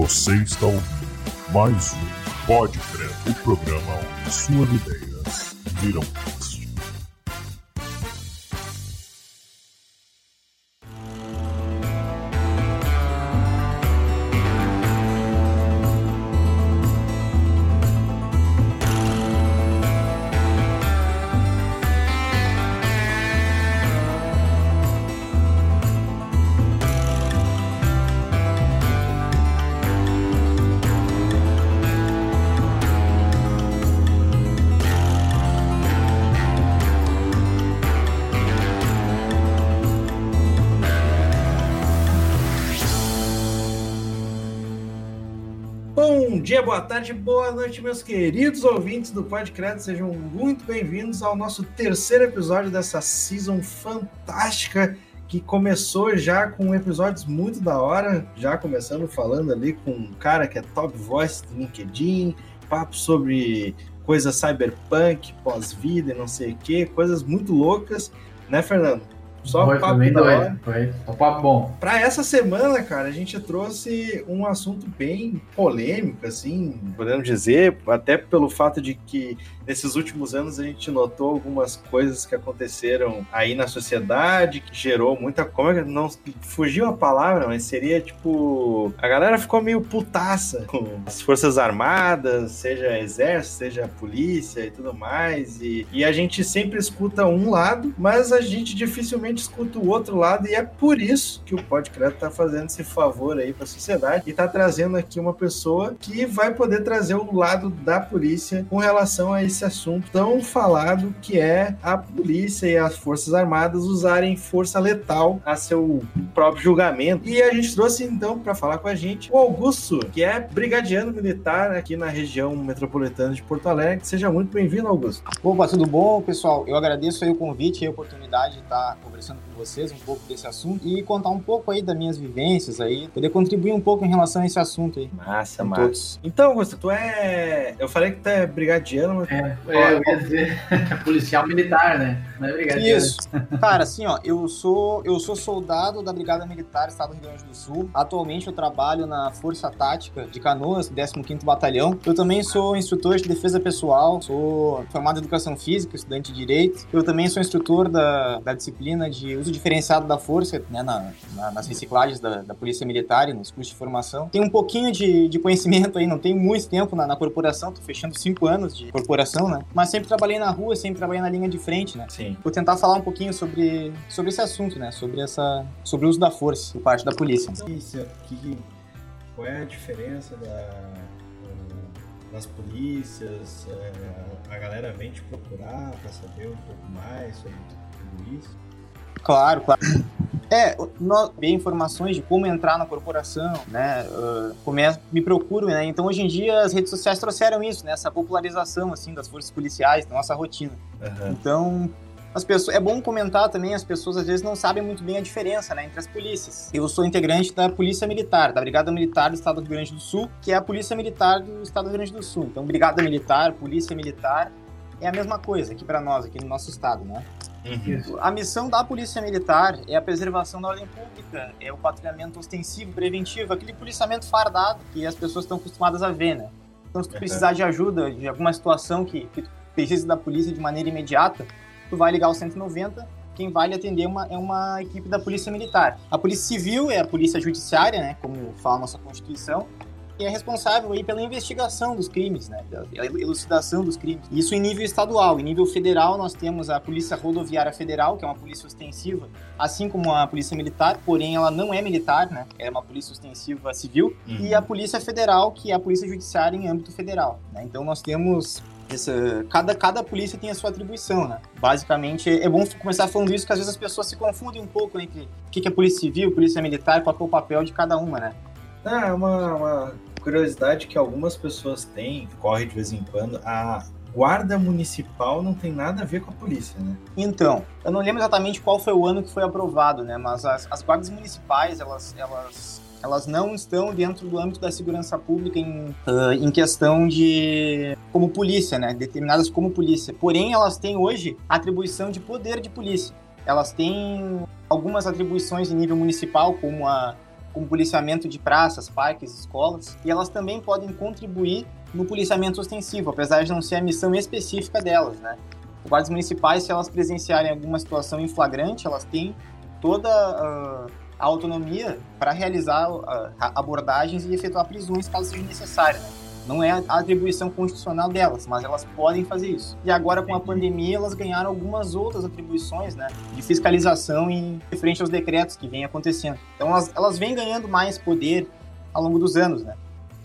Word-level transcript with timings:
Você 0.00 0.34
está 0.36 0.64
ouvindo 0.64 1.10
mais 1.52 1.92
um 1.92 2.46
Pode 2.46 2.78
Crer, 2.78 3.10
o 3.28 3.34
programa 3.44 4.00
onde 4.22 4.32
suas 4.32 4.70
ideias 4.70 5.54
viram 5.82 6.02
boa 46.70 46.82
tarde, 46.82 47.12
boa 47.12 47.50
noite, 47.50 47.82
meus 47.82 48.00
queridos 48.00 48.62
ouvintes 48.62 49.10
do 49.10 49.24
Podcredo. 49.24 49.82
Sejam 49.82 50.12
muito 50.12 50.64
bem-vindos 50.64 51.20
ao 51.20 51.34
nosso 51.34 51.64
terceiro 51.64 52.22
episódio 52.22 52.70
dessa 52.70 53.00
season 53.00 53.60
fantástica 53.60 54.96
que 55.26 55.40
começou 55.40 56.16
já 56.16 56.46
com 56.46 56.72
episódios 56.72 57.24
muito 57.24 57.58
da 57.58 57.82
hora, 57.82 58.24
já 58.36 58.56
começando 58.56 59.08
falando 59.08 59.52
ali 59.52 59.72
com 59.72 59.90
um 59.90 60.12
cara 60.12 60.46
que 60.46 60.60
é 60.60 60.62
top 60.62 60.96
voice 60.96 61.44
do 61.48 61.58
LinkedIn, 61.58 62.36
papo 62.68 62.94
sobre 62.94 63.74
coisa 64.04 64.30
cyberpunk, 64.30 65.34
pós-vida 65.42 66.14
não 66.14 66.28
sei 66.28 66.52
o 66.52 66.56
que, 66.56 66.86
coisas 66.86 67.20
muito 67.24 67.52
loucas, 67.52 68.12
né, 68.48 68.62
Fernando? 68.62 69.02
Só 69.44 69.64
foi, 69.66 69.78
papo 69.78 69.96
foi 69.96 70.10
da 70.10 70.22
hora. 70.22 70.60
Foi 70.62 70.92
um 71.08 71.14
papo 71.14 71.42
bom. 71.42 71.76
Para 71.80 72.00
essa 72.00 72.22
semana, 72.22 72.82
cara, 72.82 73.08
a 73.08 73.12
gente 73.12 73.38
trouxe 73.40 74.24
um 74.28 74.46
assunto 74.46 74.86
bem 74.98 75.40
polêmico, 75.54 76.26
assim, 76.26 76.78
podemos 76.96 77.24
dizer, 77.24 77.76
até 77.86 78.16
pelo 78.16 78.48
fato 78.48 78.80
de 78.80 78.94
que 78.94 79.36
nesses 79.70 79.94
últimos 79.94 80.34
anos 80.34 80.58
a 80.58 80.64
gente 80.64 80.90
notou 80.90 81.30
algumas 81.30 81.76
coisas 81.76 82.26
que 82.26 82.34
aconteceram 82.34 83.24
aí 83.30 83.54
na 83.54 83.68
sociedade, 83.68 84.60
que 84.60 84.74
gerou 84.74 85.18
muita. 85.18 85.44
Como 85.44 85.70
é 85.70 85.74
que 85.74 85.88
não 85.88 86.10
fugiu 86.40 86.86
a 86.86 86.92
palavra, 86.92 87.46
mas 87.46 87.62
seria 87.62 88.00
tipo. 88.00 88.92
A 88.98 89.06
galera 89.06 89.38
ficou 89.38 89.62
meio 89.62 89.80
putaça 89.80 90.64
com 90.68 91.00
as 91.06 91.20
Forças 91.20 91.56
Armadas, 91.56 92.52
seja 92.52 92.98
exército, 92.98 93.58
seja 93.58 93.88
polícia 94.00 94.66
e 94.66 94.70
tudo 94.70 94.92
mais. 94.92 95.60
E, 95.60 95.86
e 95.92 96.04
a 96.04 96.10
gente 96.10 96.42
sempre 96.42 96.78
escuta 96.78 97.24
um 97.26 97.50
lado, 97.50 97.94
mas 97.96 98.32
a 98.32 98.40
gente 98.40 98.74
dificilmente 98.74 99.29
escuta 99.38 99.78
o 99.78 99.88
outro 99.88 100.16
lado, 100.16 100.48
e 100.48 100.54
é 100.54 100.62
por 100.62 101.00
isso 101.00 101.42
que 101.44 101.54
o 101.54 101.62
Podcredo 101.62 102.16
tá 102.18 102.30
fazendo 102.30 102.66
esse 102.66 102.82
favor 102.82 103.38
aí 103.38 103.52
para 103.52 103.64
a 103.64 103.66
sociedade 103.66 104.24
e 104.26 104.32
tá 104.32 104.48
trazendo 104.48 104.96
aqui 104.96 105.20
uma 105.20 105.32
pessoa 105.32 105.94
que 105.98 106.26
vai 106.26 106.52
poder 106.52 106.82
trazer 106.82 107.14
o 107.14 107.34
lado 107.34 107.70
da 107.70 108.00
polícia 108.00 108.66
com 108.68 108.78
relação 108.78 109.32
a 109.32 109.42
esse 109.42 109.64
assunto 109.64 110.10
tão 110.10 110.42
falado 110.42 111.14
que 111.22 111.38
é 111.38 111.76
a 111.82 111.96
polícia 111.96 112.66
e 112.66 112.76
as 112.76 112.96
Forças 112.96 113.32
Armadas 113.32 113.84
usarem 113.84 114.36
força 114.36 114.78
letal 114.80 115.40
a 115.44 115.54
seu 115.56 116.02
próprio 116.34 116.62
julgamento. 116.62 117.28
E 117.28 117.40
a 117.40 117.52
gente 117.54 117.74
trouxe 117.74 118.04
então 118.04 118.38
para 118.38 118.54
falar 118.54 118.78
com 118.78 118.88
a 118.88 118.94
gente 118.94 119.30
o 119.32 119.36
Augusto, 119.36 120.00
que 120.12 120.22
é 120.22 120.40
brigadiano 120.40 121.12
militar 121.12 121.72
aqui 121.72 121.96
na 121.96 122.06
região 122.06 122.56
metropolitana 122.56 123.34
de 123.34 123.42
Porto 123.42 123.68
Alegre. 123.68 124.04
Seja 124.04 124.30
muito 124.30 124.52
bem-vindo, 124.52 124.88
Augusto. 124.88 125.22
Opa, 125.42 125.68
tudo 125.68 125.86
bom, 125.86 126.20
pessoal? 126.22 126.64
Eu 126.66 126.76
agradeço 126.76 127.24
aí 127.24 127.30
o 127.30 127.36
convite 127.36 127.84
e 127.84 127.86
a 127.86 127.90
oportunidade 127.90 128.54
de 128.54 128.62
estar 128.62 128.98
conversando 129.02 129.19
com 129.28 129.58
vocês 129.58 129.92
um 129.92 129.98
pouco 129.98 130.22
desse 130.28 130.46
assunto 130.46 130.86
e 130.86 131.02
contar 131.02 131.30
um 131.30 131.40
pouco 131.40 131.70
aí 131.70 131.82
das 131.82 131.96
minhas 131.96 132.16
vivências 132.16 132.80
aí, 132.80 133.08
poder 133.08 133.30
contribuir 133.30 133.72
um 133.72 133.80
pouco 133.80 134.04
em 134.04 134.08
relação 134.08 134.42
a 134.42 134.46
esse 134.46 134.58
assunto 134.58 134.98
aí. 134.98 135.10
Massa, 135.12 135.64
massa. 135.64 135.82
Todos. 135.82 136.20
Então, 136.22 136.50
Augusto, 136.50 136.76
tu 136.76 136.90
é. 136.90 137.74
Eu 137.78 137.88
falei 137.88 138.12
que 138.12 138.20
tu 138.20 138.28
é 138.28 138.46
brigadiano, 138.46 139.14
mas. 139.14 139.30
É, 139.30 139.58
é 139.68 139.92
eu 139.92 140.02
ia 140.06 140.16
dizer 140.18 140.58
policial 141.04 141.46
militar, 141.46 141.98
né? 141.98 142.22
Não 142.38 142.48
é 142.48 142.52
brigadiano. 142.52 142.98
Isso. 142.98 143.18
Cara, 143.60 143.82
assim, 143.82 144.06
ó, 144.06 144.18
eu 144.24 144.48
sou, 144.48 145.02
eu 145.04 145.18
sou 145.20 145.36
soldado 145.36 146.02
da 146.02 146.12
Brigada 146.12 146.46
Militar 146.46 146.88
Estado 146.88 147.10
do 147.10 147.14
Rio 147.14 147.22
Grande 147.22 147.44
do 147.44 147.56
Sul. 147.56 147.90
Atualmente 147.92 148.46
eu 148.46 148.52
trabalho 148.52 149.06
na 149.06 149.30
Força 149.30 149.70
Tática 149.70 150.26
de 150.26 150.40
Canoas, 150.40 150.90
15 150.90 151.44
Batalhão. 151.44 151.98
Eu 152.04 152.14
também 152.14 152.42
sou 152.42 152.76
instrutor 152.76 153.16
de 153.16 153.28
defesa 153.28 153.58
pessoal, 153.58 154.20
sou 154.22 154.84
formado 154.90 155.16
em 155.16 155.20
educação 155.20 155.56
física, 155.56 155.96
estudante 155.96 156.32
de 156.32 156.38
direito. 156.38 156.86
Eu 156.92 157.02
também 157.02 157.28
sou 157.28 157.40
instrutor 157.40 157.88
da, 157.88 158.40
da 158.40 158.54
disciplina 158.54 159.09
de 159.10 159.36
uso 159.36 159.50
diferenciado 159.50 160.06
da 160.06 160.18
força, 160.18 160.62
né, 160.70 160.82
na, 160.82 161.12
na, 161.34 161.50
nas 161.50 161.66
reciclagens 161.66 162.20
da, 162.20 162.42
da, 162.42 162.54
Polícia 162.54 162.86
Militar 162.86 163.28
e 163.28 163.32
nos 163.32 163.50
cursos 163.50 163.72
de 163.72 163.78
formação. 163.78 164.28
Tem 164.28 164.40
um 164.40 164.48
pouquinho 164.48 164.92
de, 164.92 165.28
de 165.28 165.38
conhecimento 165.38 165.98
aí, 165.98 166.06
não 166.06 166.18
tenho 166.18 166.38
muito 166.38 166.68
tempo 166.68 166.94
na, 166.96 167.06
na 167.06 167.16
corporação, 167.16 167.72
tô 167.72 167.80
fechando 167.82 168.18
cinco 168.18 168.46
anos 168.46 168.76
de 168.76 168.90
corporação, 168.92 169.48
né? 169.48 169.60
Mas 169.74 169.90
sempre 169.90 170.08
trabalhei 170.08 170.38
na 170.38 170.50
rua, 170.50 170.76
sempre 170.76 170.98
trabalhei 170.98 171.22
na 171.22 171.28
linha 171.28 171.48
de 171.48 171.58
frente, 171.58 171.98
né? 171.98 172.06
Sim. 172.08 172.36
Vou 172.42 172.52
tentar 172.52 172.76
falar 172.76 172.94
um 172.94 173.02
pouquinho 173.02 173.32
sobre, 173.32 173.92
sobre 174.08 174.30
esse 174.30 174.40
assunto, 174.40 174.78
né? 174.78 174.90
Sobre 174.90 175.20
essa, 175.20 175.66
sobre 175.84 176.06
o 176.06 176.08
uso 176.08 176.18
da 176.18 176.30
força 176.30 176.72
por 176.72 176.82
parte 176.82 177.04
da 177.04 177.12
polícia. 177.12 177.52
Isso, 177.68 178.06
que, 178.24 178.56
qual 179.34 179.46
é 179.46 179.62
a 179.62 179.64
diferença 179.64 180.36
da 180.36 180.90
nas 182.32 182.46
polícias, 182.46 183.66
é, 183.68 184.54
a 184.54 184.58
galera 184.58 184.92
vem 184.92 185.10
te 185.10 185.20
procurar 185.22 185.90
para 186.00 186.12
saber 186.12 186.48
um 186.48 186.56
pouco 186.56 186.86
mais 186.90 187.36
sobre 187.36 187.58
tudo 187.58 188.36
isso? 188.36 188.56
Claro, 189.22 189.60
claro. 189.62 189.80
É, 190.50 190.76
nós, 191.00 191.30
bem 191.38 191.54
informações 191.54 192.16
de 192.16 192.22
como 192.22 192.44
entrar 192.44 192.76
na 192.76 192.84
corporação, 192.84 193.52
né? 193.68 194.04
Uh, 194.10 194.54
começo, 194.64 194.98
me 195.12 195.22
procuro, 195.22 195.66
né? 195.66 195.84
Então 195.84 196.06
hoje 196.06 196.22
em 196.22 196.26
dia 196.26 196.62
as 196.62 196.72
redes 196.72 196.90
sociais 196.90 197.20
trouxeram 197.20 197.62
isso, 197.62 197.86
né? 197.86 197.92
Essa 197.92 198.10
popularização 198.10 198.92
assim 198.92 199.14
das 199.14 199.28
forças 199.28 199.50
policiais, 199.50 200.04
da 200.04 200.16
nossa 200.16 200.34
rotina. 200.34 200.72
Uhum. 201.00 201.30
Então 201.30 201.90
as 202.32 202.44
pessoas, 202.44 202.76
é 202.76 202.80
bom 202.80 203.02
comentar 203.02 203.48
também, 203.48 203.74
as 203.74 203.82
pessoas 203.82 204.16
às 204.16 204.26
vezes 204.26 204.42
não 204.42 204.54
sabem 204.54 204.82
muito 204.82 205.02
bem 205.02 205.16
a 205.16 205.20
diferença 205.20 205.74
né, 205.74 205.86
entre 205.86 205.98
as 205.98 206.06
polícias. 206.06 206.70
Eu 206.72 206.88
sou 206.88 207.04
integrante 207.04 207.52
da 207.52 207.68
Polícia 207.68 208.06
Militar, 208.06 208.52
da 208.52 208.60
Brigada 208.60 208.92
Militar 208.92 209.30
do 209.30 209.34
Estado 209.34 209.56
do 209.56 209.62
Rio 209.62 209.70
Grande 209.70 209.92
do 209.92 210.00
Sul, 210.00 210.30
que 210.40 210.52
é 210.52 210.54
a 210.54 210.60
Polícia 210.60 210.94
Militar 210.96 211.40
do 211.40 211.62
Estado 211.62 211.84
do 211.84 211.88
Rio 211.88 211.98
Grande 211.98 212.12
do 212.12 212.22
Sul. 212.22 212.44
Então, 212.44 212.64
Brigada 212.64 213.02
Militar, 213.02 213.52
Polícia 213.54 213.96
Militar, 213.96 214.52
é 215.00 215.08
a 215.08 215.12
mesma 215.12 215.40
coisa 215.40 215.72
aqui 215.72 215.84
para 215.84 216.00
nós, 216.00 216.24
aqui 216.24 216.40
no 216.40 216.46
nosso 216.46 216.70
estado, 216.70 217.04
né? 217.04 217.24
Uhum. 217.64 218.16
A 218.20 218.30
missão 218.30 218.68
da 218.68 218.82
Polícia 218.82 219.20
Militar 219.20 219.78
é 219.86 219.94
a 219.94 220.02
preservação 220.02 220.60
da 220.60 220.68
ordem 220.68 220.86
pública, 220.86 221.52
é 221.60 221.72
o 221.72 221.76
patrulhamento 221.76 222.38
ostensivo, 222.38 222.92
preventivo, 222.92 223.52
aquele 223.52 223.74
policiamento 223.74 224.26
fardado 224.26 224.80
que 224.92 225.06
as 225.06 225.14
pessoas 225.14 225.44
estão 225.44 225.58
acostumadas 225.58 226.02
a 226.02 226.10
ver, 226.10 226.36
né? 226.36 226.48
Então, 226.88 227.02
se 227.02 227.08
tu 227.08 227.18
precisar 227.18 227.52
de 227.52 227.62
ajuda, 227.62 228.10
de 228.10 228.26
alguma 228.26 228.52
situação 228.52 229.04
que, 229.04 229.26
que 229.26 229.42
tu 229.42 229.50
precise 229.74 230.06
da 230.06 230.16
polícia 230.16 230.52
de 230.52 230.60
maneira 230.60 230.88
imediata, 230.88 231.46
tu 231.88 231.96
vai 231.96 232.10
ligar 232.10 232.28
o 232.28 232.34
190, 232.34 233.06
quem 233.34 233.50
vai 233.50 233.68
lhe 233.68 233.74
atender 233.74 234.02
é 234.02 234.08
uma, 234.08 234.26
é 234.26 234.36
uma 234.36 234.82
equipe 234.82 235.08
da 235.08 235.18
Polícia 235.18 235.52
Militar. 235.52 235.98
A 236.10 236.18
Polícia 236.18 236.44
Civil 236.44 236.90
é 236.90 236.98
a 236.98 237.06
Polícia 237.06 237.40
Judiciária, 237.40 238.00
né, 238.00 238.16
como 238.20 238.52
fala 238.54 238.76
a 238.76 238.78
nossa 238.80 238.98
Constituição, 238.98 239.66
é 240.24 240.28
responsável 240.28 240.92
aí 240.92 241.02
pela 241.02 241.20
investigação 241.22 241.96
dos 241.96 242.08
crimes, 242.08 242.48
né, 242.48 242.64
pela 242.68 243.06
elucidação 243.06 243.84
dos 243.84 243.96
crimes. 243.96 244.24
Isso 244.30 244.54
em 244.54 244.60
nível 244.60 244.84
estadual. 244.84 245.38
Em 245.40 245.42
nível 245.42 245.66
federal, 245.66 246.16
nós 246.18 246.32
temos 246.32 246.70
a 246.70 246.80
Polícia 246.80 247.16
Rodoviária 247.16 247.72
Federal, 247.72 248.16
que 248.16 248.24
é 248.24 248.28
uma 248.28 248.34
polícia 248.34 248.66
ostensiva, 248.66 249.28
assim 249.58 249.88
como 249.88 250.12
a 250.12 250.26
Polícia 250.26 250.56
Militar, 250.56 250.98
porém 251.04 251.36
ela 251.36 251.50
não 251.50 251.72
é 251.72 251.82
militar, 251.82 252.30
né, 252.30 252.46
é 252.58 252.70
uma 252.70 252.82
polícia 252.82 253.12
ostensiva 253.12 253.72
civil, 253.74 254.16
uhum. 254.26 254.46
e 254.46 254.54
a 254.54 254.62
Polícia 254.62 255.00
Federal, 255.00 255.52
que 255.52 255.70
é 255.70 255.74
a 255.74 255.78
Polícia 255.78 256.08
Judiciária 256.08 256.56
em 256.56 256.68
âmbito 256.68 256.92
federal. 256.92 257.40
Né? 257.52 257.64
Então 257.64 257.84
nós 257.84 258.00
temos 258.02 258.62
essa, 258.94 259.46
cada, 259.48 259.74
cada 259.74 260.02
polícia 260.02 260.38
tem 260.38 260.50
a 260.50 260.54
sua 260.54 260.70
atribuição, 260.70 261.28
né? 261.28 261.38
Basicamente, 261.60 262.28
é 262.28 262.48
bom 262.48 262.66
começar 262.78 263.06
falando 263.06 263.32
isso, 263.32 263.44
porque 263.44 263.52
às 263.52 263.58
vezes 263.60 263.70
as 263.70 263.76
pessoas 263.76 264.08
se 264.08 264.16
confundem 264.16 264.60
um 264.60 264.66
pouco 264.66 264.98
entre 265.00 265.28
o 265.46 265.50
que 265.50 265.66
é 265.66 265.70
polícia 265.70 266.00
civil, 266.00 266.32
polícia 266.32 266.60
militar, 266.60 267.02
qual 267.02 267.16
é 267.18 267.22
o 267.22 267.28
papel 267.28 267.62
de 267.62 267.72
cada 267.72 267.96
uma, 267.96 268.18
né? 268.18 268.34
Ah, 268.84 269.14
uma, 269.14 269.54
uma 269.54 269.94
curiosidade 270.20 270.86
que 270.86 270.96
algumas 270.96 271.36
pessoas 271.36 271.84
têm, 271.84 272.28
corre 272.40 272.66
de 272.66 272.74
vez 272.74 272.92
em 272.92 273.02
quando, 273.10 273.40
a 273.44 273.84
guarda 274.14 274.58
municipal 274.58 275.42
não 275.42 275.54
tem 275.54 275.72
nada 275.72 276.02
a 276.02 276.04
ver 276.04 276.20
com 276.20 276.30
a 276.30 276.34
polícia, 276.34 276.78
né? 276.80 276.96
Então, 277.16 277.64
eu 277.84 277.90
não 277.90 278.00
lembro 278.00 278.20
exatamente 278.20 278.60
qual 278.60 278.78
foi 278.78 278.92
o 278.92 279.06
ano 279.06 279.22
que 279.22 279.30
foi 279.30 279.42
aprovado, 279.42 280.02
né? 280.02 280.16
Mas 280.16 280.44
as, 280.44 280.66
as 280.70 280.82
guardas 280.82 281.10
municipais, 281.10 281.80
elas, 281.80 282.14
elas 282.18 282.80
elas 283.02 283.26
não 283.26 283.54
estão 283.54 283.94
dentro 283.94 284.28
do 284.28 284.38
âmbito 284.38 284.60
da 284.60 284.70
segurança 284.70 285.18
pública 285.18 285.58
em, 285.58 285.88
uh, 286.06 286.32
em 286.32 286.50
questão 286.50 287.08
de 287.08 287.96
como 288.12 288.28
polícia, 288.28 288.78
né? 288.78 288.92
Determinadas 288.92 289.48
como 289.48 289.70
polícia. 289.70 290.12
Porém, 290.12 290.52
elas 290.52 290.76
têm 290.76 290.96
hoje 290.96 291.36
atribuição 291.48 292.10
de 292.10 292.20
poder 292.20 292.60
de 292.60 292.68
polícia. 292.68 293.14
Elas 293.46 293.72
têm 293.72 294.40
algumas 294.68 295.06
atribuições 295.06 295.70
em 295.70 295.74
nível 295.74 295.96
municipal, 295.96 296.54
como 296.54 296.86
a 296.86 297.16
como 297.52 297.66
policiamento 297.66 298.28
de 298.28 298.38
praças, 298.38 298.88
parques, 298.88 299.38
escolas, 299.38 299.96
e 300.04 300.10
elas 300.10 300.28
também 300.28 300.60
podem 300.60 300.92
contribuir 300.92 301.66
no 301.92 302.04
policiamento 302.04 302.60
ostensivo, 302.60 303.10
apesar 303.10 303.42
de 303.42 303.50
não 303.50 303.60
ser 303.60 303.76
a 303.76 303.80
missão 303.80 304.14
específica 304.14 304.80
delas, 304.80 305.18
né? 305.18 305.36
Guardas 305.88 306.10
municipais, 306.10 306.62
se 306.62 306.70
elas 306.70 306.88
presenciarem 306.88 307.50
alguma 307.50 307.78
situação 307.78 308.20
em 308.20 308.28
flagrante, 308.28 308.86
elas 308.86 309.04
têm 309.04 309.34
toda 309.80 310.08
uh, 310.08 310.92
a 311.18 311.24
autonomia 311.24 311.98
para 312.18 312.32
realizar 312.32 312.90
uh, 312.92 313.02
abordagens 313.38 314.24
e 314.24 314.34
efetuar 314.34 314.66
prisões 314.66 315.08
caso 315.08 315.30
seja 315.30 315.42
necessário. 315.42 315.98
Né? 315.98 316.19
Não 316.50 316.64
é 316.64 316.72
a 316.72 316.98
atribuição 316.98 317.48
constitucional 317.48 318.08
delas, 318.08 318.44
mas 318.44 318.64
elas 318.64 318.84
podem 318.96 319.24
fazer 319.24 319.50
isso. 319.50 319.78
E 319.84 319.90
agora, 319.90 320.20
com 320.20 320.34
a 320.34 320.40
pandemia, 320.40 320.96
elas 320.96 321.14
ganharam 321.14 321.48
algumas 321.48 321.94
outras 321.94 322.24
atribuições 322.24 322.96
né, 322.96 323.06
de 323.36 323.40
fiscalização 323.40 324.28
em 324.28 324.60
frente 324.76 325.00
aos 325.00 325.08
decretos 325.08 325.54
que 325.54 325.68
vêm 325.68 325.84
acontecendo. 325.84 326.40
Então, 326.56 326.66
elas, 326.66 326.90
elas 326.96 327.18
vêm 327.20 327.36
ganhando 327.36 327.68
mais 327.68 327.98
poder 327.98 328.48
ao 328.92 329.00
longo 329.00 329.16
dos 329.16 329.36
anos, 329.36 329.62
né? 329.62 329.76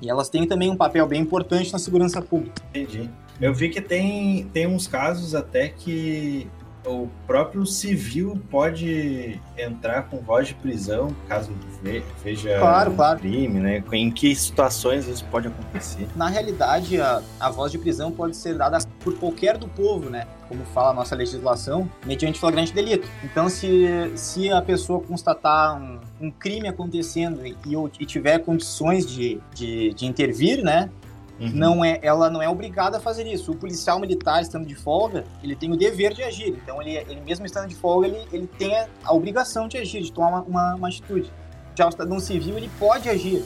E 0.02 0.10
elas 0.10 0.28
têm 0.28 0.48
também 0.48 0.68
um 0.68 0.76
papel 0.76 1.06
bem 1.06 1.22
importante 1.22 1.72
na 1.72 1.78
segurança 1.78 2.20
pública. 2.24 2.60
Entendi. 2.72 3.08
Eu 3.40 3.54
vi 3.54 3.70
que 3.70 3.80
tem, 3.80 4.46
tem 4.46 4.66
uns 4.66 4.88
casos 4.88 5.36
até 5.36 5.70
que 5.70 6.48
o 6.86 7.10
próprio 7.26 7.66
civil 7.66 8.40
pode 8.50 9.40
entrar 9.58 10.04
com 10.04 10.18
voz 10.18 10.50
de 10.50 10.54
prisão 10.56 11.16
caso 11.28 11.52
veja 12.24 12.58
claro, 12.60 12.94
claro. 12.94 13.20
crime, 13.20 13.60
né? 13.60 13.84
Em 13.92 14.12
que 14.12 14.36
situações 14.36 15.08
isso 15.08 15.26
pode 15.26 15.48
acontecer? 15.48 16.08
Na 16.16 16.28
realidade, 16.28 17.00
a, 17.00 17.22
a 17.40 17.50
voz 17.50 17.72
de 17.72 17.78
prisão 17.78 18.12
pode 18.12 18.36
ser 18.36 18.56
dada 18.56 18.80
por 19.00 19.18
qualquer 19.18 19.58
do 19.58 19.68
povo, 19.68 20.10
né? 20.10 20.28
Como 20.48 20.64
fala 20.66 20.90
a 20.92 20.94
nossa 20.94 21.16
legislação, 21.16 21.90
mediante 22.06 22.40
flagrante 22.40 22.74
delito. 22.74 23.08
Então, 23.24 23.50
se, 23.50 24.12
se 24.16 24.52
a 24.52 24.62
pessoa 24.62 25.00
constatar 25.00 25.80
um, 25.80 26.00
um 26.22 26.32
crime 26.32 26.68
acontecendo 26.68 27.46
e, 27.46 27.56
e 28.00 28.06
tiver 28.06 28.40
condições 28.40 29.06
de, 29.06 29.40
de, 29.54 29.94
de 29.94 30.06
intervir, 30.06 30.64
né? 30.64 30.90
Uhum. 31.40 31.52
Não 31.54 31.86
é, 31.86 32.00
ela 32.02 32.30
não 32.30 32.42
é 32.42 32.48
obrigada 32.48 32.98
a 32.98 33.00
fazer 33.00 33.28
isso. 33.28 33.52
O 33.52 33.56
policial 33.56 34.00
militar, 34.00 34.42
estando 34.42 34.66
de 34.66 34.76
folga, 34.76 35.26
ele 35.44 35.56
tem 35.56 35.72
o 35.72 35.76
dever 35.76 36.14
de 36.14 36.24
agir. 36.24 36.50
Então, 36.64 36.82
ele, 36.82 36.96
ele 36.96 37.22
mesmo 37.22 37.46
estando 37.46 37.68
de 37.68 37.76
folga, 37.76 38.08
ele, 38.08 38.28
ele 38.32 38.48
tem 38.48 38.74
a, 39.04 39.14
obrigação 39.14 39.68
de 39.68 39.78
agir, 39.78 40.02
de 40.02 40.12
tomar 40.12 40.30
uma, 40.30 40.42
uma, 40.44 40.76
uma 40.76 40.88
atitude. 40.88 41.32
Já 41.76 41.88
o 41.88 41.92
cidadão 41.92 42.20
civil, 42.20 42.58
ele 42.58 42.70
pode 42.80 43.10
agir. 43.10 43.44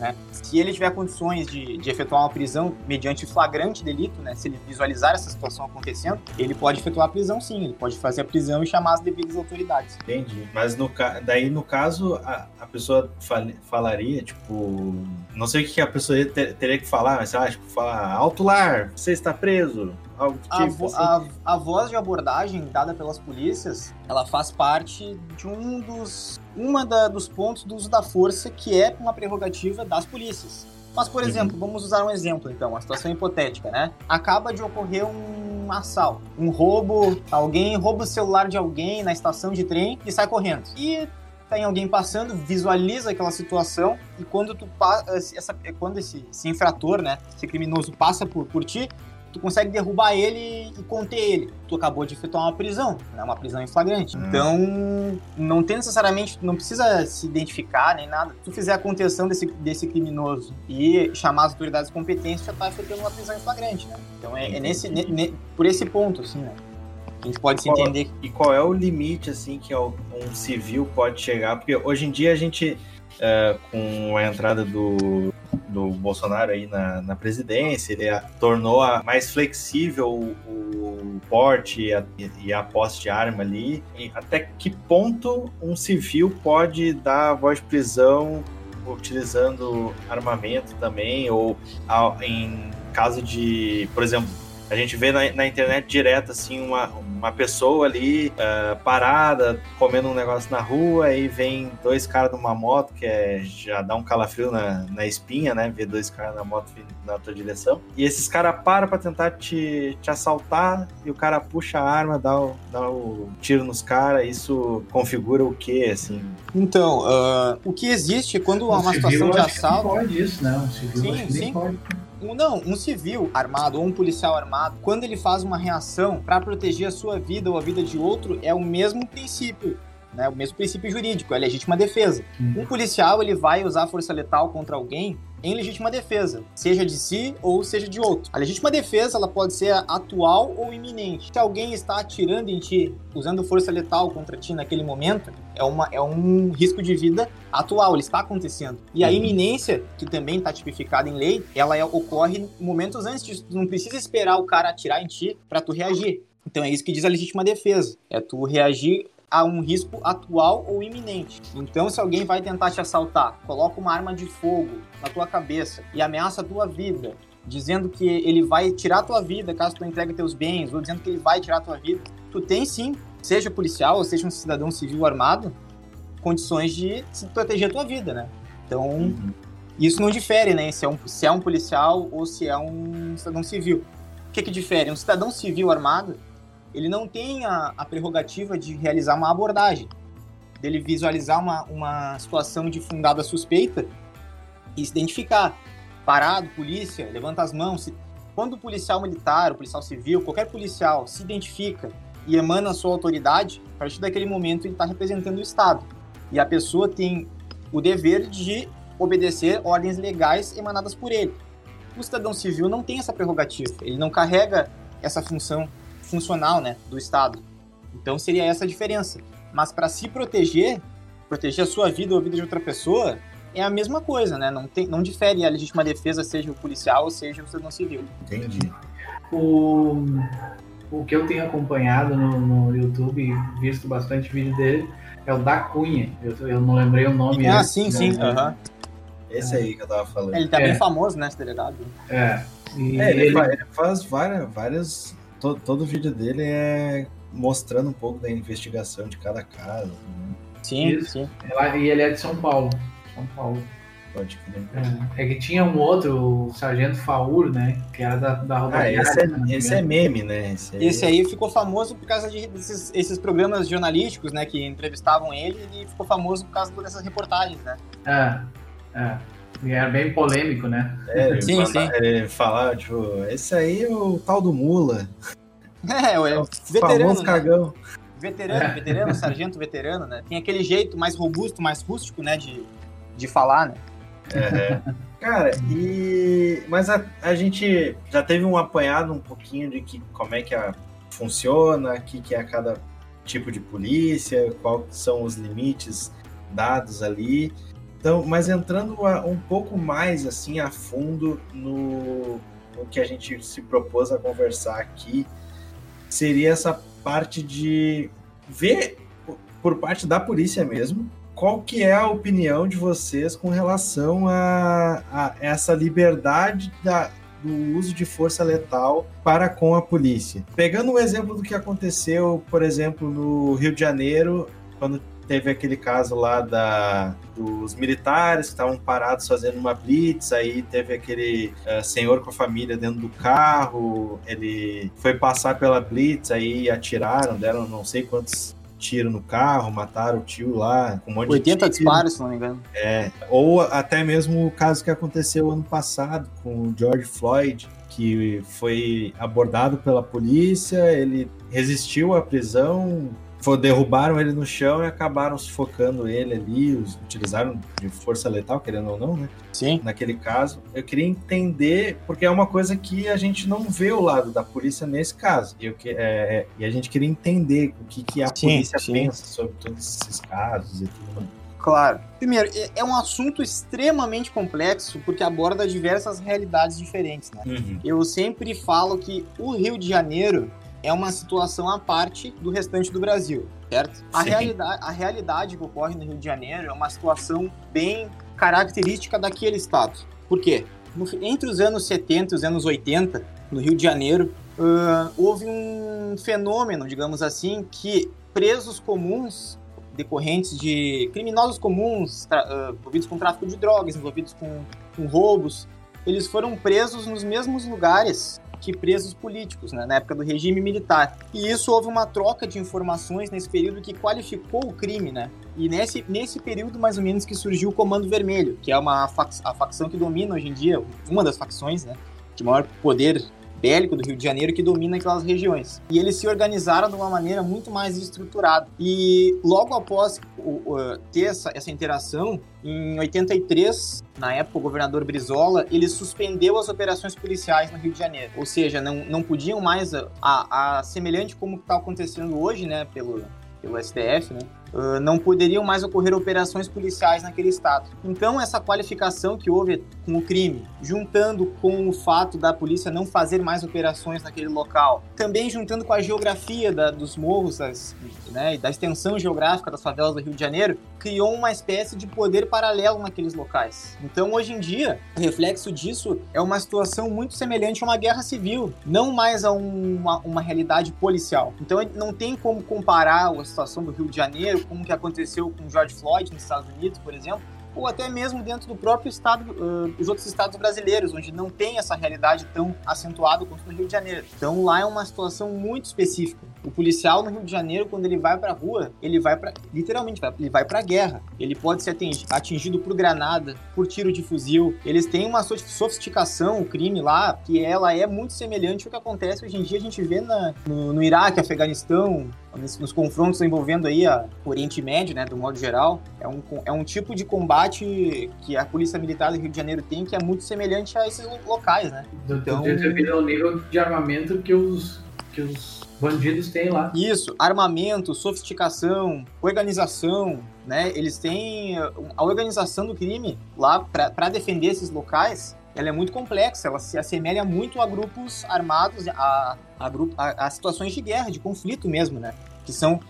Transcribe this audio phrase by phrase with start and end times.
[0.00, 0.16] Né?
[0.32, 4.34] Se ele tiver condições de, de, efetuar uma prisão mediante flagrante delito, né?
[4.34, 8.22] se ele visualizar essa situação acontecendo, ele pode efetuar a prisão sim, ele pode fazer
[8.22, 9.96] a prisão e chamar as devidas autoridades.
[10.02, 10.48] Entendi.
[10.54, 10.90] Mas no,
[11.22, 14.94] daí, no caso, a, a pessoa fal, falaria, tipo,
[15.34, 18.12] não sei o que a pessoa ter, teria que falar, mas sei lá, tipo, falar,
[18.12, 20.84] alto lar, você está preso, algo do tipo.
[20.94, 21.30] A, assim.
[21.44, 26.84] a, a, voz de abordagem dada pelas polícias, ela faz parte de um dos, uma
[26.84, 30.66] da, dos pontos do uso da força que é uma prerrogativa das polícias.
[30.94, 31.28] Mas, por uhum.
[31.28, 31.60] exemplo, uhum.
[31.60, 33.92] vamos usar um exemplo, então, uma situação hipotética, né?
[34.08, 39.52] Acaba de ocorrer um assalto, um roubo, alguém rouba o celular de alguém na estação
[39.52, 40.64] de trem e sai correndo.
[40.76, 41.08] E
[41.48, 44.68] tem alguém passando, visualiza aquela situação e quando tu
[45.08, 48.88] essa, quando esse, esse infrator, né, esse criminoso passa por, por ti,
[49.32, 51.52] tu consegue derrubar ele e conter ele.
[51.68, 53.22] Tu acabou de efetuar uma prisão, né?
[53.22, 54.16] uma prisão em flagrante.
[54.16, 54.22] Hum.
[54.26, 58.32] Então, não tem necessariamente, não precisa se identificar nem nada.
[58.32, 62.68] Se tu fizer a contenção desse, desse criminoso e chamar as autoridades competentes, já tá
[62.68, 63.96] efetuando uma prisão em flagrante, né?
[64.18, 66.54] Então, é, é nesse, ne, ne, por esse ponto, assim, né?
[67.22, 68.10] A gente pode se entender.
[68.22, 69.92] E qual é o limite, assim, que um
[70.32, 71.56] civil pode chegar?
[71.56, 72.78] Porque hoje em dia a gente,
[73.20, 75.32] uh, com a entrada do
[75.70, 81.82] do Bolsonaro aí na, na presidência, ele a, tornou a, mais flexível o, o porte
[81.82, 82.04] e a,
[82.42, 83.82] e a posse de arma ali.
[83.96, 88.42] E até que ponto um civil pode dar voz de prisão
[88.86, 91.56] utilizando armamento também, ou
[92.22, 94.28] em caso de, por exemplo,
[94.68, 100.08] a gente vê na, na internet direto, assim, uma, uma pessoa ali uh, parada, comendo
[100.08, 104.02] um negócio na rua, aí vem dois caras numa moto, que é, já dá um
[104.02, 105.68] calafrio na, na espinha, né?
[105.74, 107.80] Ver dois caras na moto vindo na tua direção.
[107.96, 112.18] E esses caras param pra tentar te, te assaltar, e o cara puxa a arma,
[112.18, 114.26] dá o, dá o tiro nos caras.
[114.26, 116.22] Isso configura o que, assim?
[116.54, 119.88] Então, uh, o que existe quando há uma situação de assalto.
[119.88, 120.56] pode isso, né?
[120.56, 121.52] O civil sim, sim.
[121.52, 121.78] pode
[122.22, 126.40] um, não, um civil armado ou um policial armado, quando ele faz uma reação para
[126.40, 129.78] proteger a sua vida ou a vida de outro, é o mesmo princípio.
[130.12, 132.24] Né, o mesmo princípio jurídico, é legítima defesa.
[132.40, 132.54] Hum.
[132.58, 137.34] Um policial ele vai usar força letal contra alguém em legítima defesa, seja de si
[137.42, 138.30] ou seja de outro.
[138.32, 141.30] A legítima defesa ela pode ser atual ou iminente.
[141.32, 145.88] Se alguém está atirando em ti, usando força letal contra ti naquele momento, é, uma,
[145.92, 148.78] é um risco de vida atual, ele está acontecendo.
[148.94, 149.14] E a uhum.
[149.14, 153.44] iminência, que também está tipificada em lei, ela é, ocorre momentos antes disso.
[153.48, 156.22] Tu não precisa esperar o cara atirar em ti para tu reagir.
[156.46, 157.96] Então é isso que diz a legítima defesa.
[158.08, 161.40] É tu reagir a um risco atual ou iminente.
[161.54, 165.84] Então, se alguém vai tentar te assaltar, coloca uma arma de fogo na tua cabeça
[165.94, 167.14] e ameaça a tua vida,
[167.46, 171.00] dizendo que ele vai tirar a tua vida caso tu entregue teus bens, ou dizendo
[171.00, 172.00] que ele vai tirar a tua vida,
[172.32, 175.54] tu tem sim, seja policial ou seja um cidadão civil armado,
[176.20, 178.28] condições de se proteger a tua vida, né?
[178.66, 179.32] Então, uhum.
[179.78, 180.70] isso não difere, né?
[180.72, 183.84] Se é, um, se é um policial ou se é um cidadão civil.
[184.28, 184.90] O que que difere?
[184.90, 186.16] Um cidadão civil armado,
[186.74, 189.88] ele não tem a, a prerrogativa de realizar uma abordagem,
[190.60, 193.86] dele visualizar uma, uma situação de fundada suspeita
[194.76, 195.56] e se identificar.
[196.04, 197.84] Parado, polícia, levanta as mãos.
[197.84, 197.94] Se,
[198.34, 201.90] quando o policial militar, o policial civil, qualquer policial se identifica
[202.26, 205.84] e emana a sua autoridade, a partir daquele momento ele está representando o Estado.
[206.30, 207.26] E a pessoa tem
[207.72, 211.34] o dever de obedecer ordens legais emanadas por ele.
[211.96, 214.70] O cidadão civil não tem essa prerrogativa, ele não carrega
[215.02, 215.68] essa função
[216.10, 217.42] funcional né, do Estado.
[217.94, 219.20] Então seria essa a diferença.
[219.52, 220.80] Mas para se proteger,
[221.28, 223.18] proteger a sua vida ou a vida de outra pessoa,
[223.54, 224.50] é a mesma coisa, né?
[224.50, 228.04] Não, tem, não difere a legítima defesa, seja o policial ou seja o cidadão civil.
[228.22, 228.70] Entendi.
[229.32, 230.04] O,
[230.90, 234.88] o que eu tenho acompanhado no, no YouTube, visto bastante vídeo dele,
[235.26, 236.12] é o da Cunha.
[236.22, 237.46] Eu, eu não lembrei o nome.
[237.46, 237.90] Ah, sim, né?
[237.90, 238.20] sim.
[238.20, 238.54] aham.
[239.30, 240.34] Esse aí que eu tava falando.
[240.34, 240.66] Ele tá É.
[240.68, 241.76] bem famoso, né, esse delegado?
[242.08, 242.42] É.
[242.76, 244.48] E É, ele, ele- fa- ele faz várias.
[244.52, 249.92] várias to- todo o vídeo dele é mostrando um pouco da investigação de cada caso.
[249.92, 250.34] Né?
[250.62, 251.12] Sim, Isso.
[251.12, 251.28] sim.
[251.48, 252.70] ela- e ele é de São Paulo.
[253.14, 253.62] São Paulo.
[254.12, 254.64] Pode crer.
[255.16, 257.80] É, é que tinha um outro, o Sargento Faur, né?
[257.92, 259.00] Que era da, da Ah, rodoviária.
[259.02, 260.52] esse se não me é, esse é meme, né?
[260.52, 265.32] Esse, Esse aí ficou famoso por causa de, desses esses programas jornalísticos, né, que entrevistavam
[265.32, 267.76] ele, e ficou famoso por causa dessas reportagens, né?
[268.04, 268.40] É,
[268.98, 269.18] é.
[269.62, 270.98] E era bem polêmico, né?
[271.08, 271.90] É, Sim, sim.
[271.94, 275.08] Ele falar, tipo, esse aí é o tal do Mula.
[275.88, 277.26] É, o É o veterano, famoso né?
[277.26, 277.74] cagão.
[278.18, 280.22] Veterano, veterano, sargento veterano, né?
[280.28, 282.62] Tem aquele jeito mais robusto, mais rústico, né, de,
[283.16, 283.74] de falar, né?
[284.34, 284.80] É.
[285.18, 286.62] Cara, e.
[286.68, 290.54] Mas a, a gente já teve um apanhado um pouquinho de que, como é que
[290.54, 290.74] a,
[291.10, 292.76] funciona, o que, que é cada
[293.24, 296.12] tipo de polícia, quais são os limites
[296.52, 297.52] dados ali.
[298.00, 302.40] Então, mas entrando um pouco mais assim a fundo no,
[302.74, 305.26] no que a gente se propôs a conversar aqui,
[306.08, 308.08] seria essa parte de
[308.48, 308.96] ver
[309.62, 315.02] por parte da polícia mesmo qual que é a opinião de vocês com relação a,
[315.12, 317.10] a essa liberdade da,
[317.42, 320.44] do uso de força letal para com a polícia.
[320.54, 325.76] Pegando um exemplo do que aconteceu, por exemplo, no Rio de Janeiro, quando teve aquele
[325.76, 331.84] caso lá da, dos militares que estavam parados fazendo uma blitz, aí teve aquele eh,
[331.84, 337.68] senhor com a família dentro do carro, ele foi passar pela blitz, aí atiraram, deram
[337.68, 341.58] não sei quantos tiros no carro, mataram o tio lá, com um monte 80 de
[341.58, 341.70] tiro.
[341.70, 342.60] disparos, se não me engano.
[342.74, 348.42] É, ou até mesmo o caso que aconteceu ano passado com o George Floyd, que
[348.44, 353.10] foi abordado pela polícia, ele resistiu à prisão,
[353.40, 358.60] foi, derrubaram ele no chão e acabaram sufocando ele ali, os, utilizaram de força letal,
[358.60, 359.28] querendo ou não, né?
[359.52, 359.80] Sim.
[359.82, 364.00] Naquele caso, eu queria entender, porque é uma coisa que a gente não vê o
[364.00, 365.56] lado da polícia nesse caso.
[365.60, 368.78] E, eu que- é, e a gente queria entender o que, que a Sim, polícia
[368.78, 368.92] sim.
[368.92, 371.40] pensa sobre todos esses casos e tudo mais.
[371.58, 372.00] Claro.
[372.18, 377.42] Primeiro, é- é um assunto extremamente complexo porque aborda diversas realidades diferentes, né?
[377.44, 377.78] Uhum.
[377.84, 380.50] Eu sempre falo que o Rio de Janeiro
[380.82, 384.04] é uma situação à parte do restante do Brasil, certo?
[384.12, 384.30] A, Sim.
[384.30, 389.56] realidade, a realidade que ocorre no Rio de Janeiro é uma situação bem característica daquele
[389.56, 389.98] estado.
[390.28, 390.64] Por quê?
[390.96, 395.46] No entre os anos 70 e os anos 80, no Rio de Janeiro, ah, houve
[395.46, 399.58] um fenômeno, digamos assim, que presos comuns
[399.94, 404.64] decorrentes de criminosos comuns ah, envolvidos com tráfico de drogas, envolvidos com,
[404.96, 405.68] com roubos,
[406.06, 411.18] eles foram presos nos mesmos lugares que presos políticos, né, na época do regime militar.
[411.32, 415.30] E isso houve uma troca de informações nesse período que qualificou o crime, né?
[415.56, 419.08] E nesse, nesse período, mais ou menos, que surgiu o Comando Vermelho, que é uma
[419.08, 421.94] fac a facção que domina hoje em dia, uma das facções, né,
[422.36, 423.24] de maior poder
[423.60, 425.80] bélico do Rio de Janeiro que domina aquelas regiões.
[425.90, 428.66] E eles se organizaram de uma maneira muito mais estruturada.
[428.78, 430.20] E logo após
[431.12, 437.14] ter essa, essa interação, em 83, na época o governador Brizola, ele suspendeu as operações
[437.14, 438.32] policiais no Rio de Janeiro.
[438.36, 443.22] Ou seja, não, não podiam mais, a, a- semelhante como está acontecendo hoje, né, pelo,
[443.60, 444.40] pelo STF, né,
[444.72, 447.90] Uh, não poderiam mais ocorrer operações policiais naquele estado.
[448.04, 453.04] Então, essa qualificação que houve com o crime, juntando com o fato da polícia não
[453.04, 457.96] fazer mais operações naquele local, também juntando com a geografia da- dos morros das,
[458.30, 462.46] né, da extensão geográfica das favelas do Rio de Janeiro, criou uma espécie de poder
[462.48, 463.96] paralelo naqueles locais.
[464.04, 468.22] Então, hoje em dia, o reflexo disso é uma situação muito semelhante a uma guerra
[468.22, 471.52] civil, não mais a um- uma, uma realidade policial.
[471.60, 475.50] Então, não tem como comparar a situação do Rio de Janeiro com o que aconteceu
[475.50, 477.40] com George Floyd nos Estados Unidos, por exemplo,
[477.72, 481.78] ou até mesmo dentro do próprio estado, uh, os outros estados brasileiros, onde não tem
[481.78, 484.24] essa realidade tão acentuada quanto no Rio de Janeiro.
[484.36, 486.40] Então lá é uma situação muito específica.
[486.64, 490.20] O policial no Rio de Janeiro, quando ele vai pra rua, ele vai para literalmente,
[490.40, 491.22] ele vai pra guerra.
[491.38, 494.76] Ele pode ser atingi- atingido por granada, por tiro de fuzil.
[494.84, 498.96] Eles têm uma so- sofisticação, o crime lá, que ela é muito semelhante ao que
[498.96, 499.78] acontece hoje em dia.
[499.78, 505.14] A gente vê na, no, no Iraque, Afeganistão, nos, confrontos envolvendo aí a Oriente Médio,
[505.14, 506.02] né, do modo geral.
[506.20, 509.82] É um, é um tipo de combate que a Polícia Militar do Rio de Janeiro
[509.82, 512.04] tem que é muito semelhante a esses lo- locais, né?
[512.26, 512.76] Do, Então- então...
[512.76, 515.00] Devido ao nível de armamento que os,
[515.32, 516.90] que os bandidos têm lá.
[516.94, 520.90] Isso, armamento, sofisticação, organização, né?
[520.94, 525.56] Eles têm a organização do crime lá para defender esses locais.
[525.80, 530.46] Ela é muito complexa, ela se assemelha muito a grupos armados, a, a, grupo, a,
[530.46, 532.34] a situações de guerra, de conflito mesmo, né?
[532.66, 533.00] Que são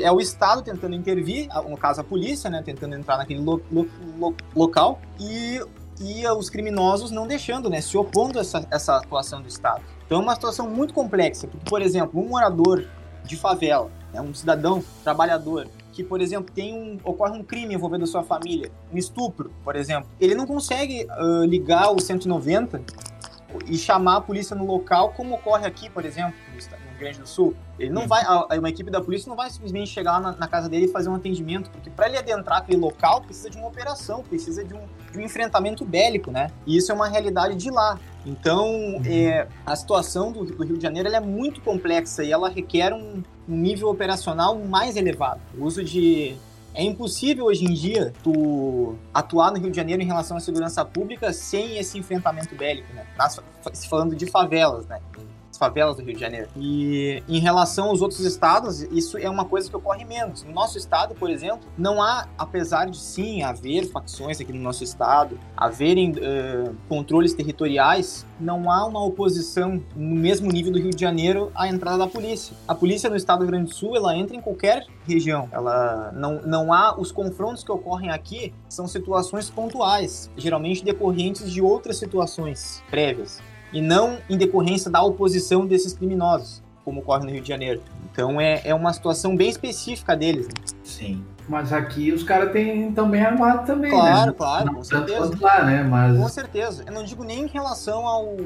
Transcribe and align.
é 0.00 0.12
o 0.12 0.20
Estado 0.20 0.62
tentando 0.62 0.94
intervir, 0.94 1.48
no 1.68 1.76
caso 1.76 2.02
a 2.02 2.04
polícia, 2.04 2.48
né, 2.50 2.62
tentando 2.62 2.94
entrar 2.94 3.16
naquele 3.16 3.40
lo, 3.40 3.62
lo, 3.72 3.88
lo, 4.18 4.36
local 4.54 5.00
e, 5.18 5.58
e 5.98 6.28
os 6.28 6.50
criminosos 6.50 7.10
não 7.10 7.26
deixando, 7.26 7.70
né, 7.70 7.80
se 7.80 7.96
opondo 7.96 8.38
a 8.38 8.42
essa, 8.42 8.64
essa 8.70 8.96
atuação 8.98 9.40
do 9.40 9.48
Estado. 9.48 9.80
Então 10.04 10.20
é 10.20 10.22
uma 10.22 10.34
situação 10.34 10.68
muito 10.68 10.92
complexa, 10.92 11.48
porque, 11.48 11.68
por 11.68 11.80
exemplo, 11.80 12.20
um 12.20 12.28
morador 12.28 12.86
de 13.24 13.36
favela, 13.38 13.90
né, 14.12 14.20
um 14.20 14.34
cidadão 14.34 14.84
trabalhador, 15.02 15.66
que, 15.92 16.04
por 16.04 16.20
exemplo, 16.20 16.52
tem 16.54 16.74
um, 16.74 16.98
ocorre 17.04 17.38
um 17.38 17.42
crime 17.42 17.74
envolvendo 17.74 18.06
sua 18.06 18.22
família, 18.22 18.70
um 18.92 18.96
estupro, 18.96 19.50
por 19.64 19.76
exemplo, 19.76 20.08
ele 20.20 20.34
não 20.34 20.46
consegue 20.46 21.06
uh, 21.06 21.44
ligar 21.44 21.90
o 21.92 22.00
190 22.00 22.82
e 23.66 23.76
chamar 23.76 24.16
a 24.16 24.20
polícia 24.20 24.54
no 24.54 24.66
local, 24.66 25.10
como 25.16 25.34
ocorre 25.34 25.66
aqui, 25.66 25.88
por 25.90 26.04
exemplo, 26.04 26.34
no 26.54 26.90
Rio 26.90 26.98
Grande 26.98 27.20
do 27.20 27.28
Sul. 27.28 27.54
Ele 27.78 27.90
não 27.90 28.06
vai, 28.06 28.22
a, 28.24 28.46
uma 28.58 28.68
equipe 28.68 28.90
da 28.90 29.00
polícia 29.00 29.28
não 29.28 29.36
vai 29.36 29.50
simplesmente 29.50 29.90
chegar 29.90 30.12
lá 30.12 30.20
na, 30.20 30.32
na 30.32 30.48
casa 30.48 30.68
dele 30.68 30.86
e 30.86 30.88
fazer 30.88 31.08
um 31.08 31.14
atendimento, 31.14 31.70
porque 31.70 31.88
para 31.90 32.08
ele 32.08 32.18
adentrar 32.18 32.58
aquele 32.58 32.78
local 32.78 33.22
precisa 33.22 33.48
de 33.48 33.56
uma 33.56 33.68
operação, 33.68 34.22
precisa 34.22 34.64
de 34.64 34.74
um, 34.74 34.80
de 35.10 35.18
um 35.18 35.22
enfrentamento 35.22 35.84
bélico, 35.84 36.30
né? 36.30 36.50
E 36.66 36.76
isso 36.76 36.92
é 36.92 36.94
uma 36.94 37.08
realidade 37.08 37.56
de 37.56 37.70
lá. 37.70 37.98
Então, 38.24 38.66
uhum. 38.66 39.02
é, 39.06 39.48
a 39.64 39.74
situação 39.74 40.30
do, 40.30 40.44
do, 40.44 40.62
Rio 40.62 40.76
de 40.76 40.82
Janeiro 40.82 41.08
é 41.08 41.20
muito 41.20 41.60
complexa 41.62 42.22
e 42.22 42.30
ela 42.30 42.50
requer 42.50 42.92
um, 42.92 43.22
um 43.48 43.56
nível 43.56 43.88
operacional 43.88 44.58
mais 44.58 44.96
elevado. 44.96 45.40
O 45.58 45.64
uso 45.64 45.82
de 45.82 46.36
é 46.74 46.82
impossível 46.82 47.46
hoje 47.46 47.64
em 47.64 47.72
dia 47.72 48.12
tu 48.22 48.96
atuar 49.12 49.50
no 49.50 49.58
Rio 49.58 49.70
de 49.70 49.76
Janeiro 49.76 50.02
em 50.02 50.06
relação 50.06 50.36
à 50.36 50.40
segurança 50.40 50.84
pública 50.84 51.32
sem 51.32 51.78
esse 51.78 51.98
enfrentamento 51.98 52.54
bélico, 52.54 52.92
né? 52.92 53.06
Nas, 53.16 53.40
falando 53.88 54.14
de 54.14 54.26
favelas, 54.26 54.86
né? 54.86 55.00
Favelas 55.60 55.96
do 55.96 56.02
Rio 56.02 56.14
de 56.14 56.20
Janeiro. 56.20 56.48
E 56.56 57.22
em 57.28 57.38
relação 57.38 57.90
aos 57.90 58.00
outros 58.00 58.20
estados, 58.20 58.80
isso 58.80 59.18
é 59.18 59.28
uma 59.28 59.44
coisa 59.44 59.68
que 59.68 59.76
ocorre 59.76 60.06
menos. 60.06 60.42
No 60.42 60.52
nosso 60.52 60.78
estado, 60.78 61.14
por 61.14 61.28
exemplo, 61.28 61.68
não 61.76 62.02
há, 62.02 62.26
apesar 62.38 62.86
de 62.86 62.96
sim 62.96 63.42
haver 63.42 63.84
facções 63.90 64.40
aqui 64.40 64.54
no 64.54 64.60
nosso 64.60 64.82
estado, 64.82 65.38
haverem 65.54 66.12
uh, 66.12 66.74
controles 66.88 67.34
territoriais, 67.34 68.26
não 68.40 68.72
há 68.72 68.86
uma 68.86 69.04
oposição 69.04 69.82
no 69.94 70.16
mesmo 70.16 70.50
nível 70.50 70.72
do 70.72 70.78
Rio 70.78 70.92
de 70.92 71.00
Janeiro 71.00 71.52
à 71.54 71.68
entrada 71.68 71.98
da 71.98 72.06
polícia. 72.06 72.56
A 72.66 72.74
polícia 72.74 73.10
no 73.10 73.16
estado 73.16 73.40
do 73.40 73.42
Rio 73.42 73.50
Grande 73.50 73.66
do 73.66 73.74
Sul, 73.74 73.94
ela 73.94 74.16
entra 74.16 74.34
em 74.34 74.40
qualquer 74.40 74.86
região. 75.06 75.46
Ela 75.52 76.10
não, 76.12 76.40
não 76.40 76.72
há 76.72 76.98
os 76.98 77.12
confrontos 77.12 77.62
que 77.62 77.70
ocorrem 77.70 78.08
aqui 78.10 78.54
são 78.66 78.88
situações 78.88 79.50
pontuais, 79.50 80.30
geralmente 80.38 80.82
decorrentes 80.82 81.52
de 81.52 81.60
outras 81.60 81.98
situações 81.98 82.82
prévias 82.90 83.42
e 83.72 83.80
não 83.80 84.18
em 84.28 84.36
decorrência 84.36 84.90
da 84.90 85.02
oposição 85.02 85.66
desses 85.66 85.92
criminosos, 85.92 86.62
como 86.84 87.00
ocorre 87.00 87.24
no 87.24 87.30
Rio 87.30 87.42
de 87.42 87.48
Janeiro. 87.48 87.80
Então 88.12 88.40
é, 88.40 88.62
é 88.64 88.74
uma 88.74 88.92
situação 88.92 89.36
bem 89.36 89.48
específica 89.48 90.16
deles. 90.16 90.46
Né? 90.48 90.54
Sim. 90.84 91.24
Mas 91.48 91.72
aqui 91.72 92.12
os 92.12 92.22
caras 92.22 92.52
têm 92.52 92.92
também 92.92 93.22
armado 93.22 93.66
também, 93.66 93.90
claro, 93.90 94.30
né? 94.30 94.36
Claro, 94.36 94.74
com 94.74 94.84
certeza. 94.84 95.32
Lá, 95.40 95.64
né? 95.64 95.82
Mas... 95.82 96.16
Com 96.16 96.28
certeza. 96.28 96.84
Eu 96.86 96.92
não 96.92 97.02
digo 97.02 97.24
nem 97.24 97.44
em 97.44 97.46
relação 97.46 98.06
ao 98.06 98.36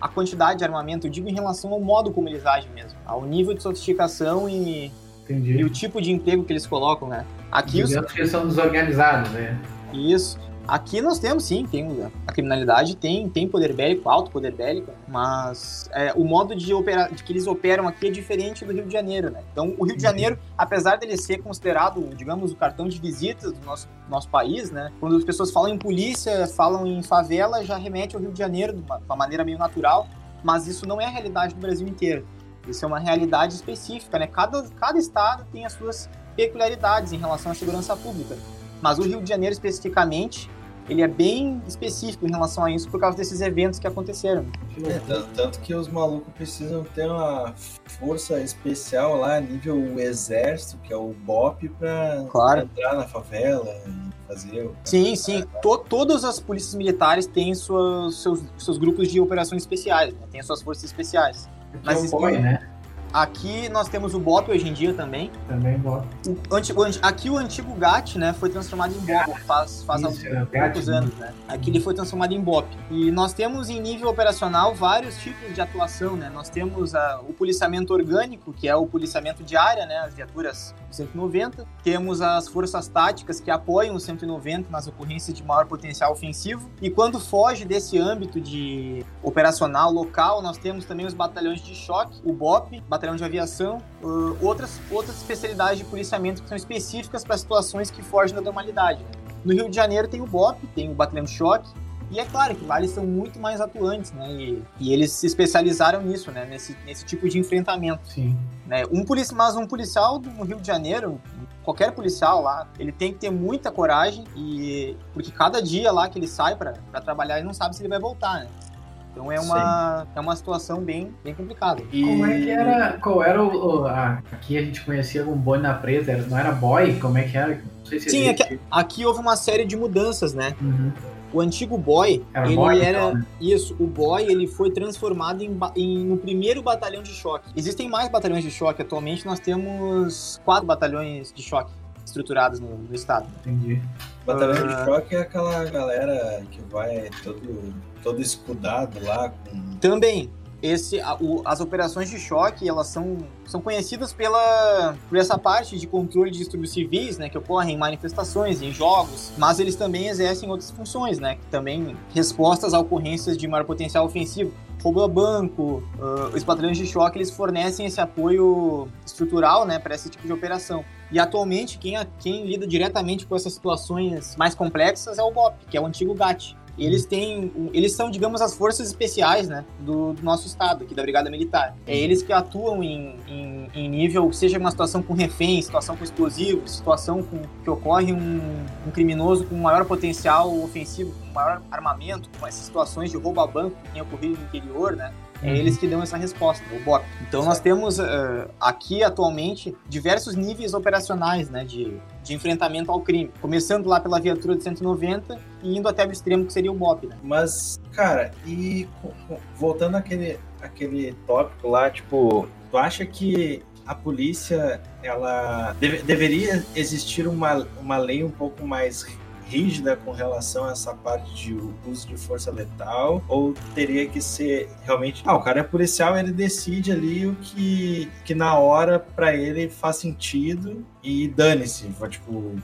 a 0.00 0.08
quantidade 0.08 0.58
de 0.58 0.64
armamento, 0.64 1.06
eu 1.06 1.10
digo 1.10 1.28
em 1.28 1.32
relação 1.32 1.72
ao 1.72 1.80
modo 1.80 2.10
como 2.10 2.28
eles 2.28 2.44
agem 2.44 2.70
mesmo, 2.72 2.98
ao 3.06 3.24
nível 3.24 3.54
de 3.54 3.62
sofisticação 3.62 4.46
e, 4.46 4.92
e 5.30 5.64
o 5.64 5.70
tipo 5.70 6.02
de 6.02 6.12
emprego 6.12 6.44
que 6.44 6.52
eles 6.52 6.66
colocam, 6.66 7.08
né? 7.08 7.24
Aqui 7.50 7.82
Digamos 7.82 8.10
os... 8.10 8.12
que 8.12 8.26
são 8.26 8.46
desorganizados, 8.46 9.30
né? 9.30 9.58
Isso. 9.94 10.38
Aqui 10.66 11.02
nós 11.02 11.18
temos, 11.18 11.44
sim, 11.44 11.66
tem 11.66 11.86
a 12.26 12.32
criminalidade 12.32 12.96
tem, 12.96 13.28
tem 13.28 13.46
poder 13.46 13.74
bélico, 13.74 14.08
alto 14.08 14.30
poder 14.30 14.52
bélico, 14.52 14.90
mas 15.06 15.90
é, 15.92 16.12
o 16.14 16.24
modo 16.24 16.54
de, 16.54 16.72
operar, 16.72 17.12
de 17.12 17.22
que 17.22 17.32
eles 17.32 17.46
operam 17.46 17.86
aqui 17.86 18.08
é 18.08 18.10
diferente 18.10 18.64
do 18.64 18.72
Rio 18.72 18.86
de 18.86 18.92
Janeiro, 18.92 19.30
né? 19.30 19.42
Então, 19.52 19.74
o 19.78 19.84
Rio 19.84 19.96
de 19.96 20.04
uhum. 20.04 20.10
Janeiro, 20.10 20.38
apesar 20.56 20.96
dele 20.96 21.18
ser 21.18 21.42
considerado, 21.42 22.00
digamos, 22.16 22.52
o 22.52 22.56
cartão 22.56 22.88
de 22.88 22.98
visitas 22.98 23.52
do 23.52 23.64
nosso, 23.64 23.88
nosso 24.08 24.28
país, 24.30 24.70
né? 24.70 24.90
Quando 25.00 25.16
as 25.16 25.24
pessoas 25.24 25.50
falam 25.50 25.68
em 25.68 25.78
polícia, 25.78 26.46
falam 26.46 26.86
em 26.86 27.02
favela, 27.02 27.62
já 27.62 27.76
remete 27.76 28.16
ao 28.16 28.22
Rio 28.22 28.32
de 28.32 28.38
Janeiro 28.38 28.72
de 28.72 28.80
uma, 28.80 28.98
de 28.98 29.04
uma 29.04 29.16
maneira 29.16 29.44
meio 29.44 29.58
natural, 29.58 30.08
mas 30.42 30.66
isso 30.66 30.88
não 30.88 30.98
é 30.98 31.04
a 31.04 31.10
realidade 31.10 31.54
do 31.54 31.60
Brasil 31.60 31.86
inteiro. 31.86 32.26
Isso 32.66 32.82
é 32.84 32.88
uma 32.88 32.98
realidade 32.98 33.54
específica, 33.54 34.18
né? 34.18 34.26
Cada, 34.26 34.62
cada 34.70 34.98
estado 34.98 35.44
tem 35.52 35.66
as 35.66 35.74
suas 35.74 36.08
peculiaridades 36.34 37.12
em 37.12 37.18
relação 37.18 37.52
à 37.52 37.54
segurança 37.54 37.94
pública. 37.94 38.36
Mas 38.84 38.98
o 38.98 39.02
Rio 39.02 39.22
de 39.22 39.30
Janeiro, 39.30 39.54
especificamente, 39.54 40.50
ele 40.90 41.00
é 41.00 41.08
bem 41.08 41.62
específico 41.66 42.26
em 42.26 42.30
relação 42.30 42.66
a 42.66 42.70
isso 42.70 42.86
por 42.90 43.00
causa 43.00 43.16
desses 43.16 43.40
eventos 43.40 43.78
que 43.78 43.86
aconteceram. 43.86 44.44
É, 44.84 44.98
tanto, 44.98 45.28
tanto, 45.34 45.60
que 45.60 45.74
os 45.74 45.88
malucos 45.88 46.30
precisam 46.34 46.84
ter 46.94 47.10
uma 47.10 47.54
força 47.86 48.38
especial 48.40 49.16
lá, 49.16 49.40
nível 49.40 49.98
exército, 49.98 50.76
que 50.82 50.92
é 50.92 50.96
o 50.98 51.14
BOP, 51.24 51.66
para 51.78 52.26
claro. 52.28 52.60
entrar 52.60 52.94
na 52.94 53.04
favela 53.04 53.74
e 53.86 54.28
fazer. 54.28 54.70
Sim, 54.84 55.16
sim. 55.16 55.44
To, 55.62 55.78
todas 55.78 56.22
as 56.22 56.38
polícias 56.38 56.74
militares 56.74 57.26
têm 57.26 57.54
suas, 57.54 58.16
seus, 58.16 58.42
seus 58.58 58.76
grupos 58.76 59.10
de 59.10 59.18
operações 59.18 59.62
especiais, 59.62 60.12
né? 60.12 60.20
têm 60.30 60.42
suas 60.42 60.60
forças 60.60 60.84
especiais. 60.84 61.48
Mas 61.82 62.04
é 62.04 62.06
o 62.06 62.20
BOI, 62.20 62.38
né? 62.38 62.73
Aqui 63.14 63.68
nós 63.68 63.88
temos 63.88 64.12
o 64.12 64.18
BOP 64.18 64.50
hoje 64.50 64.68
em 64.68 64.72
dia 64.72 64.92
também. 64.92 65.30
Também 65.46 65.78
BOP. 65.78 66.04
O, 66.50 66.56
antigo, 66.56 66.84
aqui 67.00 67.30
o 67.30 67.38
antigo 67.38 67.72
GAT, 67.76 68.18
né, 68.18 68.32
foi 68.32 68.50
transformado 68.50 68.92
em 68.92 68.98
BOP 68.98 69.38
faz, 69.46 69.84
faz 69.84 70.00
Isso, 70.00 70.26
alguns, 70.26 70.52
é 70.52 70.60
poucos 70.60 70.88
anos, 70.88 71.14
né? 71.14 71.32
Aqui 71.46 71.70
ele 71.70 71.78
foi 71.78 71.94
transformado 71.94 72.34
em 72.34 72.40
BOP. 72.40 72.66
E 72.90 73.12
nós 73.12 73.32
temos 73.32 73.68
em 73.70 73.80
nível 73.80 74.08
operacional 74.08 74.74
vários 74.74 75.16
tipos 75.18 75.54
de 75.54 75.60
atuação, 75.60 76.16
né? 76.16 76.28
Nós 76.28 76.48
temos 76.48 76.92
a, 76.92 77.20
o 77.20 77.32
policiamento 77.32 77.94
orgânico, 77.94 78.52
que 78.52 78.66
é 78.66 78.74
o 78.74 78.84
policiamento 78.84 79.44
de 79.44 79.56
área, 79.56 79.86
né, 79.86 79.98
as 79.98 80.12
viaturas 80.12 80.74
190. 80.90 81.64
Temos 81.84 82.20
as 82.20 82.48
forças 82.48 82.88
táticas 82.88 83.38
que 83.38 83.48
apoiam 83.48 83.94
o 83.94 84.00
190 84.00 84.70
nas 84.70 84.88
ocorrências 84.88 85.36
de 85.36 85.44
maior 85.44 85.66
potencial 85.66 86.10
ofensivo. 86.10 86.68
E 86.82 86.90
quando 86.90 87.20
foge 87.20 87.64
desse 87.64 87.96
âmbito 87.96 88.40
de 88.40 89.04
operacional 89.22 89.92
local, 89.92 90.42
nós 90.42 90.58
temos 90.58 90.84
também 90.84 91.06
os 91.06 91.14
batalhões 91.14 91.62
de 91.62 91.76
choque, 91.76 92.20
o 92.24 92.32
BOP, 92.32 92.82
batalhão 92.88 93.03
de 93.14 93.24
aviação, 93.24 93.82
uh, 94.02 94.36
outras, 94.40 94.80
outras 94.90 95.16
especialidades 95.16 95.78
de 95.78 95.84
policiamento 95.84 96.42
que 96.42 96.48
são 96.48 96.56
específicas 96.56 97.22
para 97.22 97.36
situações 97.36 97.90
que 97.90 98.02
fogem 98.02 98.34
da 98.34 98.40
normalidade. 98.40 99.04
No 99.44 99.52
Rio 99.52 99.68
de 99.68 99.76
Janeiro 99.76 100.08
tem 100.08 100.22
o 100.22 100.26
BOP, 100.26 100.66
tem 100.74 100.90
o 100.90 100.94
batalhão 100.94 101.24
de 101.24 101.30
choque, 101.30 101.68
e 102.10 102.18
é 102.18 102.24
claro 102.24 102.54
que 102.54 102.64
lá 102.64 102.78
eles 102.78 102.92
são 102.92 103.04
muito 103.04 103.38
mais 103.38 103.60
atuantes, 103.60 104.12
né? 104.12 104.30
E, 104.30 104.62
e, 104.78 104.92
eles 104.92 105.12
se 105.12 105.26
especializaram 105.26 106.02
nisso, 106.02 106.30
né? 106.30 106.44
Nesse, 106.44 106.76
nesse 106.86 107.04
tipo 107.04 107.28
de 107.28 107.38
enfrentamento. 107.38 108.08
Sim. 108.08 108.36
Né? 108.66 108.84
Um 108.90 109.04
polici 109.04 109.34
mas 109.34 109.56
um 109.56 109.66
policial 109.66 110.20
no 110.20 110.44
Rio 110.44 110.60
de 110.60 110.66
Janeiro, 110.66 111.20
qualquer 111.62 111.92
policial 111.92 112.42
lá, 112.42 112.68
ele 112.78 112.92
tem 112.92 113.12
que 113.12 113.18
ter 113.18 113.30
muita 113.30 113.70
coragem 113.70 114.24
e 114.36 114.96
porque 115.12 115.30
cada 115.30 115.60
dia 115.60 115.90
lá 115.90 116.08
que 116.08 116.18
ele 116.18 116.28
sai 116.28 116.56
para 116.56 116.74
trabalhar, 117.00 117.38
ele 117.38 117.46
não 117.46 117.54
sabe 117.54 117.74
se 117.74 117.82
ele 117.82 117.88
vai 117.88 117.98
voltar, 117.98 118.40
né? 118.40 118.48
Então 119.14 119.30
é 119.30 119.38
uma, 119.38 120.06
é 120.12 120.20
uma 120.20 120.34
situação 120.34 120.80
bem, 120.80 121.14
bem 121.22 121.32
complicada. 121.32 121.80
E... 121.92 122.02
Como 122.02 122.26
é 122.26 122.40
que 122.40 122.50
era? 122.50 122.92
Qual 123.00 123.22
era 123.22 123.40
o. 123.40 123.82
o 123.82 123.86
a, 123.86 124.20
aqui 124.32 124.58
a 124.58 124.62
gente 124.62 124.84
conhecia 124.84 125.22
como 125.22 125.36
boi 125.36 125.58
na 125.58 125.72
presa, 125.72 126.16
não 126.28 126.36
era 126.36 126.50
boy? 126.50 126.98
Como 126.98 127.16
é 127.16 127.22
que 127.22 127.36
era? 127.36 127.54
Não 127.54 127.86
sei 127.86 128.00
se 128.00 128.10
Sim, 128.10 128.28
aqui, 128.28 128.58
aqui, 128.68 129.06
houve 129.06 129.20
uma 129.20 129.36
série 129.36 129.64
de 129.64 129.76
mudanças, 129.76 130.34
né? 130.34 130.56
Uhum. 130.60 130.92
O 131.32 131.40
antigo 131.40 131.78
boy, 131.78 132.24
era 132.34 132.46
ele 132.46 132.56
boy, 132.56 132.80
era. 132.80 132.98
Então, 132.98 133.14
né? 133.14 133.26
Isso, 133.40 133.76
o 133.78 133.86
boy 133.86 134.24
ele 134.24 134.48
foi 134.48 134.70
transformado 134.70 135.42
em, 135.42 135.56
em, 135.76 136.04
no 136.04 136.16
primeiro 136.16 136.60
batalhão 136.60 137.02
de 137.02 137.10
choque. 137.10 137.50
Existem 137.56 137.88
mais 137.88 138.08
batalhões 138.08 138.42
de 138.42 138.50
choque. 138.50 138.82
Atualmente 138.82 139.24
nós 139.24 139.38
temos 139.38 140.40
quatro 140.44 140.66
batalhões 140.66 141.32
de 141.32 141.42
choque 141.42 141.70
estruturados 142.14 142.60
no, 142.60 142.78
no 142.78 142.94
estado. 142.94 143.26
Entendi. 143.40 143.82
Batalhão 144.24 144.64
uh... 144.64 144.68
de 144.68 144.84
choque 144.84 145.16
é 145.16 145.20
aquela 145.20 145.64
galera 145.64 146.42
que 146.50 146.62
vai 146.70 147.10
todo 147.22 147.74
todo 148.04 148.20
escudado 148.20 149.02
lá. 149.02 149.30
Com... 149.30 149.76
Também. 149.78 150.30
Esse, 150.62 150.98
a, 150.98 151.14
o, 151.16 151.42
as 151.44 151.60
operações 151.60 152.08
de 152.08 152.18
choque, 152.18 152.66
elas 152.66 152.86
são, 152.86 153.18
são 153.44 153.60
conhecidas 153.60 154.14
pela, 154.14 154.96
por 155.10 155.18
essa 155.18 155.36
parte 155.36 155.78
de 155.78 155.86
controle 155.86 156.30
de 156.30 156.38
distúrbios 156.38 156.72
civis, 156.72 157.18
né, 157.18 157.28
que 157.28 157.36
ocorrem 157.36 157.74
em 157.74 157.78
manifestações, 157.78 158.62
em 158.62 158.72
jogos, 158.72 159.30
mas 159.36 159.60
eles 159.60 159.76
também 159.76 160.08
exercem 160.08 160.48
outras 160.48 160.70
funções, 160.70 161.18
né, 161.18 161.34
que 161.34 161.46
também 161.50 161.94
respostas 162.14 162.72
a 162.72 162.78
ocorrências 162.78 163.36
de 163.36 163.46
maior 163.46 163.64
potencial 163.66 164.06
ofensivo. 164.06 164.54
Roubo 164.82 165.02
a 165.02 165.08
banco, 165.08 165.82
uh, 165.98 166.34
os 166.34 166.42
batalhões 166.42 166.78
de 166.78 166.86
choque, 166.86 167.18
eles 167.18 167.30
fornecem 167.30 167.84
esse 167.84 168.00
apoio 168.00 168.88
estrutural, 169.04 169.66
né, 169.66 169.78
para 169.78 169.94
esse 169.94 170.08
tipo 170.08 170.26
de 170.26 170.32
operação. 170.32 170.82
E 171.10 171.18
atualmente, 171.18 171.78
quem, 171.78 171.94
quem 172.18 172.46
lida 172.46 172.66
diretamente 172.66 173.26
com 173.26 173.36
essas 173.36 173.52
situações 173.52 174.36
mais 174.36 174.54
complexas 174.54 175.18
é 175.18 175.22
o 175.22 175.30
BOP, 175.30 175.54
que 175.68 175.76
é 175.76 175.80
o 175.80 175.86
antigo 175.86 176.14
GAT 176.14 176.56
eles 176.78 177.06
têm, 177.06 177.52
eles 177.72 177.92
são, 177.92 178.10
digamos, 178.10 178.40
as 178.40 178.54
forças 178.54 178.88
especiais, 178.88 179.48
né, 179.48 179.64
do, 179.80 180.12
do 180.12 180.22
nosso 180.22 180.46
estado, 180.46 180.84
aqui 180.84 180.94
da 180.94 181.02
Brigada 181.02 181.30
Militar. 181.30 181.76
É 181.86 181.96
eles 181.96 182.22
que 182.22 182.32
atuam 182.32 182.82
em, 182.82 183.16
em, 183.28 183.70
em, 183.74 183.88
nível, 183.88 184.32
seja 184.32 184.58
uma 184.58 184.70
situação 184.70 185.02
com 185.02 185.14
refém, 185.14 185.62
situação 185.62 185.96
com 185.96 186.02
explosivos, 186.02 186.76
situação 186.76 187.22
com 187.22 187.42
que 187.62 187.70
ocorre 187.70 188.12
um, 188.12 188.40
um 188.86 188.90
criminoso 188.90 189.44
com 189.44 189.54
maior 189.54 189.84
potencial 189.84 190.52
ofensivo, 190.62 191.12
com 191.12 191.32
maior 191.32 191.62
armamento, 191.70 192.28
com 192.38 192.46
essas 192.46 192.64
situações 192.64 193.10
de 193.10 193.16
roubo 193.16 193.40
a 193.40 193.46
banco 193.46 193.76
que 193.84 193.90
tem 193.90 194.02
ocorrido 194.02 194.36
no 194.36 194.44
interior, 194.44 194.96
né, 194.96 195.12
é 195.44 195.50
uhum. 195.50 195.56
eles 195.56 195.76
que 195.76 195.86
dão 195.86 196.02
essa 196.02 196.16
resposta, 196.16 196.64
o 196.74 196.80
BOP. 196.82 197.04
Então 197.20 197.42
certo. 197.42 197.44
nós 197.44 197.60
temos 197.60 197.98
uh, 197.98 198.48
aqui 198.58 199.04
atualmente 199.04 199.76
diversos 199.86 200.34
níveis 200.34 200.72
operacionais 200.72 201.50
né, 201.50 201.64
de, 201.64 201.98
de 202.22 202.34
enfrentamento 202.34 202.90
ao 202.90 203.00
crime. 203.00 203.30
Começando 203.40 203.86
lá 203.86 204.00
pela 204.00 204.18
viatura 204.18 204.56
de 204.56 204.62
190 204.62 205.38
e 205.62 205.76
indo 205.76 205.86
até 205.86 206.06
o 206.06 206.10
extremo 206.10 206.46
que 206.46 206.52
seria 206.52 206.72
o 206.72 206.74
BOP. 206.74 207.06
Né? 207.06 207.16
Mas, 207.22 207.78
cara, 207.92 208.30
e 208.46 208.88
voltando 209.54 209.96
àquele, 209.96 210.40
àquele 210.62 211.12
tópico 211.26 211.68
lá, 211.68 211.90
tipo, 211.90 212.48
tu 212.70 212.78
acha 212.78 213.04
que 213.04 213.62
a 213.86 213.94
polícia 213.94 214.80
ela 215.02 215.76
deve, 215.78 215.98
deveria 216.02 216.64
existir 216.74 217.28
uma, 217.28 217.66
uma 217.78 217.98
lei 217.98 218.24
um 218.24 218.30
pouco 218.30 218.66
mais 218.66 219.06
rígida 219.48 219.96
com 219.96 220.12
relação 220.12 220.64
a 220.64 220.72
essa 220.72 220.94
parte 220.94 221.34
de 221.34 221.54
uso 221.86 222.06
de 222.06 222.16
força 222.16 222.50
letal? 222.50 223.22
Ou 223.28 223.54
teria 223.74 224.06
que 224.08 224.20
ser 224.20 224.68
realmente 224.82 225.22
ah 225.26 225.36
o 225.36 225.42
cara 225.42 225.60
é 225.60 225.62
policial 225.62 226.16
ele 226.16 226.32
decide 226.32 226.92
ali 226.92 227.26
o 227.26 227.34
que 227.36 228.10
que 228.24 228.34
na 228.34 228.58
hora 228.58 228.98
para 228.98 229.34
ele 229.34 229.68
faz 229.68 229.96
sentido 229.96 230.84
e 231.02 231.28
dane-se. 231.28 231.88
Tipo 232.08 232.54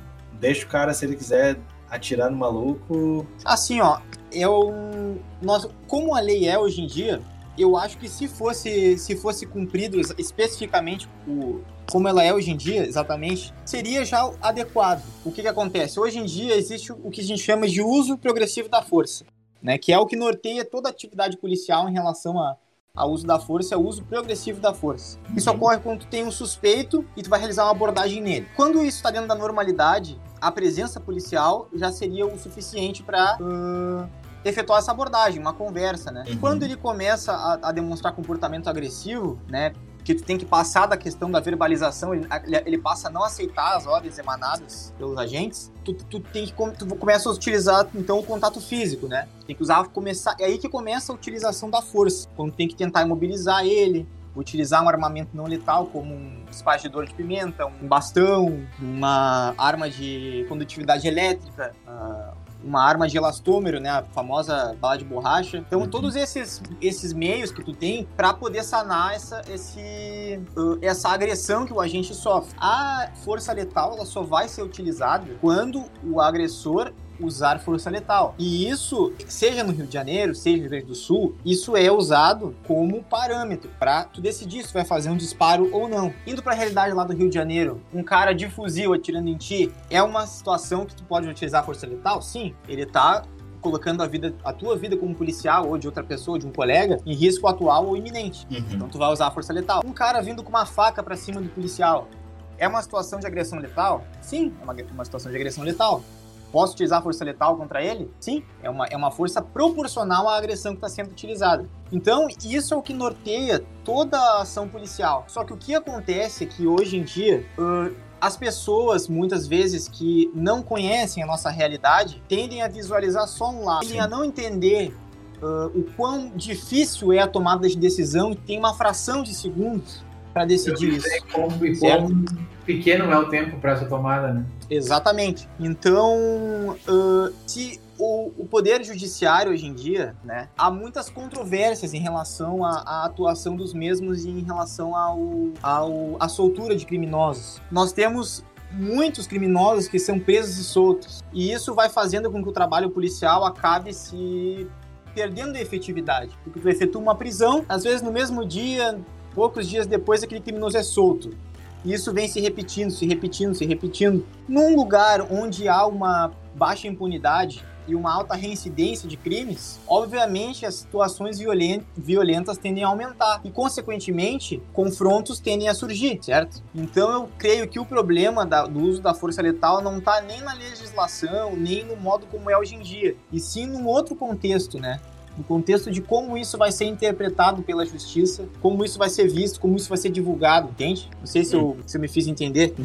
deixa 0.41 0.65
o 0.65 0.69
cara 0.69 0.95
se 0.95 1.05
ele 1.05 1.17
quiser 1.17 1.59
atirar 1.91 2.31
no 2.31 2.37
maluco. 2.37 3.27
Assim 3.45 3.81
ó 3.81 4.01
eu 4.33 5.21
nós 5.43 5.69
como 5.87 6.15
a 6.15 6.21
lei 6.21 6.49
é 6.49 6.59
hoje 6.59 6.83
em 6.83 6.87
dia 6.87 7.21
eu 7.61 7.77
acho 7.77 7.99
que 7.99 8.09
se 8.09 8.27
fosse 8.27 8.99
se 8.99 9.17
fosse 9.17 9.47
cumprido 9.47 10.01
especificamente 10.19 11.09
o 11.27 11.61
como 11.91 12.07
ela 12.07 12.23
é 12.23 12.33
hoje 12.33 12.53
em 12.53 12.57
dia, 12.57 12.87
exatamente, 12.87 13.53
seria 13.65 14.05
já 14.05 14.33
adequado. 14.41 15.03
O 15.25 15.33
que, 15.33 15.43
que 15.43 15.49
acontece? 15.49 15.99
Hoje 15.99 16.19
em 16.19 16.25
dia 16.25 16.55
existe 16.55 16.93
o 16.93 17.11
que 17.11 17.21
a 17.21 17.25
gente 17.25 17.43
chama 17.43 17.67
de 17.67 17.83
uso 17.83 18.17
progressivo 18.17 18.69
da 18.69 18.81
força, 18.81 19.25
né? 19.61 19.77
que 19.77 19.93
é 19.93 19.99
o 19.99 20.07
que 20.07 20.15
norteia 20.15 20.65
toda 20.65 20.89
a 20.89 20.93
atividade 20.93 21.37
policial 21.37 21.89
em 21.89 21.93
relação 21.93 22.39
a, 22.39 22.57
ao 22.95 23.11
uso 23.11 23.27
da 23.27 23.41
força, 23.41 23.75
é 23.75 23.79
o 23.79 23.85
uso 23.85 24.05
progressivo 24.05 24.61
da 24.61 24.73
força. 24.73 25.19
Isso 25.37 25.51
uhum. 25.51 25.57
ocorre 25.57 25.79
quando 25.79 26.01
tu 26.01 26.07
tem 26.07 26.25
um 26.25 26.31
suspeito 26.31 27.05
e 27.17 27.23
tu 27.23 27.29
vai 27.29 27.41
realizar 27.41 27.65
uma 27.65 27.73
abordagem 27.73 28.23
nele. 28.23 28.47
Quando 28.55 28.85
isso 28.85 28.99
está 28.99 29.11
dentro 29.11 29.27
da 29.27 29.35
normalidade, 29.35 30.21
a 30.41 30.51
presença 30.51 31.01
policial 31.01 31.69
já 31.75 31.91
seria 31.91 32.25
o 32.25 32.39
suficiente 32.39 33.03
para 33.03 33.37
uh, 33.41 34.20
efetuar 34.45 34.79
essa 34.79 34.91
abordagem, 34.91 35.41
uma 35.41 35.53
conversa, 35.53 36.11
né? 36.11 36.25
Uhum. 36.29 36.39
Quando 36.39 36.63
ele 36.63 36.77
começa 36.77 37.33
a, 37.33 37.69
a, 37.69 37.73
demonstrar 37.73 38.13
comportamento 38.13 38.69
agressivo, 38.69 39.39
né? 39.49 39.73
que 40.05 40.15
tu 40.15 40.23
tem 40.23 40.39
que 40.39 40.47
passar 40.47 40.87
da 40.87 40.97
questão 40.97 41.31
da 41.31 41.41
verbalização, 41.41 42.15
ele, 42.15 42.27
ele 42.65 42.79
passa 42.79 43.09
a 43.09 43.11
não 43.11 43.23
aceitar 43.23 43.77
as 43.77 43.87
ordens 43.87 44.19
emanadas 44.19 44.95
pelos 44.97 45.17
agentes, 45.19 45.71
tu, 45.85 45.93
tu 45.93 46.21
tem 46.21 46.47
que 46.47 46.53
tu 46.53 46.87
começa 46.97 47.29
a 47.29 47.33
utilizar 47.33 47.87
então 47.95 48.19
o 48.19 48.23
contato 48.23 48.61
físico, 48.61 49.07
né? 49.07 49.29
Tem 49.47 49.55
que 49.55 49.63
usar 49.63 49.85
começar, 49.89 50.35
é 50.39 50.47
aí 50.47 50.59
que 50.59 50.69
começa 50.69 51.13
a 51.13 51.15
utilização 51.15 51.71
da 51.71 51.83
força, 51.83 52.29
quando 52.35 52.53
tem 52.53 52.67
que 52.67 52.75
tentar 52.75 53.03
imobilizar 53.03 53.65
ele, 53.65 54.09
utilizar 54.35 54.83
um 54.83 54.89
armamento 54.89 55.37
não 55.37 55.45
letal 55.45 55.87
como 55.87 56.15
um 56.15 56.45
espargidor 56.51 57.07
de 57.07 57.15
pimenta, 57.15 57.67
um 57.67 57.87
bastão, 57.87 58.65
uma 58.81 59.55
arma 59.59 59.91
de 59.91 60.47
condutividade 60.49 61.07
elétrica, 61.07 61.73
uh, 61.87 62.37
uma 62.63 62.85
arma 62.85 63.09
de 63.09 63.17
elastômero, 63.17 63.81
né, 63.81 63.91
a 63.91 64.03
famosa 64.03 64.77
bala 64.81 64.99
de 64.99 65.05
borracha. 65.05 65.59
Então, 65.59 65.81
uhum. 65.81 65.89
todos 65.89 66.17
esses, 66.17 66.63
esses 66.81 67.13
meios 67.13 67.51
que 67.51 67.63
tu 67.63 67.73
tem 67.73 68.07
para 68.17 68.33
poder 68.33 68.63
sanar 68.63 69.15
essa, 69.15 69.43
esse, 69.49 70.41
uh, 70.57 70.79
essa 70.83 71.09
agressão 71.09 71.65
que 71.65 71.73
o 71.73 71.81
agente 71.81 72.15
sofre. 72.15 72.55
A 72.59 73.11
força 73.25 73.53
letal 73.53 73.95
ela 73.95 74.05
só 74.05 74.23
vai 74.23 74.49
ser 74.49 74.63
utilizada 74.63 75.27
quando 75.41 75.85
o 76.05 76.21
agressor 76.21 76.93
usar 77.21 77.59
força 77.61 77.91
letal. 77.91 78.35
E 78.39 78.69
isso, 78.69 79.13
seja 79.27 79.63
no 79.63 79.73
Rio 79.73 79.87
de 79.87 79.93
Janeiro, 79.93 80.35
seja 80.35 80.57
no 80.57 80.63
Rio 80.63 80.71
Grande 80.71 80.87
do 80.87 80.95
Sul, 80.95 81.35
isso 81.45 81.77
é 81.77 81.91
usado 81.91 82.55
como 82.67 83.03
parâmetro 83.03 83.71
para 83.79 84.05
tu 84.05 84.21
decidir 84.21 84.65
se 84.65 84.73
vai 84.73 84.85
fazer 84.85 85.11
um 85.11 85.17
disparo 85.17 85.69
ou 85.73 85.89
não. 85.89 86.13
Indo 86.27 86.43
para 86.43 86.53
a 86.53 86.57
realidade 86.57 86.95
lá 86.95 87.05
do 87.05 87.13
Rio 87.13 87.29
de 87.29 87.35
Janeiro, 87.35 87.81
um 87.93 88.03
cara 88.03 88.33
de 88.33 88.49
fuzil 88.49 88.93
atirando 88.93 89.29
em 89.29 89.37
ti 89.37 89.73
é 89.89 90.03
uma 90.03 90.27
situação 90.27 90.87
que 90.87 90.95
tu 90.95 91.05
pode 91.05 91.29
utilizar 91.29 91.65
força 91.65 91.87
letal? 91.87 92.23
Sim, 92.23 92.55
ele 92.69 92.87
tá 92.87 93.23
colocando 93.61 94.03
a 94.03 94.07
vida, 94.07 94.35
a 94.43 94.53
tua 94.53 94.77
vida 94.77 94.97
como 94.97 95.15
policial 95.15 95.69
ou 95.69 95.79
de 95.79 95.87
outra 95.87 96.03
pessoa, 96.03 96.39
de 96.39 96.47
um 96.47 96.53
colega, 96.53 96.99
em 97.05 97.15
risco 97.15 97.47
atual 97.47 97.87
ou 97.87 97.97
iminente. 97.97 98.47
Uhum. 98.51 98.65
Então 98.73 98.89
tu 98.89 98.99
vai 98.99 99.13
usar 99.13 99.27
a 99.27 99.31
força 99.31 99.53
letal. 99.53 99.83
Um 99.85 99.93
cara 99.93 100.21
vindo 100.21 100.43
com 100.43 100.49
uma 100.49 100.67
faca 100.67 101.03
para 101.03 101.17
cima 101.17 101.41
do 101.41 101.49
policial, 101.49 102.09
é 102.59 102.69
uma 102.69 102.83
situação 102.83 103.19
de 103.19 103.27
agressão 103.27 103.59
letal? 103.59 104.05
Sim, 104.21 104.53
é 104.61 104.65
uma, 104.65 104.77
uma 104.93 105.05
situação 105.05 105.31
de 105.31 105.37
agressão 105.37 105.65
letal. 105.65 106.03
Posso 106.53 106.75
utilizar 106.75 107.03
força 107.03 107.25
letal 107.25 107.57
contra 107.57 107.83
ele? 107.83 108.11
Sim, 108.19 108.43
é 108.63 108.69
uma, 108.69 108.87
é 108.87 108.97
uma 108.97 109.11
força 109.11 109.41
proporcional 109.41 110.29
à 110.29 110.37
agressão 110.37 110.73
que 110.73 110.79
está 110.79 110.89
sendo 110.89 111.11
utilizada. 111.11 111.69
Então, 111.93 112.29
isso 112.45 112.75
é 112.75 112.77
o 112.77 112.83
que 112.83 112.93
norteia 112.93 113.65
toda 113.85 114.19
a 114.19 114.43
ação 114.43 114.69
policial. 114.69 115.25
Só 115.29 115.45
que 115.45 115.53
o 115.53 115.57
que 115.57 115.75
acontece 115.75 116.45
é 116.45 116.47
que 116.47 116.67
hoje 116.67 116.97
em 116.97 117.05
dia. 117.05 117.47
Uh, 117.59 117.95
as 118.21 118.37
pessoas, 118.37 119.09
muitas 119.09 119.49
vezes, 119.49 119.89
que 119.89 120.31
não 120.35 120.63
conhecem 120.63 121.23
a 121.23 121.27
nossa 121.27 121.49
realidade, 121.49 122.23
tendem 122.29 122.61
a 122.61 122.69
visualizar 122.69 123.27
só 123.27 123.51
um 123.51 123.65
lado, 123.65 123.81
tendem 123.81 123.99
a 123.99 124.07
não 124.07 124.23
entender 124.23 124.95
uh, 125.43 125.67
o 125.75 125.85
quão 125.97 126.31
difícil 126.37 127.15
é 127.15 127.21
a 127.21 127.27
tomada 127.27 127.67
de 127.67 127.79
decisão 127.79 128.33
e 128.33 128.37
tem 128.37 128.59
uma 128.59 128.75
fração 128.75 129.23
de 129.23 129.33
segundos 129.33 130.05
para 130.33 130.45
decidir 130.45 130.95
isso. 130.95 131.09
Como, 131.33 131.65
e 131.65 131.79
como 131.79 132.25
pequeno 132.65 133.11
é 133.11 133.19
o 133.19 133.29
tempo 133.29 133.59
para 133.59 133.73
essa 133.73 133.87
tomada, 133.87 134.33
né? 134.33 134.45
Exatamente. 134.69 135.49
Então, 135.59 136.77
uh, 136.89 137.35
se 137.47 137.81
o, 137.99 138.33
o, 138.39 138.47
poder 138.47 138.85
judiciário 138.85 139.53
hoje 139.53 139.67
em 139.67 139.75
dia, 139.75 140.15
né, 140.25 140.49
há 140.57 140.71
muitas 140.71 141.11
controvérsias 141.11 141.93
em 141.93 141.99
relação 141.99 142.65
à, 142.65 142.83
à 142.87 143.05
atuação 143.05 143.57
dos 143.57 143.75
mesmos 143.75 144.25
e 144.25 144.31
em 144.31 144.43
relação 144.43 144.97
ao, 144.97 145.19
ao, 145.63 146.17
à 146.19 146.29
soltura 146.29 146.77
de 146.77 146.87
criminosos. 146.87 147.61
Nós 147.71 147.93
temos 147.93 148.45
muitos 148.73 149.27
criminosos 149.27 149.89
que 149.89 149.99
são 149.99 150.19
presos 150.19 150.57
e 150.59 150.65
soltos. 150.65 151.23
E 151.33 151.53
isso 151.53 151.75
vai 151.75 151.89
fazendo 151.89 152.31
com 152.31 152.43
que 152.43 152.49
o 152.49 152.53
trabalho 152.53 152.91
policial 152.91 153.45
acabe 153.45 153.93
se 153.93 154.67
perdendo 155.15 155.57
efetividade. 155.57 156.39
Porque 156.45 156.61
tu 156.61 156.69
efetua 156.69 157.03
uma 157.03 157.15
prisão, 157.15 157.65
às 157.69 157.83
vezes 157.83 158.01
no 158.01 158.13
mesmo 158.13 158.47
dia, 158.47 158.99
poucos 159.35 159.69
dias 159.69 159.87
depois 159.87 160.23
aquele 160.23 160.41
criminoso 160.41 160.77
é 160.77 160.83
solto. 160.83 161.37
E 161.85 161.95
isso 161.95 162.13
vem 162.13 162.29
se 162.29 162.41
repetindo, 162.41 162.91
se 162.91 163.07
repetindo, 163.07 163.55
se 163.55 163.65
repetindo. 163.65 164.27
Num 164.49 164.77
lugar 164.77 165.23
onde 165.33 165.67
há 165.67 165.87
uma 165.87 166.31
baixa 166.55 166.87
impunidade 166.87 167.65
e 167.89 167.95
uma 167.95 168.13
alta 168.13 168.35
reincidência 168.35 169.09
de 169.09 169.17
crimes, 169.17 169.81
obviamente 169.89 170.67
as 170.67 170.75
situações 170.75 171.41
violentas 171.97 172.59
tendem 172.59 172.85
a 172.85 172.89
aumentar 172.89 173.41
e, 173.43 173.51
consequentemente, 173.51 174.63
confrontos 174.73 175.41
tendem 175.41 175.69
a 175.69 175.75
surgir, 175.75 176.19
certo? 176.23 176.63
Então 176.75 177.11
eu 177.11 177.29
creio 177.39 177.67
que 177.67 177.81
o 177.81 177.85
problema 177.85 178.45
do 178.45 178.81
uso 178.81 179.01
da 179.01 179.15
força 179.15 179.41
letal 179.43 179.83
não 179.83 179.99
está 179.99 180.21
nem 180.21 180.41
na 180.43 180.53
legislação, 180.53 181.57
nem 181.57 181.85
no 181.85 181.97
modo 181.97 182.27
como 182.27 182.51
é 182.51 182.57
hoje 182.57 182.75
em 182.77 182.81
dia, 182.81 183.17
e 183.33 183.41
sim 183.41 183.67
num 183.67 183.87
outro 183.87 184.15
contexto, 184.15 184.79
né? 184.79 185.01
No 185.41 185.45
contexto 185.45 185.91
de 185.91 186.03
como 186.03 186.37
isso 186.37 186.59
vai 186.59 186.71
ser 186.71 186.85
interpretado 186.85 187.63
pela 187.63 187.85
justiça, 187.87 188.45
como 188.61 188.85
isso 188.85 188.99
vai 188.99 189.09
ser 189.09 189.27
visto, 189.27 189.59
como 189.59 189.75
isso 189.75 189.89
vai 189.89 189.97
ser 189.97 190.11
divulgado, 190.11 190.69
entende? 190.69 191.09
Não 191.19 191.27
sei 191.27 191.45
se 191.45 191.57
eu, 191.57 191.79
se 191.87 191.97
eu 191.97 192.01
me 192.01 192.09
fiz 192.09 192.27
entender. 192.27 192.75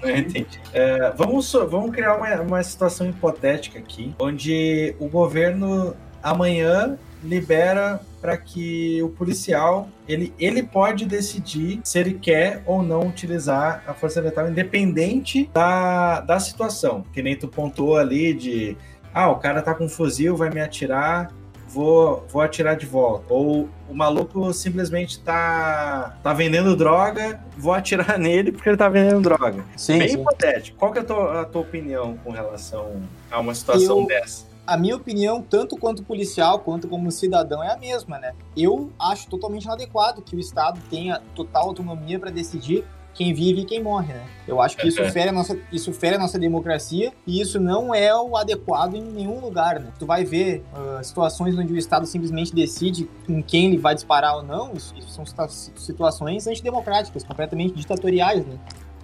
Eu 0.00 0.16
entendi. 0.16 0.60
É, 0.72 1.10
vamos, 1.16 1.52
vamos 1.52 1.90
criar 1.90 2.16
uma, 2.16 2.40
uma 2.40 2.62
situação 2.62 3.08
hipotética 3.08 3.80
aqui, 3.80 4.14
onde 4.20 4.94
o 5.00 5.08
governo 5.08 5.92
amanhã 6.22 6.96
libera 7.20 8.00
para 8.20 8.36
que 8.36 9.02
o 9.02 9.08
policial 9.08 9.88
ele, 10.06 10.32
ele 10.38 10.62
pode 10.62 11.04
decidir 11.04 11.80
se 11.82 11.98
ele 11.98 12.14
quer 12.14 12.62
ou 12.64 12.80
não 12.80 13.08
utilizar 13.08 13.82
a 13.88 13.92
força 13.92 14.20
letal 14.20 14.48
independente 14.48 15.50
da, 15.52 16.20
da 16.20 16.38
situação. 16.38 17.04
Que 17.12 17.20
nem 17.20 17.36
tu 17.36 17.48
pontuou 17.48 17.96
ali 17.96 18.32
de 18.32 18.76
ah, 19.12 19.30
o 19.30 19.36
cara 19.36 19.62
tá 19.62 19.74
com 19.74 19.86
um 19.86 19.88
fuzil, 19.88 20.36
vai 20.36 20.50
me 20.50 20.60
atirar, 20.60 21.32
vou, 21.68 22.24
vou 22.28 22.42
atirar 22.42 22.76
de 22.76 22.86
volta. 22.86 23.32
Ou 23.32 23.68
o 23.88 23.94
maluco 23.94 24.52
simplesmente 24.52 25.20
tá, 25.20 26.18
tá 26.22 26.32
vendendo 26.32 26.74
droga, 26.74 27.40
vou 27.56 27.72
atirar 27.72 28.16
nele 28.18 28.52
porque 28.52 28.68
ele 28.68 28.76
tá 28.76 28.88
vendendo 28.88 29.20
droga. 29.20 29.64
Sim, 29.76 29.98
Bem 29.98 30.08
sim. 30.08 30.20
hipotético. 30.20 30.78
Qual 30.78 30.92
que 30.92 30.98
é 30.98 31.02
a 31.02 31.04
tua, 31.04 31.40
a 31.42 31.44
tua 31.44 31.62
opinião 31.62 32.16
com 32.24 32.30
relação 32.30 33.02
a 33.30 33.38
uma 33.38 33.54
situação 33.54 34.00
Eu... 34.00 34.06
dessa? 34.06 34.48
a 34.66 34.76
minha 34.76 34.96
opinião, 34.96 35.40
tanto 35.40 35.78
quanto 35.78 36.02
policial 36.02 36.58
quanto 36.58 36.86
como 36.88 37.10
cidadão, 37.10 37.64
é 37.64 37.72
a 37.72 37.76
mesma, 37.78 38.18
né? 38.18 38.34
Eu 38.54 38.92
acho 38.98 39.26
totalmente 39.26 39.64
inadequado 39.64 40.20
que 40.20 40.36
o 40.36 40.38
Estado 40.38 40.78
tenha 40.90 41.22
total 41.34 41.68
autonomia 41.68 42.18
para 42.18 42.30
decidir 42.30 42.84
quem 43.18 43.34
vive 43.34 43.62
e 43.62 43.64
quem 43.64 43.82
morre, 43.82 44.14
né? 44.14 44.22
Eu 44.46 44.62
acho 44.62 44.76
que 44.76 44.86
isso 44.86 45.02
É. 45.02 45.10
fere, 45.10 45.30
a 45.30 45.32
nossa, 45.32 45.58
isso 45.72 45.92
fere 45.92 46.14
a 46.14 46.18
nossa 46.20 46.38
democracia 46.38 47.12
e 47.26 47.40
isso 47.40 47.58
não 47.58 47.92
é 47.92 48.14
o 48.14 48.36
adequado 48.36 48.94
em 48.94 49.02
nenhum 49.02 49.40
lugar, 49.40 49.80
né? 49.80 49.88
Tu 49.98 50.06
vai 50.06 50.24
ver 50.24 50.64
ah, 50.72 51.02
situações 51.02 51.58
onde 51.58 51.72
o 51.72 51.76
Estado 51.76 52.06
simplesmente 52.06 52.54
decide 52.54 53.10
com 53.26 53.42
quem 53.42 53.66
ele 53.66 53.76
vai 53.78 53.94
disparar 53.96 54.36
ou 54.36 54.42
não, 54.44 54.72
isso, 54.72 54.94
isso 54.96 55.10
são 55.10 55.26
situa- 55.26 55.48
situações 55.48 56.46
antidemocráticas, 56.46 57.24
completamente 57.24 57.74
ditatoriais, 57.74 58.46
né? 58.46 58.56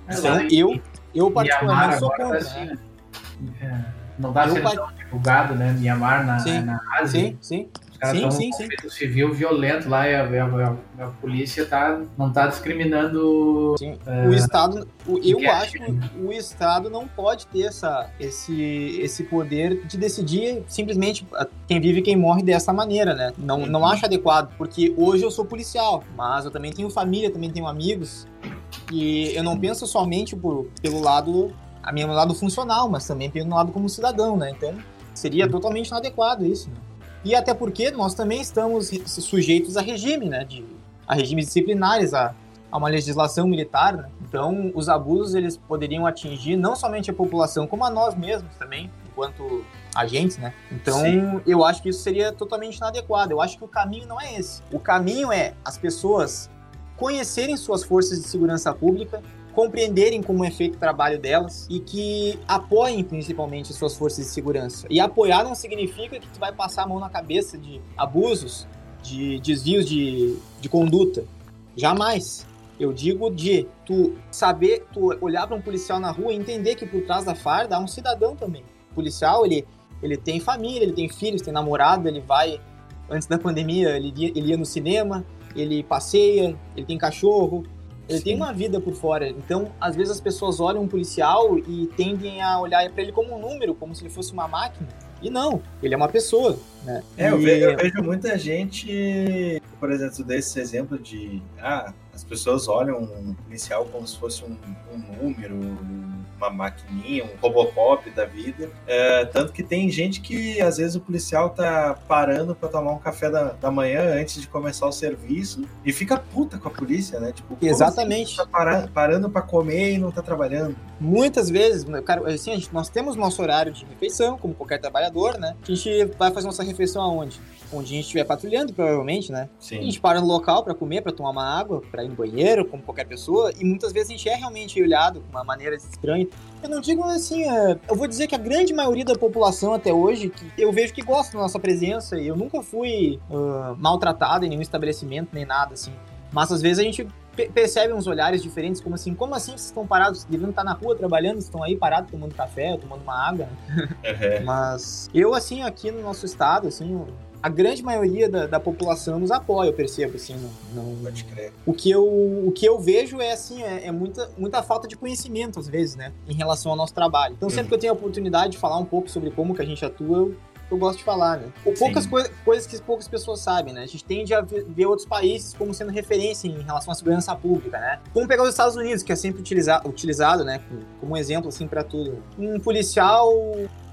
É, 0.06 0.14
Então, 0.18 0.40
eu, 0.48 0.80
eu 1.12 1.30
particularmente 1.32 1.98
sou 1.98 2.10
contra, 2.10 2.26
tá 2.26 2.32
né? 2.32 2.38
assim, 2.38 3.52
é, 3.60 3.80
não 4.16 4.32
tá 4.32 4.46
Eu 4.46 4.52
sendo 4.54 4.62
par- 4.62 4.74
tão 4.76 4.86
divulgado, 4.96 5.54
né? 5.56 5.72
Myanmar 5.72 6.24
na, 6.24 6.38
Sim, 6.38 6.60
na 6.60 6.80
Ásia. 7.00 7.20
Sim, 7.20 7.38
sim. 7.40 7.68
Caras 8.04 8.18
Sim, 8.18 8.28
estão 8.28 8.30
sim, 8.30 8.50
um 8.50 8.82
sim. 8.82 8.88
civil 8.90 9.32
violento 9.32 9.88
lá 9.88 10.06
e 10.06 10.14
a, 10.14 10.24
a- 10.24 10.76
a- 10.98 11.04
a 11.04 11.06
polícia 11.22 11.64
tá, 11.64 12.02
não 12.18 12.30
tá 12.30 12.46
discriminando. 12.48 13.74
Sim. 13.78 13.96
É, 14.06 14.28
O 14.28 14.34
Estado, 14.34 14.86
o- 15.06 15.18
eu 15.18 15.38
que 15.38 15.46
acho 15.46 15.72
que 15.72 15.92
o 16.22 16.30
Estado 16.32 16.90
não 16.90 17.08
pode 17.08 17.46
ter 17.46 17.62
essa, 17.62 18.10
esse, 18.20 18.98
esse 19.00 19.24
poder 19.24 19.86
de 19.86 19.96
decidir 19.96 20.62
simplesmente 20.68 21.26
a- 21.34 21.46
quem 21.66 21.80
vive 21.80 22.00
e 22.00 22.02
quem 22.02 22.14
morre 22.16 22.42
dessa 22.42 22.72
maneira, 22.74 23.14
né? 23.14 23.32
Não, 23.38 23.64
não 23.64 23.86
acho 23.86 24.04
adequado, 24.04 24.52
porque 24.58 24.92
hoje 24.98 25.24
eu 25.24 25.30
sou 25.30 25.44
policial, 25.44 26.04
mas 26.16 26.44
eu 26.44 26.50
também 26.50 26.72
tenho 26.72 26.90
família, 26.90 27.30
também 27.30 27.50
tenho 27.50 27.66
amigos, 27.66 28.26
e 28.92 29.32
eu 29.34 29.42
não 29.42 29.58
penso 29.58 29.86
somente 29.86 30.36
por, 30.36 30.66
pelo 30.82 31.00
lado, 31.00 31.52
a 31.82 31.90
minha 31.90 32.06
lado 32.06 32.34
funcional, 32.34 32.86
mas 32.88 33.06
também 33.06 33.30
pelo 33.30 33.48
lado 33.48 33.72
como 33.72 33.88
cidadão, 33.88 34.36
né? 34.36 34.50
Então 34.50 34.74
seria 35.14 35.48
totalmente 35.48 35.88
inadequado 35.88 36.44
isso, 36.44 36.68
né? 36.68 36.76
E 37.24 37.34
até 37.34 37.54
porque 37.54 37.90
nós 37.90 38.14
também 38.14 38.40
estamos 38.40 38.90
sujeitos 39.06 39.76
a 39.76 39.80
regime, 39.80 40.28
né? 40.28 40.44
De, 40.44 40.64
a 41.06 41.14
regimes 41.14 41.46
disciplinares, 41.46 42.12
a, 42.12 42.34
a 42.70 42.76
uma 42.76 42.88
legislação 42.88 43.46
militar, 43.46 43.96
né? 43.96 44.08
Então, 44.22 44.72
os 44.74 44.88
abusos 44.88 45.34
eles 45.34 45.56
poderiam 45.56 46.06
atingir 46.06 46.56
não 46.56 46.76
somente 46.76 47.10
a 47.10 47.14
população, 47.14 47.66
como 47.66 47.84
a 47.84 47.90
nós 47.90 48.14
mesmos 48.14 48.54
também, 48.56 48.90
enquanto 49.06 49.64
agentes, 49.94 50.36
né? 50.36 50.52
Então, 50.70 51.00
Sim. 51.00 51.40
eu 51.46 51.64
acho 51.64 51.82
que 51.82 51.88
isso 51.88 52.00
seria 52.00 52.32
totalmente 52.32 52.76
inadequado. 52.76 53.32
Eu 53.32 53.40
acho 53.40 53.56
que 53.56 53.64
o 53.64 53.68
caminho 53.68 54.06
não 54.06 54.20
é 54.20 54.34
esse. 54.34 54.60
O 54.72 54.78
caminho 54.78 55.32
é 55.32 55.54
as 55.64 55.78
pessoas 55.78 56.50
conhecerem 56.96 57.56
suas 57.56 57.84
forças 57.84 58.20
de 58.20 58.28
segurança 58.28 58.72
pública, 58.74 59.22
compreenderem 59.54 60.22
como 60.22 60.44
é 60.44 60.50
feito 60.50 60.74
o 60.74 60.78
trabalho 60.78 61.18
delas 61.18 61.66
e 61.70 61.78
que 61.78 62.38
apoiem 62.46 63.04
principalmente 63.04 63.72
suas 63.72 63.96
forças 63.96 64.24
de 64.26 64.30
segurança. 64.30 64.86
E 64.90 64.98
apoiar 65.00 65.44
não 65.44 65.54
significa 65.54 66.18
que 66.18 66.26
tu 66.26 66.40
vai 66.40 66.52
passar 66.52 66.82
a 66.82 66.86
mão 66.86 66.98
na 66.98 67.08
cabeça 67.08 67.56
de 67.56 67.80
abusos, 67.96 68.66
de 69.02 69.38
desvios 69.40 69.86
de, 69.86 70.36
de 70.60 70.68
conduta. 70.68 71.24
Jamais. 71.76 72.46
Eu 72.78 72.92
digo 72.92 73.30
de 73.30 73.68
tu 73.86 74.16
saber, 74.32 74.84
tu 74.92 75.16
olhar 75.20 75.46
para 75.46 75.56
um 75.56 75.62
policial 75.62 76.00
na 76.00 76.10
rua 76.10 76.32
e 76.32 76.36
entender 76.36 76.74
que 76.74 76.84
por 76.84 77.02
trás 77.02 77.24
da 77.24 77.34
farda 77.34 77.76
há 77.76 77.78
um 77.78 77.86
cidadão 77.86 78.34
também. 78.34 78.64
O 78.90 78.94
policial, 78.96 79.46
ele, 79.46 79.64
ele 80.02 80.16
tem 80.16 80.40
família, 80.40 80.82
ele 80.82 80.92
tem 80.92 81.08
filhos, 81.08 81.40
tem 81.40 81.52
namorado, 81.52 82.08
ele 82.08 82.20
vai. 82.20 82.60
Antes 83.08 83.28
da 83.28 83.38
pandemia, 83.38 83.96
ele 83.96 84.12
ia, 84.16 84.28
ele 84.34 84.48
ia 84.48 84.56
no 84.56 84.66
cinema, 84.66 85.24
ele 85.54 85.84
passeia, 85.84 86.56
ele 86.76 86.84
tem 86.84 86.98
cachorro, 86.98 87.64
ele 88.08 88.18
Sim. 88.18 88.24
tem 88.24 88.36
uma 88.36 88.52
vida 88.52 88.80
por 88.80 88.94
fora. 88.94 89.28
Então, 89.28 89.70
às 89.80 89.96
vezes 89.96 90.12
as 90.12 90.20
pessoas 90.20 90.60
olham 90.60 90.82
um 90.82 90.88
policial 90.88 91.58
e 91.58 91.86
tendem 91.96 92.42
a 92.42 92.58
olhar 92.60 92.88
para 92.90 93.02
ele 93.02 93.12
como 93.12 93.34
um 93.34 93.38
número, 93.38 93.74
como 93.74 93.94
se 93.94 94.02
ele 94.02 94.10
fosse 94.10 94.32
uma 94.32 94.46
máquina. 94.46 94.86
E 95.22 95.30
não, 95.30 95.62
ele 95.82 95.94
é 95.94 95.96
uma 95.96 96.08
pessoa, 96.08 96.58
né? 96.84 97.02
É, 97.16 97.30
eu 97.30 97.40
E- 97.40 97.44
vejo, 97.44 97.64
eu 97.70 97.76
vejo 97.78 98.02
muita 98.02 98.36
gente, 98.38 99.62
por 99.80 99.90
exemplo, 99.90 100.22
desse 100.22 100.60
exemplo 100.60 100.98
de 100.98 101.40
ah, 101.58 101.94
as 102.12 102.22
pessoas 102.22 102.68
olham 102.68 102.98
um 103.02 103.32
policial 103.32 103.86
como 103.86 104.06
se 104.06 104.18
fosse 104.18 104.44
um, 104.44 104.54
um 104.92 104.98
número, 105.22 105.56
uma 106.48 106.50
maquininha, 106.50 107.24
um 107.24 107.28
Robocop 107.40 108.08
da 108.10 108.24
vida. 108.24 108.70
É, 108.86 109.24
tanto 109.26 109.52
que 109.52 109.62
tem 109.62 109.90
gente 109.90 110.20
que 110.20 110.60
às 110.60 110.76
vezes 110.76 110.96
o 110.96 111.00
policial 111.00 111.50
tá 111.50 111.98
parando 112.06 112.54
pra 112.54 112.68
tomar 112.68 112.92
um 112.92 112.98
café 112.98 113.30
da, 113.30 113.52
da 113.52 113.70
manhã 113.70 114.14
antes 114.20 114.40
de 114.40 114.48
começar 114.48 114.86
o 114.86 114.92
serviço 114.92 115.64
e 115.84 115.92
fica 115.92 116.16
puta 116.18 116.58
com 116.58 116.68
a 116.68 116.70
polícia, 116.70 117.18
né? 117.20 117.32
Tipo, 117.32 117.56
Exatamente. 117.60 118.34
assim, 118.34 118.36
tá 118.36 118.46
para- 118.46 118.88
parando 118.88 119.30
pra 119.30 119.42
comer 119.42 119.94
e 119.94 119.98
não 119.98 120.10
tá 120.10 120.22
trabalhando. 120.22 120.76
Muitas 121.00 121.50
vezes, 121.50 121.84
né, 121.84 122.00
cara, 122.00 122.28
assim, 122.32 122.52
a 122.52 122.54
gente- 122.54 122.72
nós 122.72 122.88
temos 122.88 123.16
nosso 123.16 123.40
horário 123.42 123.72
de 123.72 123.84
refeição, 123.84 124.38
como 124.38 124.54
qualquer 124.54 124.78
trabalhador, 124.80 125.38
né? 125.38 125.54
A 125.62 125.66
gente 125.66 126.04
vai 126.18 126.30
fazer 126.32 126.46
nossa 126.46 126.62
refeição 126.62 127.02
aonde? 127.02 127.40
Onde 127.72 127.86
a 127.92 127.96
gente 127.96 128.04
estiver 128.04 128.24
patrulhando, 128.24 128.72
provavelmente, 128.72 129.32
né? 129.32 129.48
A 129.58 129.62
Sim. 129.62 129.82
gente 129.82 130.00
para 130.00 130.20
no 130.20 130.26
local 130.26 130.62
para 130.62 130.74
comer, 130.74 131.02
para 131.02 131.10
tomar 131.12 131.30
uma 131.30 131.58
água, 131.58 131.82
para 131.90 132.04
ir 132.04 132.08
no 132.08 132.14
banheiro, 132.14 132.64
como 132.64 132.82
qualquer 132.82 133.04
pessoa, 133.06 133.50
e 133.58 133.64
muitas 133.64 133.92
vezes 133.92 134.10
a 134.10 134.12
gente 134.12 134.28
é 134.28 134.34
realmente 134.36 134.80
olhado 134.80 135.20
de 135.20 135.28
uma 135.30 135.42
maneira 135.42 135.74
estranha. 135.74 136.26
Eu 136.62 136.70
não 136.70 136.80
digo 136.80 137.04
assim, 137.04 137.42
é, 137.46 137.78
eu 137.88 137.94
vou 137.94 138.06
dizer 138.08 138.26
que 138.26 138.34
a 138.34 138.38
grande 138.38 138.72
maioria 138.72 139.04
da 139.04 139.14
população 139.14 139.74
até 139.74 139.92
hoje, 139.92 140.30
que 140.30 140.50
eu 140.56 140.72
vejo 140.72 140.94
que 140.94 141.02
gosta 141.02 141.36
da 141.36 141.42
nossa 141.42 141.58
presença, 141.58 142.18
e 142.18 142.26
eu 142.26 142.34
nunca 142.34 142.62
fui 142.62 143.20
ah, 143.30 143.74
maltratado 143.78 144.46
em 144.46 144.48
nenhum 144.48 144.62
estabelecimento, 144.62 145.28
nem 145.32 145.44
nada 145.44 145.74
assim. 145.74 145.92
Mas 146.32 146.50
às 146.50 146.62
vezes 146.62 146.78
a 146.78 146.82
gente 146.82 147.06
pe- 147.36 147.50
percebe 147.50 147.92
uns 147.92 148.06
olhares 148.06 148.42
diferentes, 148.42 148.80
como 148.80 148.94
assim, 148.94 149.14
como 149.14 149.34
assim 149.34 149.50
vocês 149.52 149.66
estão 149.66 149.86
parados, 149.86 150.24
devendo 150.24 150.50
estar 150.50 150.64
na 150.64 150.72
rua 150.72 150.96
trabalhando, 150.96 151.38
estão 151.38 151.62
aí 151.62 151.76
parados 151.76 152.10
tomando 152.10 152.34
café, 152.34 152.76
tomando 152.78 153.02
uma 153.02 153.28
água, 153.28 153.46
né? 153.46 153.88
É. 154.02 154.40
Mas 154.40 155.10
eu, 155.12 155.34
assim, 155.34 155.62
aqui 155.62 155.90
no 155.90 156.00
nosso 156.00 156.24
estado, 156.24 156.66
assim, 156.68 157.04
a 157.44 157.48
grande 157.50 157.82
maioria 157.82 158.26
da, 158.26 158.46
da 158.46 158.58
população 158.58 159.18
nos 159.18 159.30
apoia, 159.30 159.68
eu 159.68 159.72
percebo, 159.74 160.16
assim, 160.16 160.34
não, 160.74 160.82
não- 160.82 160.96
Pode 161.02 161.24
crer. 161.24 161.52
o 161.66 161.74
que 161.74 161.90
eu, 161.90 162.02
o 162.02 162.50
que 162.56 162.64
eu 162.66 162.78
vejo 162.80 163.20
é, 163.20 163.32
assim, 163.32 163.62
é, 163.62 163.86
é 163.88 163.92
muita, 163.92 164.30
muita 164.38 164.62
falta 164.62 164.88
de 164.88 164.96
conhecimento, 164.96 165.60
às 165.60 165.68
vezes, 165.68 165.94
né, 165.94 166.10
em 166.26 166.32
relação 166.32 166.70
ao 166.72 166.76
nosso 166.78 166.94
trabalho. 166.94 167.34
Então, 167.36 167.50
sempre 167.50 167.64
Uhum. 167.64 167.68
que 167.68 167.74
eu 167.74 167.78
tenho 167.78 167.92
a 167.92 167.96
oportunidade 167.96 168.52
de 168.52 168.58
falar 168.58 168.78
um 168.78 168.84
pouco 168.86 169.10
sobre 169.10 169.30
como 169.30 169.54
que 169.54 169.60
a 169.60 169.64
gente 169.66 169.84
atua, 169.84 170.16
eu, 170.16 170.34
eu 170.70 170.76
gosto 170.76 170.98
de 170.98 171.04
falar, 171.04 171.38
né. 171.38 171.52
Ou 171.64 171.72
poucas 171.74 172.06
coi 172.06 172.28
coisas 172.44 172.66
que 172.66 172.80
poucas 172.80 173.08
pessoas 173.08 173.40
sabem, 173.40 173.72
né, 173.72 173.82
a 173.82 173.86
gente 173.86 174.04
tende 174.04 174.34
a 174.34 174.40
ver, 174.40 174.86
outros 174.86 175.06
países 175.06 175.54
como 175.54 175.72
sendo 175.72 175.90
referência 175.90 176.48
em 176.48 176.62
relação 176.62 176.92
à 176.92 176.94
segurança 176.94 177.34
pública, 177.34 177.78
né. 177.78 178.00
Vamos 178.12 178.28
pegar 178.28 178.42
os 178.42 178.50
Estados 178.50 178.76
Unidos, 178.76 179.02
que 179.02 179.12
é 179.12 179.16
sempre 179.16 179.40
utiliza 179.40 179.80
utilizado, 179.86 180.44
né, 180.44 180.60
como, 180.68 180.82
como 181.00 181.16
exemplo, 181.16 181.48
assim, 181.48 181.66
para 181.66 181.84
tudo. 181.84 182.22
Um 182.38 182.58
policial 182.58 183.32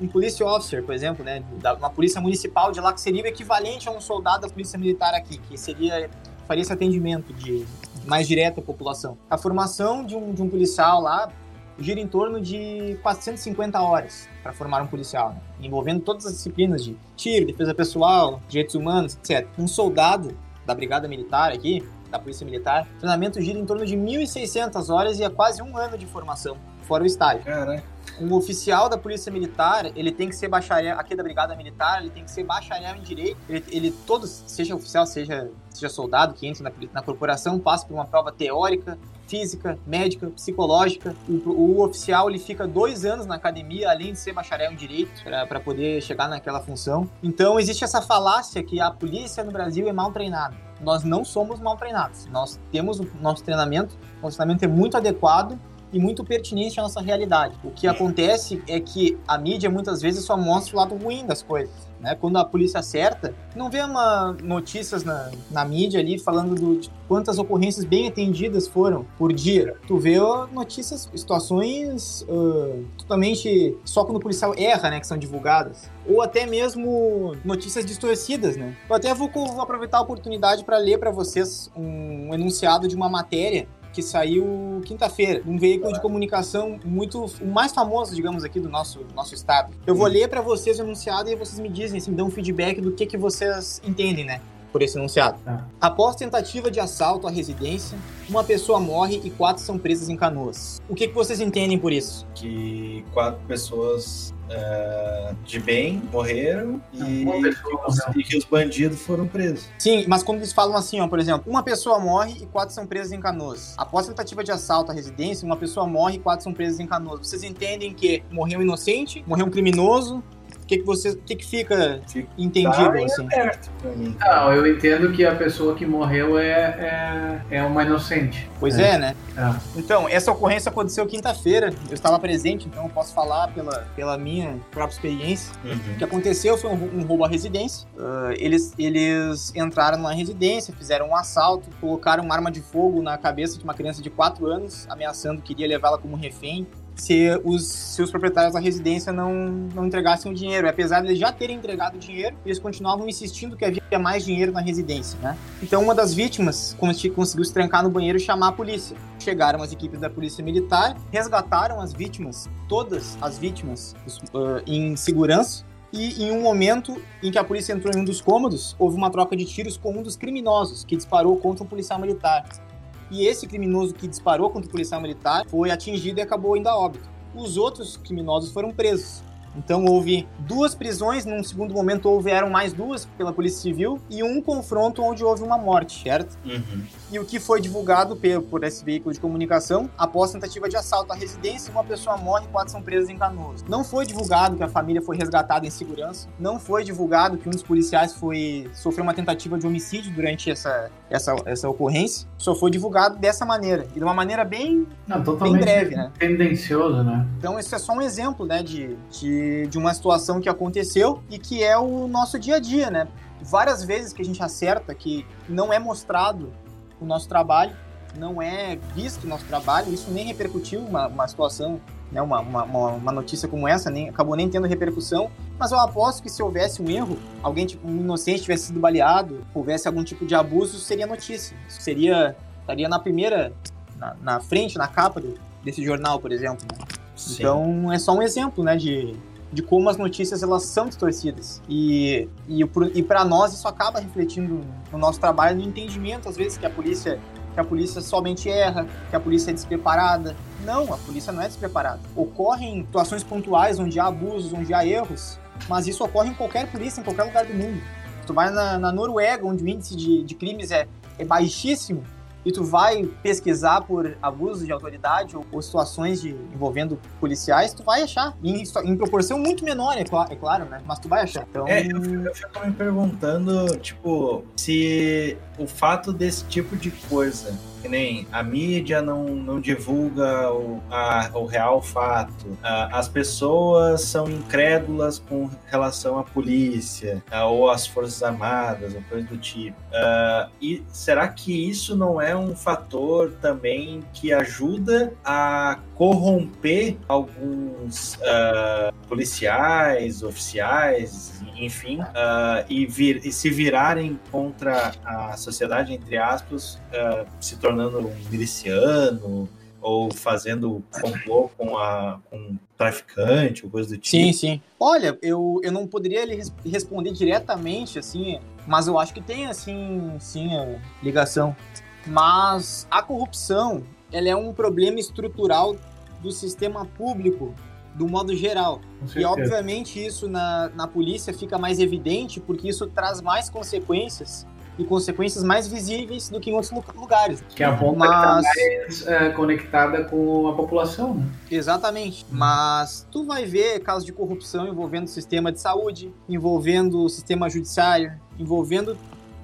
um 0.02 0.08
police 0.08 0.44
officer, 0.44 0.84
por 0.84 0.96
exemplo, 0.96 1.24
né, 1.24 1.44
da, 1.62 1.76
uma 1.76 1.90
polícia 1.90 2.20
municipal 2.20 2.72
de 2.72 2.80
lá 2.80 2.92
que 2.92 3.00
seria 3.00 3.24
o 3.24 3.28
equivalente 3.28 3.88
a 3.88 3.92
um 3.92 4.02
soldado 4.02 4.48
da 4.48 4.50
polícia 4.50 4.78
militar 4.78 5.14
aqui, 5.14 5.38
que 5.38 5.58
seria 5.58 6.10
faria 6.48 6.64
esse 6.64 6.74
atendimento 6.74 7.32
de 7.34 7.66
mais 8.06 8.28
direto 8.28 8.60
à 8.60 8.64
população. 8.64 9.18
A 9.30 9.38
formação 9.38 10.04
de 10.04 10.16
um, 10.16 10.34
de 10.34 10.42
um 10.42 10.50
policial 10.50 11.02
lá 11.02 11.32
gira 11.80 12.00
em 12.00 12.08
torno 12.08 12.42
de 12.42 12.98
450 13.02 13.82
horas 13.82 14.28
para 14.42 14.54
formar 14.54 14.82
um 14.82 14.88
policial, 14.88 15.30
né, 15.30 15.42
envolvendo 15.62 16.02
todas 16.02 16.26
as 16.26 16.34
disciplinas 16.34 16.84
de 16.84 16.98
tiro, 17.16 17.46
defesa 17.46 17.74
pessoal, 17.74 18.42
direitos 18.48 18.76
humanos, 18.76 19.16
etc. 19.16 19.48
Um 19.58 19.68
soldado 19.68 20.36
da 20.66 20.74
brigada 20.74 21.08
militar 21.08 21.52
aqui, 21.52 21.84
da 22.10 22.20
polícia 22.20 22.46
militar, 22.46 22.86
treinamento 23.00 23.42
gira 23.42 23.58
em 23.58 23.66
torno 23.66 23.86
de 23.86 23.96
1.600 23.96 24.90
horas 24.94 25.20
e 25.20 25.24
é 25.24 25.30
quase 25.30 25.62
um 25.62 25.78
ano 25.78 25.98
de 25.98 26.06
formação, 26.06 26.58
fora 26.84 27.04
o 27.04 27.06
estágio 27.06 27.46
Caraca. 27.46 27.84
um 28.20 28.34
oficial 28.34 28.90
da 28.90 28.98
polícia 28.98 29.32
militar, 29.32 29.86
ele 29.96 30.12
tem 30.12 30.28
que 30.28 30.36
ser 30.36 30.50
bacharel, 30.50 31.00
aqui 31.00 31.16
da 31.16 31.24
brigada 31.24 31.56
militar, 31.56 32.02
ele 32.02 32.10
tem 32.10 32.26
que 32.26 32.32
ser 32.32 32.44
bacharel 32.44 32.98
em 32.98 33.02
direito. 33.02 33.38
Ele, 33.48 33.64
ele 33.70 33.92
todos, 34.06 34.44
seja 34.46 34.76
oficial, 34.76 35.06
seja, 35.06 35.50
seja 35.70 35.88
soldado 35.88 36.34
que 36.34 36.46
entra 36.46 36.64
na, 36.64 36.72
na 36.92 37.02
corporação, 37.02 37.58
passa 37.58 37.86
por 37.86 37.94
uma 37.94 38.06
prova 38.06 38.32
teórica, 38.32 38.98
física, 39.32 39.80
médica, 39.88 40.28
psicológica. 40.28 41.16
O, 41.30 41.50
o 41.50 41.86
oficial 41.86 42.30
ele 42.30 42.38
fica 42.38 42.68
dois 42.68 43.06
anos 43.06 43.26
na 43.26 43.36
academia, 43.36 43.90
além 43.90 44.12
de 44.12 44.20
ser 44.20 44.34
bacharel 44.34 44.74
em 44.74 44.76
direito, 44.76 45.24
para 45.48 45.60
poder 45.62 46.02
chegar 46.02 46.28
naquela 46.28 46.60
função. 46.60 47.10
Então 47.24 47.58
existe 47.58 47.86
essa 47.86 48.02
falácia 48.02 48.62
que 48.62 48.82
a 48.82 48.92
polícia 48.92 49.42
no 49.42 49.52
Brasil 49.52 49.88
é 49.88 49.94
mal 49.94 50.12
treinada. 50.12 50.54
Nós 50.82 51.04
não 51.06 51.24
somos 51.24 51.62
mal 51.62 51.78
treinados. 51.78 52.26
Nós 52.26 52.60
temos 52.72 53.00
o 53.00 53.08
nosso 53.22 53.44
treinamento, 53.44 53.96
nosso 54.22 54.36
treinamento 54.36 54.66
é 54.66 54.68
muito 54.68 54.98
adequado 54.98 55.58
e 55.94 56.00
muito 56.00 56.24
pertinente 56.24 56.80
à 56.80 56.84
nossa 56.84 57.02
realidade. 57.02 57.56
O 57.64 57.72
que 57.72 57.88
acontece 57.88 58.62
é 58.68 58.80
que 58.80 59.18
a 59.28 59.38
mídia 59.38 59.70
muitas 59.70 60.02
vezes 60.02 60.24
só 60.24 60.38
mostra 60.38 60.76
o 60.76 60.80
lado 60.80 60.96
ruim 60.96 61.26
das 61.26 61.42
coisas. 61.42 61.92
Né? 62.02 62.16
Quando 62.20 62.38
a 62.38 62.44
polícia 62.44 62.80
acerta, 62.80 63.36
não 63.56 63.70
vê 63.70 63.82
uma 63.82 64.36
notícias 64.42 65.04
na, 65.04 65.32
na 65.52 65.64
mídia 65.64 66.00
ali 66.00 66.18
falando 66.18 66.56
do, 66.56 66.80
de 66.80 66.90
quantas 67.08 67.38
ocorrências 67.38 67.86
bem 67.86 68.08
atendidas 68.08 68.68
foram 68.68 69.06
por 69.18 69.32
dia. 69.32 69.76
Tu 69.88 69.98
vê 70.00 70.18
notícias, 70.52 71.10
situações 71.14 72.26
uh, 72.28 72.84
totalmente 72.98 73.78
só 73.86 74.04
quando 74.04 74.18
o 74.18 74.20
policial 74.20 74.56
erra, 74.58 74.90
né, 74.90 75.00
que 75.00 75.06
são 75.06 75.18
divulgadas. 75.18 75.90
Ou 76.08 76.22
até 76.22 76.48
mesmo 76.48 77.36
notícias 77.46 77.86
distorcidas, 77.86 78.58
né? 78.58 78.76
Eu 78.90 78.96
até 78.96 79.14
vou, 79.14 79.30
vou 79.30 79.62
aproveitar 79.62 80.00
a 80.00 80.02
oportunidade 80.02 80.64
para 80.64 80.80
ler 80.80 80.98
para 80.98 81.12
vocês 81.12 81.70
um 81.76 82.34
enunciado 82.34 82.88
de 82.88 82.96
uma 82.96 83.08
matéria 83.08 83.68
que 83.94 84.02
saiu 84.02 84.82
quinta-feira, 84.86 85.42
um 85.46 85.58
veículo 85.58 85.94
de 85.94 86.02
comunicação 86.02 86.80
muito 86.84 87.26
o 87.42 87.46
mais 87.46 87.72
famoso, 87.72 88.16
digamos 88.16 88.44
aqui 88.44 88.60
do 88.60 88.70
nosso 88.70 89.06
nosso 89.14 89.34
estado. 89.34 89.74
Eu 89.86 89.96
vou 89.96 90.08
ler 90.08 90.28
para 90.28 90.42
vocês 90.42 90.80
o 90.80 90.84
enunciado 90.84 91.30
e 91.30 91.36
vocês 91.36 91.60
me 91.60 91.70
dizem, 91.70 91.98
assim, 91.98 92.12
me 92.12 92.18
dão 92.18 92.28
um 92.28 92.32
feedback 92.32 92.80
do 92.80 92.92
que 92.92 93.06
que 93.06 93.18
vocês 93.18 93.82
entendem, 93.86 94.26
né? 94.26 94.42
Por 94.72 94.82
esse 94.82 94.98
enunciado. 94.98 95.38
Tá. 95.44 95.66
Após 95.80 96.16
tentativa 96.16 96.72
de 96.72 96.80
assalto 96.80 97.28
à 97.28 97.32
residência, 97.32 97.98
uma 98.30 98.44
pessoa 98.44 98.80
morre 98.80 99.22
e 99.24 99.30
quatro 99.30 99.62
são 99.62 99.78
presas 99.78 100.10
em 100.10 100.16
Canoas. 100.16 100.82
O 100.88 100.96
que, 100.96 101.08
que 101.08 101.14
vocês 101.14 101.40
entendem 101.40 101.78
por 101.78 101.92
isso? 101.92 102.26
Que 102.34 103.04
quatro 103.14 103.42
pessoas 103.48 104.34
é, 104.50 105.34
de 105.46 105.60
bem 105.60 106.02
morreram 106.12 106.82
e, 106.94 107.24
Uma 107.24 107.42
pessoa 107.42 108.12
que 108.14 108.20
e 108.20 108.24
que 108.24 108.38
os 108.38 108.46
bandidos 108.46 109.02
foram 109.02 109.28
presos. 109.28 109.68
Sim, 109.78 110.06
mas 110.08 110.24
quando 110.24 110.40
eles 110.40 110.54
falam 110.54 110.76
assim, 110.76 111.00
ó, 111.00 111.08
por 111.08 111.20
exemplo, 111.20 111.50
uma 111.50 111.64
pessoa 111.64 112.00
morre 112.00 112.38
e 112.42 112.46
quatro 112.46 112.74
são 112.74 112.86
presas 112.86 113.12
em 113.12 113.20
Canoas. 113.20 113.74
Após 113.78 114.08
tentativa 114.08 114.44
de 114.44 114.52
assalto 114.52 114.92
à 114.92 114.94
residência, 114.94 115.46
uma 115.46 115.58
pessoa 115.58 115.88
morre 115.88 116.16
e 116.16 116.20
quatro 116.20 116.44
são 116.44 116.54
presas 116.54 116.80
em 116.80 116.88
Canoas. 116.88 117.28
Vocês 117.28 117.44
entendem 117.44 117.94
que 117.94 118.24
morreu 118.30 118.60
um 118.60 118.62
inocente, 118.62 119.24
morreu 119.28 119.46
um 119.46 119.50
criminoso? 119.50 120.24
O 120.72 120.74
que, 120.74 120.78
que 120.80 120.86
você, 120.86 121.10
o 121.10 121.18
que, 121.18 121.36
que 121.36 121.46
fica 121.46 122.02
entendido 122.38 122.72
Tá 122.94 123.04
assim? 123.04 123.26
aberto 123.26 123.70
pra 123.82 123.92
mim. 123.92 124.16
Não, 124.18 124.54
eu 124.54 124.66
entendo 124.74 125.12
que 125.12 125.26
a 125.26 125.36
pessoa 125.36 125.76
que 125.76 125.86
morreu 125.86 126.40
é, 126.40 127.42
é, 127.50 127.58
é 127.58 127.64
uma 127.64 127.84
inocente. 127.84 128.50
Pois 128.58 128.80
é, 128.80 128.98
né? 128.98 129.14
É. 129.36 129.54
Então, 129.78 130.08
essa 130.08 130.32
ocorrência 130.32 130.70
aconteceu 130.70 131.06
quinta-feira. 131.06 131.74
Eu 131.90 131.94
estava 131.94 132.18
presente, 132.20 132.68
então 132.68 132.84
eu 132.84 132.90
posso 132.90 133.14
falar 133.14 133.50
pela, 133.50 133.86
pela 133.98 134.18
minha 134.18 134.56
própria 134.72 134.94
experiência. 134.96 135.52
O 135.66 135.68
Uhum. 135.68 135.98
que 135.98 136.04
aconteceu 136.06 136.58
foi 136.58 136.70
um, 136.72 137.00
um 137.00 137.04
roubo 137.04 137.26
à 137.26 137.28
residência. 137.28 137.86
Ah, 138.00 138.30
eles, 138.38 138.74
eles 138.80 139.52
entraram 139.54 139.98
na 139.98 140.14
residência, 140.14 140.74
fizeram 140.78 141.10
um 141.10 141.16
assalto, 141.18 141.68
colocaram 141.82 142.24
uma 142.24 142.34
arma 142.34 142.50
de 142.50 142.62
fogo 142.62 143.02
na 143.02 143.18
cabeça 143.18 143.58
de 143.58 143.64
uma 143.66 143.74
criança 143.74 144.02
de 144.02 144.10
4 144.10 144.46
anos, 144.48 144.88
ameaçando 144.90 145.42
que 145.42 145.52
iria 145.52 145.68
levá-la 145.68 145.98
como 145.98 146.16
refém 146.16 146.66
se 146.96 147.30
os 147.44 147.68
seus 147.68 148.12
proprietários 148.12 148.54
da 148.54 148.60
residência 148.60 149.12
não, 149.12 149.34
não 149.74 149.88
entregassem 149.88 150.32
o 150.32 150.36
dinheiro. 150.36 150.70
Apesar 150.70 151.02
de 151.02 151.08
eles 151.08 151.20
já 151.20 151.32
terem 151.32 151.58
entregado 151.58 151.96
o 151.96 151.98
dinheiro, 152.00 152.36
eles 152.46 152.60
continuavam 152.60 153.08
insistindo 153.08 153.58
que 153.58 153.66
havia 153.66 153.82
mais 154.00 154.24
dinheiro 154.24 154.52
na 154.52 154.62
residência, 154.62 155.18
né? 155.20 155.38
Então, 155.64 155.82
uma 155.82 155.96
das 155.96 156.14
vítimas 156.14 156.76
cons- 156.80 157.10
conseguiu 157.16 157.46
se 157.46 157.54
trancar 157.54 157.84
no 157.84 157.90
banheiro 157.90 158.18
e 158.18 158.22
chamar 158.22 158.50
a 158.50 158.52
polícia. 158.52 158.96
Chegaram 159.20 159.62
as 159.62 159.72
equipes 159.72 160.00
da 160.00 160.10
polícia 160.10 160.44
militar, 160.44 160.96
resgataram 161.12 161.80
as 161.80 161.94
vítimas, 161.94 162.50
todas 162.68 163.18
as 163.22 163.38
vítimas, 163.38 163.96
ah, 164.34 164.62
em 164.68 164.96
segurança. 164.96 165.66
E 165.94 166.24
em 166.24 166.32
um 166.32 166.42
momento 166.42 167.02
em 167.22 167.30
que 167.30 167.38
a 167.38 167.44
polícia 167.44 167.74
entrou 167.74 167.94
em 167.94 168.00
um 168.00 168.06
dos 168.06 168.22
cômodos, 168.22 168.78
houve 168.80 168.96
uma 168.96 169.10
troca 169.10 169.36
de 169.36 169.44
tiros 169.44 169.76
com 169.76 169.92
um 169.92 170.02
dos 170.02 170.16
criminosos 170.16 170.86
que 170.86 170.96
disparou 170.96 171.36
contra 171.36 171.66
um 171.66 171.68
policial 171.68 172.00
militar. 172.00 172.46
E 173.12 173.26
esse 173.26 173.46
criminoso 173.46 173.94
que 173.94 174.08
disparou 174.08 174.50
contra 174.50 174.70
o 174.70 174.72
policial 174.72 175.02
militar 175.02 175.44
foi 175.48 175.70
atingido 175.70 176.20
e 176.20 176.22
acabou 176.22 176.56
indo 176.56 176.68
a 176.68 176.78
óbito. 176.78 177.10
Os 177.36 177.58
outros 177.58 177.98
criminosos 177.98 178.52
foram 178.54 178.72
presos. 178.72 179.22
Então 179.56 179.86
houve 179.86 180.28
duas 180.40 180.74
prisões, 180.74 181.26
num 181.26 181.44
segundo 181.44 181.74
momento 181.74 182.10
houveram 182.10 182.50
mais 182.50 182.74
duas 182.74 183.06
pela 183.18 183.34
Polícia 183.34 183.62
Civil 183.62 184.00
e 184.10 184.24
um 184.24 184.42
confronto 184.42 185.02
onde 185.04 185.24
houve 185.24 185.44
uma 185.44 185.58
morte, 185.58 186.04
certo? 186.04 186.38
Uhum. 186.46 186.84
E 187.12 187.20
o 187.20 187.26
que 187.26 187.40
foi 187.40 187.60
divulgado 187.60 188.16
pe- 188.16 188.40
por 188.40 188.64
esse 188.64 188.84
veículo 188.86 189.14
de 189.14 189.20
comunicação, 189.20 189.90
após 189.98 190.32
tentativa 190.32 190.70
de 190.70 190.78
assalto 190.78 191.12
à 191.12 191.16
residência, 191.16 191.72
uma 191.72 191.84
pessoa 191.84 192.16
morre 192.18 192.46
e 192.46 192.48
quatro 192.48 192.72
são 192.72 192.82
presas 192.82 193.10
em 193.10 193.18
Canoas. 193.18 193.64
Não 193.68 193.84
foi 193.84 194.06
divulgado 194.06 194.56
que 194.56 194.64
a 194.64 194.70
família 194.70 195.02
foi 195.02 195.18
resgatada 195.18 195.66
em 195.68 195.70
segurança, 195.70 196.28
não 196.40 196.60
foi 196.60 196.84
divulgado 196.84 197.38
que 197.38 197.48
um 197.48 197.52
dos 197.52 197.64
policiais 197.64 198.14
foi 198.14 198.70
sofreu 198.74 199.04
uma 199.04 199.14
tentativa 199.14 199.58
de 199.58 199.68
homicídio 199.68 200.12
durante 200.14 200.50
essa, 200.50 200.90
essa, 201.10 201.36
essa 201.46 201.68
ocorrência. 201.70 202.28
Só 202.38 202.56
foi 202.56 202.72
divulgado 202.72 203.18
dessa 203.18 203.46
maneira, 203.46 203.86
e 203.96 204.00
de 204.00 204.04
uma 204.04 204.14
maneira 204.14 204.46
bem, 204.46 204.88
Não, 205.08 205.22
bem 205.22 205.54
breve, 205.58 205.96
né? 205.96 206.12
tendencioso, 206.18 207.04
né? 207.04 207.28
Então, 207.38 207.60
esse 207.60 207.74
é 207.76 207.78
só 207.78 207.94
um 207.94 208.02
exemplo, 208.02 208.46
né, 208.46 208.64
de, 208.64 208.96
de, 209.10 209.41
de 209.70 209.78
uma 209.78 209.94
situação 209.94 210.40
que 210.42 210.50
aconteceu 210.50 211.22
e 211.30 211.38
que 211.40 211.64
é 211.64 211.78
o 211.78 212.08
nosso 212.08 212.38
dia 212.40 212.56
a 212.56 212.60
dia, 212.60 212.90
né? 212.90 213.08
Várias 213.42 213.84
vezes 213.84 214.14
que 214.14 214.22
a 214.22 214.26
gente 214.26 214.42
acerta 214.42 214.94
que 214.94 215.26
não 215.50 215.72
é 215.74 215.80
mostrado 215.80 216.52
o 217.00 217.06
nosso 217.06 217.28
trabalho, 217.28 217.76
não 218.18 218.42
é 218.42 218.78
visto 218.94 219.24
o 219.24 219.28
nosso 219.28 219.46
trabalho, 219.46 219.92
isso 219.94 220.12
nem 220.12 220.26
repercutiu 220.26 220.80
uma, 220.82 221.08
uma 221.08 221.28
situação, 221.28 221.80
né, 222.12 222.22
uma, 222.22 222.42
uma, 222.42 222.64
uma- 222.64 223.12
notícia 223.12 223.48
como 223.48 223.68
essa, 223.68 223.90
nem, 223.90 224.10
acabou 224.10 224.36
nem 224.36 224.50
tendo 224.50 224.68
repercussão, 224.68 225.32
mas 225.58 225.72
eu 225.72 225.80
aposto 225.80 226.22
que 226.22 226.30
se 226.30 226.44
houvesse 226.44 226.82
um 226.82 226.90
erro, 226.90 227.18
alguém, 227.42 227.66
tipo, 227.66 227.88
um 227.88 227.98
inocente 228.02 228.42
tivesse 228.42 228.66
sido 228.68 228.80
baleado, 228.80 229.46
houvesse 229.56 229.88
algum 229.88 230.04
tipo 230.04 230.26
de 230.26 230.36
abuso, 230.36 230.76
isso 230.76 230.86
seria 230.86 231.08
notícia. 231.08 231.56
Isso 231.70 231.82
seria, 231.82 232.36
estaria 232.60 232.90
na 232.90 233.00
primeira, 233.00 233.54
na, 233.98 234.16
na 234.22 234.40
frente, 234.42 234.78
na 234.78 234.88
capa 234.88 235.22
do- 235.22 235.40
desse 235.64 235.82
jornal, 235.84 236.20
por 236.20 236.32
exemplo. 236.32 236.66
né? 236.70 236.86
Então 237.40 237.92
é 237.94 237.98
só 238.00 238.14
um 238.14 238.22
exemplo, 238.22 238.64
né, 238.64 238.76
de, 238.76 239.16
de 239.52 239.62
como 239.62 239.90
as 239.90 239.98
notícias 239.98 240.42
elas 240.44 240.64
são 240.64 240.88
distorcidas. 240.88 241.62
E, 241.68 242.28
e, 242.48 242.62
e 242.94 243.04
para 243.04 243.26
nós 243.26 243.54
isso 243.54 243.68
acaba 243.68 244.00
refletindo 244.00 244.62
no 244.92 244.98
nosso 244.98 245.20
trabalho, 245.20 245.58
no 245.58 245.64
entendimento, 245.64 246.30
às 246.30 246.38
vezes, 246.38 246.58
que 246.58 246.66
a 246.66 246.70
polícia 246.70 247.20
que 247.54 247.60
a 247.60 247.64
polícia 247.66 248.00
somente 248.02 248.50
erra, 248.50 248.88
que 249.10 249.16
a 249.16 249.20
polícia 249.20 249.52
é 249.52 249.54
despreparada. 249.54 250.36
Não, 250.64 250.94
a 250.94 250.98
polícia 250.98 251.34
não 251.34 251.42
é 251.42 251.48
despreparada. 251.48 252.00
Ocorrem 252.16 252.86
situações 252.86 253.24
pontuais 253.24 253.78
onde 253.78 254.00
há 254.00 254.06
abusos, 254.06 254.54
onde 254.54 254.74
há 254.74 254.86
erros, 254.86 255.38
mas 255.68 255.88
isso 255.88 256.04
ocorre 256.04 256.30
em 256.30 256.34
qualquer 256.34 256.72
polícia, 256.72 257.02
em 257.02 257.04
qualquer 257.04 257.24
lugar 257.24 257.46
do 257.46 257.54
mundo. 257.54 257.82
Tu 258.26 258.34
vai 258.34 258.50
na, 258.52 258.80
na 258.80 258.92
Noruega, 258.92 259.46
onde 259.46 259.64
o 259.64 259.68
índice 259.68 259.96
de, 259.96 260.24
de 260.24 260.36
crimes 260.36 260.72
é, 260.72 260.88
é 261.20 261.26
baixíssimo, 261.26 262.04
e 262.46 262.52
tu 262.52 262.64
vai 262.64 263.06
pesquisar 263.22 263.82
por 263.82 264.18
abuso 264.22 264.66
de 264.66 264.72
autoridade 264.72 265.36
ou, 265.38 265.46
ou 265.52 265.62
situações 265.62 266.22
de, 266.22 266.30
envolvendo 266.54 267.00
policiais, 267.20 267.74
tu 267.74 267.84
vai 267.84 268.02
achar. 268.02 268.36
Em, 268.44 268.64
em 268.86 268.98
proporção 268.98 269.38
muito 269.38 269.64
menor, 269.64 269.98
é, 269.98 270.04
cla- 270.04 270.28
é 270.30 270.36
claro, 270.36 270.66
né? 270.66 270.82
Mas 270.86 271.00
tu 271.00 271.08
vai 271.08 271.22
achar. 271.24 271.46
Então, 271.50 271.68
É, 271.68 271.86
eu 271.86 272.02
eu 272.26 272.36
fico 272.36 272.66
me 272.66 272.72
perguntando, 272.74 273.78
tipo, 273.78 274.44
se 274.56 275.38
o 275.60 275.68
fato 275.68 276.12
desse 276.14 276.46
tipo 276.46 276.76
de 276.76 276.92
coisa, 276.92 277.54
que 277.82 277.88
nem 277.88 278.28
a 278.32 278.44
mídia 278.44 279.02
não, 279.02 279.24
não 279.26 279.60
divulga 279.60 280.52
o, 280.52 280.82
a- 280.90 281.30
o 281.34 281.46
real 281.46 281.82
fato, 281.82 282.58
a- 282.62 282.98
as 283.00 283.08
pessoas 283.08 284.02
são 284.02 284.30
incrédulas 284.30 285.18
com 285.20 285.50
relação 285.68 286.18
à 286.20 286.24
polícia 286.24 287.24
a- 287.32 287.46
ou 287.46 287.70
às 287.70 287.88
Forças 287.88 288.22
Armadas, 288.22 288.94
ou 288.94 289.02
coisa 289.10 289.28
do 289.28 289.38
tipo. 289.38 289.76
E 290.62 290.84
será 290.92 291.28
que 291.28 291.70
isso 291.70 291.96
não 291.96 292.22
é 292.22 292.36
um 292.36 292.56
fator 292.56 293.32
também 293.42 294.04
que 294.14 294.32
ajuda 294.32 295.14
a 295.26 295.80
corromper 296.02 296.98
alguns 297.08 298.18
ah, 298.24 298.92
policiais, 299.08 300.24
oficiais, 300.24 301.44
enfim, 301.56 302.00
ah, 302.16 302.66
e, 302.68 302.88
vir- 302.88 303.22
e 303.24 303.32
se 303.32 303.52
virarem 303.52 304.20
contra 304.32 304.94
a 305.06 305.38
sociedade, 305.38 305.94
entre 305.94 306.18
aspas, 306.18 306.80
ah, 306.92 307.24
se 307.40 307.56
tornando 307.58 308.00
um 308.00 308.16
miliciano 308.32 309.48
ou 309.80 310.12
fazendo 310.12 310.84
complô 311.00 311.52
com, 311.56 311.78
a, 311.78 312.20
com 312.32 312.36
um 312.36 312.58
traficante 312.76 313.64
ou 313.64 313.70
coisa 313.70 313.90
do 313.90 313.98
tipo. 314.00 314.08
Sim, 314.08 314.34
sim. 314.34 314.62
Olha, 314.80 315.16
eu, 315.22 315.62
eu 315.64 315.72
não 315.72 315.86
poderia 315.86 316.26
lhe 316.26 316.34
res- 316.34 316.52
responder 316.66 317.12
diretamente, 317.12 318.00
assim, 318.00 318.40
mas 318.66 318.88
eu 318.88 318.98
acho 318.98 319.14
que 319.14 319.22
tem, 319.22 319.46
assim, 319.46 320.16
sim, 320.20 320.56
a 320.58 320.80
ligação. 321.04 321.56
Mas 322.08 322.88
a 322.90 323.04
corrupção, 323.04 323.84
ela 324.12 324.28
é 324.30 324.36
um 324.36 324.52
problema 324.52 325.00
estrutural 325.00 325.76
do 326.22 326.32
sistema 326.32 326.86
público, 326.86 327.54
do 327.96 328.08
modo 328.08 328.36
geral. 328.36 328.80
E, 329.16 329.26
obviamente, 329.26 330.04
isso 330.04 330.30
na, 330.30 330.70
na 330.76 330.88
polícia 330.88 331.34
fica 331.34 331.58
mais 331.58 331.80
evidente 331.80 332.40
porque 332.40 332.70
isso 332.70 332.88
traz 332.88 333.22
mais 333.22 333.50
consequências 333.50 334.48
e 334.80 334.86
consequências 334.86 335.44
mais 335.44 335.68
visíveis 335.68 336.30
do 336.30 336.40
que 336.40 336.50
em 336.50 336.54
outros 336.54 336.72
lu- 336.72 336.84
lugares. 336.96 337.44
Que 337.54 337.64
a 337.64 337.76
ponta 337.76 338.00
Mas- 338.00 338.10
que 338.10 338.22
tá 338.22 338.42
mais 338.82 339.08
é, 339.08 339.30
conectada 339.32 340.06
com 340.06 340.48
a 340.48 340.54
população, 340.56 341.16
né? 341.16 341.26
Exatamente. 341.52 342.26
Mas 342.32 343.06
tu 343.12 343.26
vai 343.26 343.46
ver 343.46 343.80
casos 343.82 344.06
de 344.06 344.14
corrupção 344.14 344.68
envolvendo 344.68 345.06
o 345.06 345.10
sistema 345.10 345.52
de 345.52 345.60
saúde, 345.60 346.14
envolvendo 346.30 347.04
o 347.04 347.10
sistema 347.10 347.50
judiciário, 347.50 348.14
envolvendo 348.40 348.98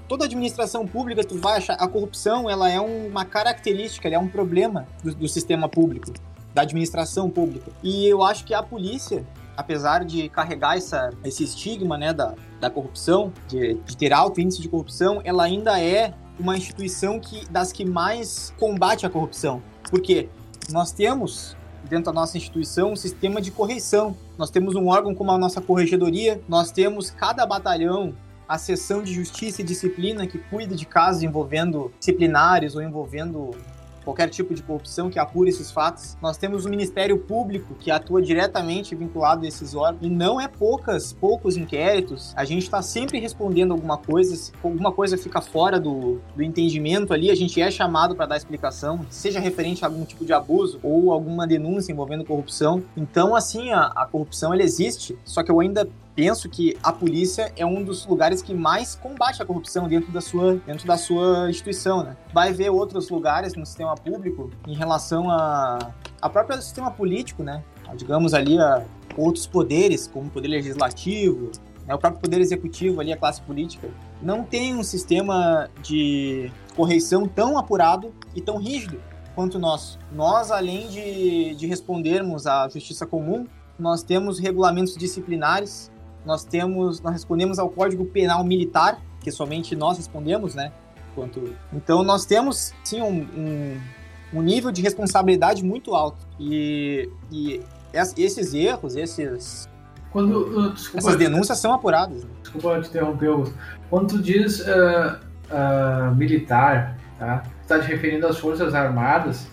toda 0.08 0.24
a 0.24 0.26
administração 0.28 0.88
pública, 0.88 1.22
tu 1.22 1.38
vai 1.38 1.58
achar 1.58 1.74
a 1.74 1.86
corrupção, 1.88 2.50
ela 2.50 2.70
é 2.70 2.80
uma 2.80 3.26
característica, 3.26 4.08
ela 4.08 4.16
é 4.16 4.20
um 4.20 4.30
problema 4.30 4.88
do, 5.04 5.14
do 5.14 5.28
sistema 5.28 5.68
público, 5.68 6.14
da 6.58 6.64
administração 6.64 7.30
pública. 7.30 7.72
E 7.84 8.08
eu 8.08 8.24
acho 8.24 8.44
que 8.44 8.52
a 8.52 8.64
polícia, 8.64 9.24
apesar 9.56 10.04
de 10.04 10.28
carregar 10.28 10.76
essa, 10.76 11.12
esse 11.24 11.44
estigma, 11.44 12.00
né, 12.00 12.12
da, 12.12 12.34
da 12.60 12.68
corrupção, 12.68 13.32
de, 13.48 13.76
de 13.76 13.96
ter 13.96 14.12
alto 14.12 14.42
índice 14.42 14.60
de 14.60 14.68
corrupção, 14.68 15.22
ela 15.24 15.44
ainda 15.44 15.80
é 15.80 16.16
uma 16.40 16.58
instituição 16.58 17.20
que 17.20 17.48
das 17.48 17.72
que 17.72 17.86
mais 17.86 18.52
combate 18.58 19.06
a 19.06 19.10
corrupção. 19.10 19.62
Por 19.88 20.02
quê? 20.02 20.30
Nós 20.72 20.92
temos 20.92 21.56
dentro 21.88 22.06
da 22.06 22.14
nossa 22.14 22.38
instituição 22.38 22.94
um 22.94 22.96
sistema 22.96 23.40
de 23.40 23.52
correição. 23.52 24.18
Nós 24.36 24.50
temos 24.50 24.74
um 24.74 24.88
órgão 24.88 25.14
como 25.14 25.32
a 25.32 25.38
nossa 25.38 25.62
corregedoria, 25.62 26.42
nós 26.50 26.72
temos 26.72 27.12
cada 27.12 27.46
batalhão 27.46 28.16
a 28.50 28.58
seção 28.58 29.04
de 29.04 29.14
justiça 29.14 29.62
e 29.62 29.64
disciplina 29.64 30.26
que 30.26 30.40
cuida 30.40 30.74
de 30.74 30.86
casos 30.88 31.22
envolvendo 31.22 31.92
disciplinares 32.00 32.76
ou 32.76 32.82
envolvendo 32.82 33.52
qualquer 34.08 34.30
tipo 34.30 34.54
de 34.56 34.64
corrupção 34.64 35.10
que 35.10 35.20
apure 35.20 35.50
esses 35.50 35.70
fatos. 35.70 36.18
Nós 36.22 36.38
temos 36.38 36.66
o 36.66 36.70
Ministério 36.70 37.18
Público 37.18 37.76
que 37.76 37.92
atua 37.92 38.22
diretamente 38.22 38.96
vinculado 38.96 39.44
a 39.44 39.48
esses 39.50 39.76
órgãos 39.76 40.02
e 40.02 40.10
não 40.10 40.40
é 40.40 40.48
poucas, 40.48 41.12
poucos 41.12 41.58
inquéritos. 41.58 42.34
A 42.38 42.46
gente 42.46 42.64
está 42.64 42.82
sempre 42.82 43.20
respondendo 43.20 43.74
alguma 43.74 43.98
coisa, 43.98 44.34
se 44.34 44.54
alguma 44.64 44.94
coisa 44.94 45.18
fica 45.18 45.42
fora 45.42 45.78
do, 45.78 46.22
do 46.34 46.42
entendimento 46.42 47.14
ali, 47.14 47.30
a 47.30 47.36
gente 47.36 47.62
é 47.62 47.70
chamado 47.70 48.16
para 48.16 48.28
dar 48.28 48.38
explicação, 48.38 49.06
seja 49.10 49.42
referente 49.42 49.84
a 49.84 49.90
algum 49.90 50.06
tipo 50.06 50.24
de 50.24 50.32
abuso 50.32 50.80
ou 50.82 51.12
alguma 51.12 51.46
denúncia 51.46 51.92
envolvendo 51.92 52.24
corrupção. 52.24 52.82
Então, 52.96 53.36
assim, 53.36 53.72
a, 53.72 53.88
a 53.88 54.06
corrupção 54.06 54.54
ela 54.54 54.64
existe, 54.64 55.18
só 55.26 55.44
que 55.44 55.52
eu 55.52 55.60
ainda 55.60 55.86
penso 56.18 56.50
que 56.50 56.76
a 56.82 56.92
polícia 56.92 57.54
é 57.56 57.64
um 57.64 57.84
dos 57.84 58.08
lugares 58.08 58.42
que 58.42 58.52
mais 58.52 58.96
combate 58.96 59.40
a 59.40 59.46
corrupção 59.46 59.88
dentro 59.88 60.12
da 60.12 60.20
sua, 60.20 60.56
dentro 60.66 60.88
da 60.88 60.98
sua 60.98 61.48
instituição, 61.48 62.04
né? 62.04 62.18
Vai 62.34 62.52
ver 62.52 62.72
outros 62.72 63.08
lugares 63.12 63.54
no 63.54 63.64
sistema 63.64 63.94
público 63.94 64.50
em 64.68 64.74
relação 64.74 65.30
a, 65.30 65.78
a 66.20 66.28
próprio 66.28 66.60
sistema 66.60 66.90
político, 66.90 67.44
né? 67.44 67.64
Digamos 67.96 68.34
ali 68.34 68.58
a 68.58 68.84
outros 69.16 69.46
poderes, 69.46 70.08
como 70.08 70.26
o 70.26 70.30
poder 70.32 70.48
legislativo, 70.48 71.52
né? 71.86 71.94
o 71.94 72.00
próprio 72.00 72.20
poder 72.20 72.42
executivo 72.42 73.00
ali, 73.00 73.14
a 73.14 73.18
classe 73.18 73.40
política, 73.42 73.88
não 74.20 74.44
tem 74.44 74.76
um 74.76 74.84
sistema 74.84 75.70
de 75.84 76.52
correição 76.76 77.28
tão 77.28 77.60
apurado 77.60 78.12
e 78.36 78.42
tão 78.42 78.58
rígido 78.58 79.00
quanto 79.36 79.60
nós. 79.60 80.00
Nós, 80.12 80.50
além 80.50 80.88
de, 80.88 81.54
de 81.54 81.68
respondermos 81.68 82.48
à 82.48 82.68
justiça 82.68 83.06
comum, 83.06 83.46
nós 83.78 84.02
temos 84.02 84.40
regulamentos 84.40 84.98
disciplinares, 84.98 85.92
nós 86.28 86.44
temos, 86.44 87.02
nós 87.02 87.14
respondemos 87.14 87.58
ao 87.58 87.70
Código 87.70 88.06
Penal 88.06 88.44
Militar, 88.44 89.02
que 89.22 89.32
somente 89.32 89.76
nós 89.76 89.98
respondemos, 89.98 90.54
né? 90.54 90.74
Quanto... 91.16 91.56
Então 91.74 92.04
nós 92.04 92.26
temos 92.26 92.74
sim 92.84 93.02
um, 93.02 93.22
um, 93.22 93.78
um 94.34 94.42
nível 94.42 94.72
de 94.72 94.82
responsabilidade 94.82 95.64
muito 95.64 95.96
alto 95.96 96.28
e, 96.38 97.10
e 97.32 97.62
esses 97.94 98.54
erros, 98.54 98.96
esses 98.98 99.68
quando 100.12 100.42
uh, 100.42 100.74
desculpa, 100.74 100.98
essas 101.00 101.16
denúncias 101.16 101.58
são 101.58 101.74
apuradas. 101.74 102.24
Né? 102.24 102.30
Desculpa 102.42 102.82
te 102.82 102.90
interromper. 102.90 103.54
Quando 103.90 104.08
tu 104.10 104.22
diz 104.22 104.60
uh, 104.60 105.18
uh, 105.50 106.16
militar, 106.16 106.98
tá? 107.18 107.44
Está 107.62 107.80
te 107.80 107.88
referindo 107.88 108.28
às 108.28 108.38
forças 108.38 108.76
armadas? 108.76 109.48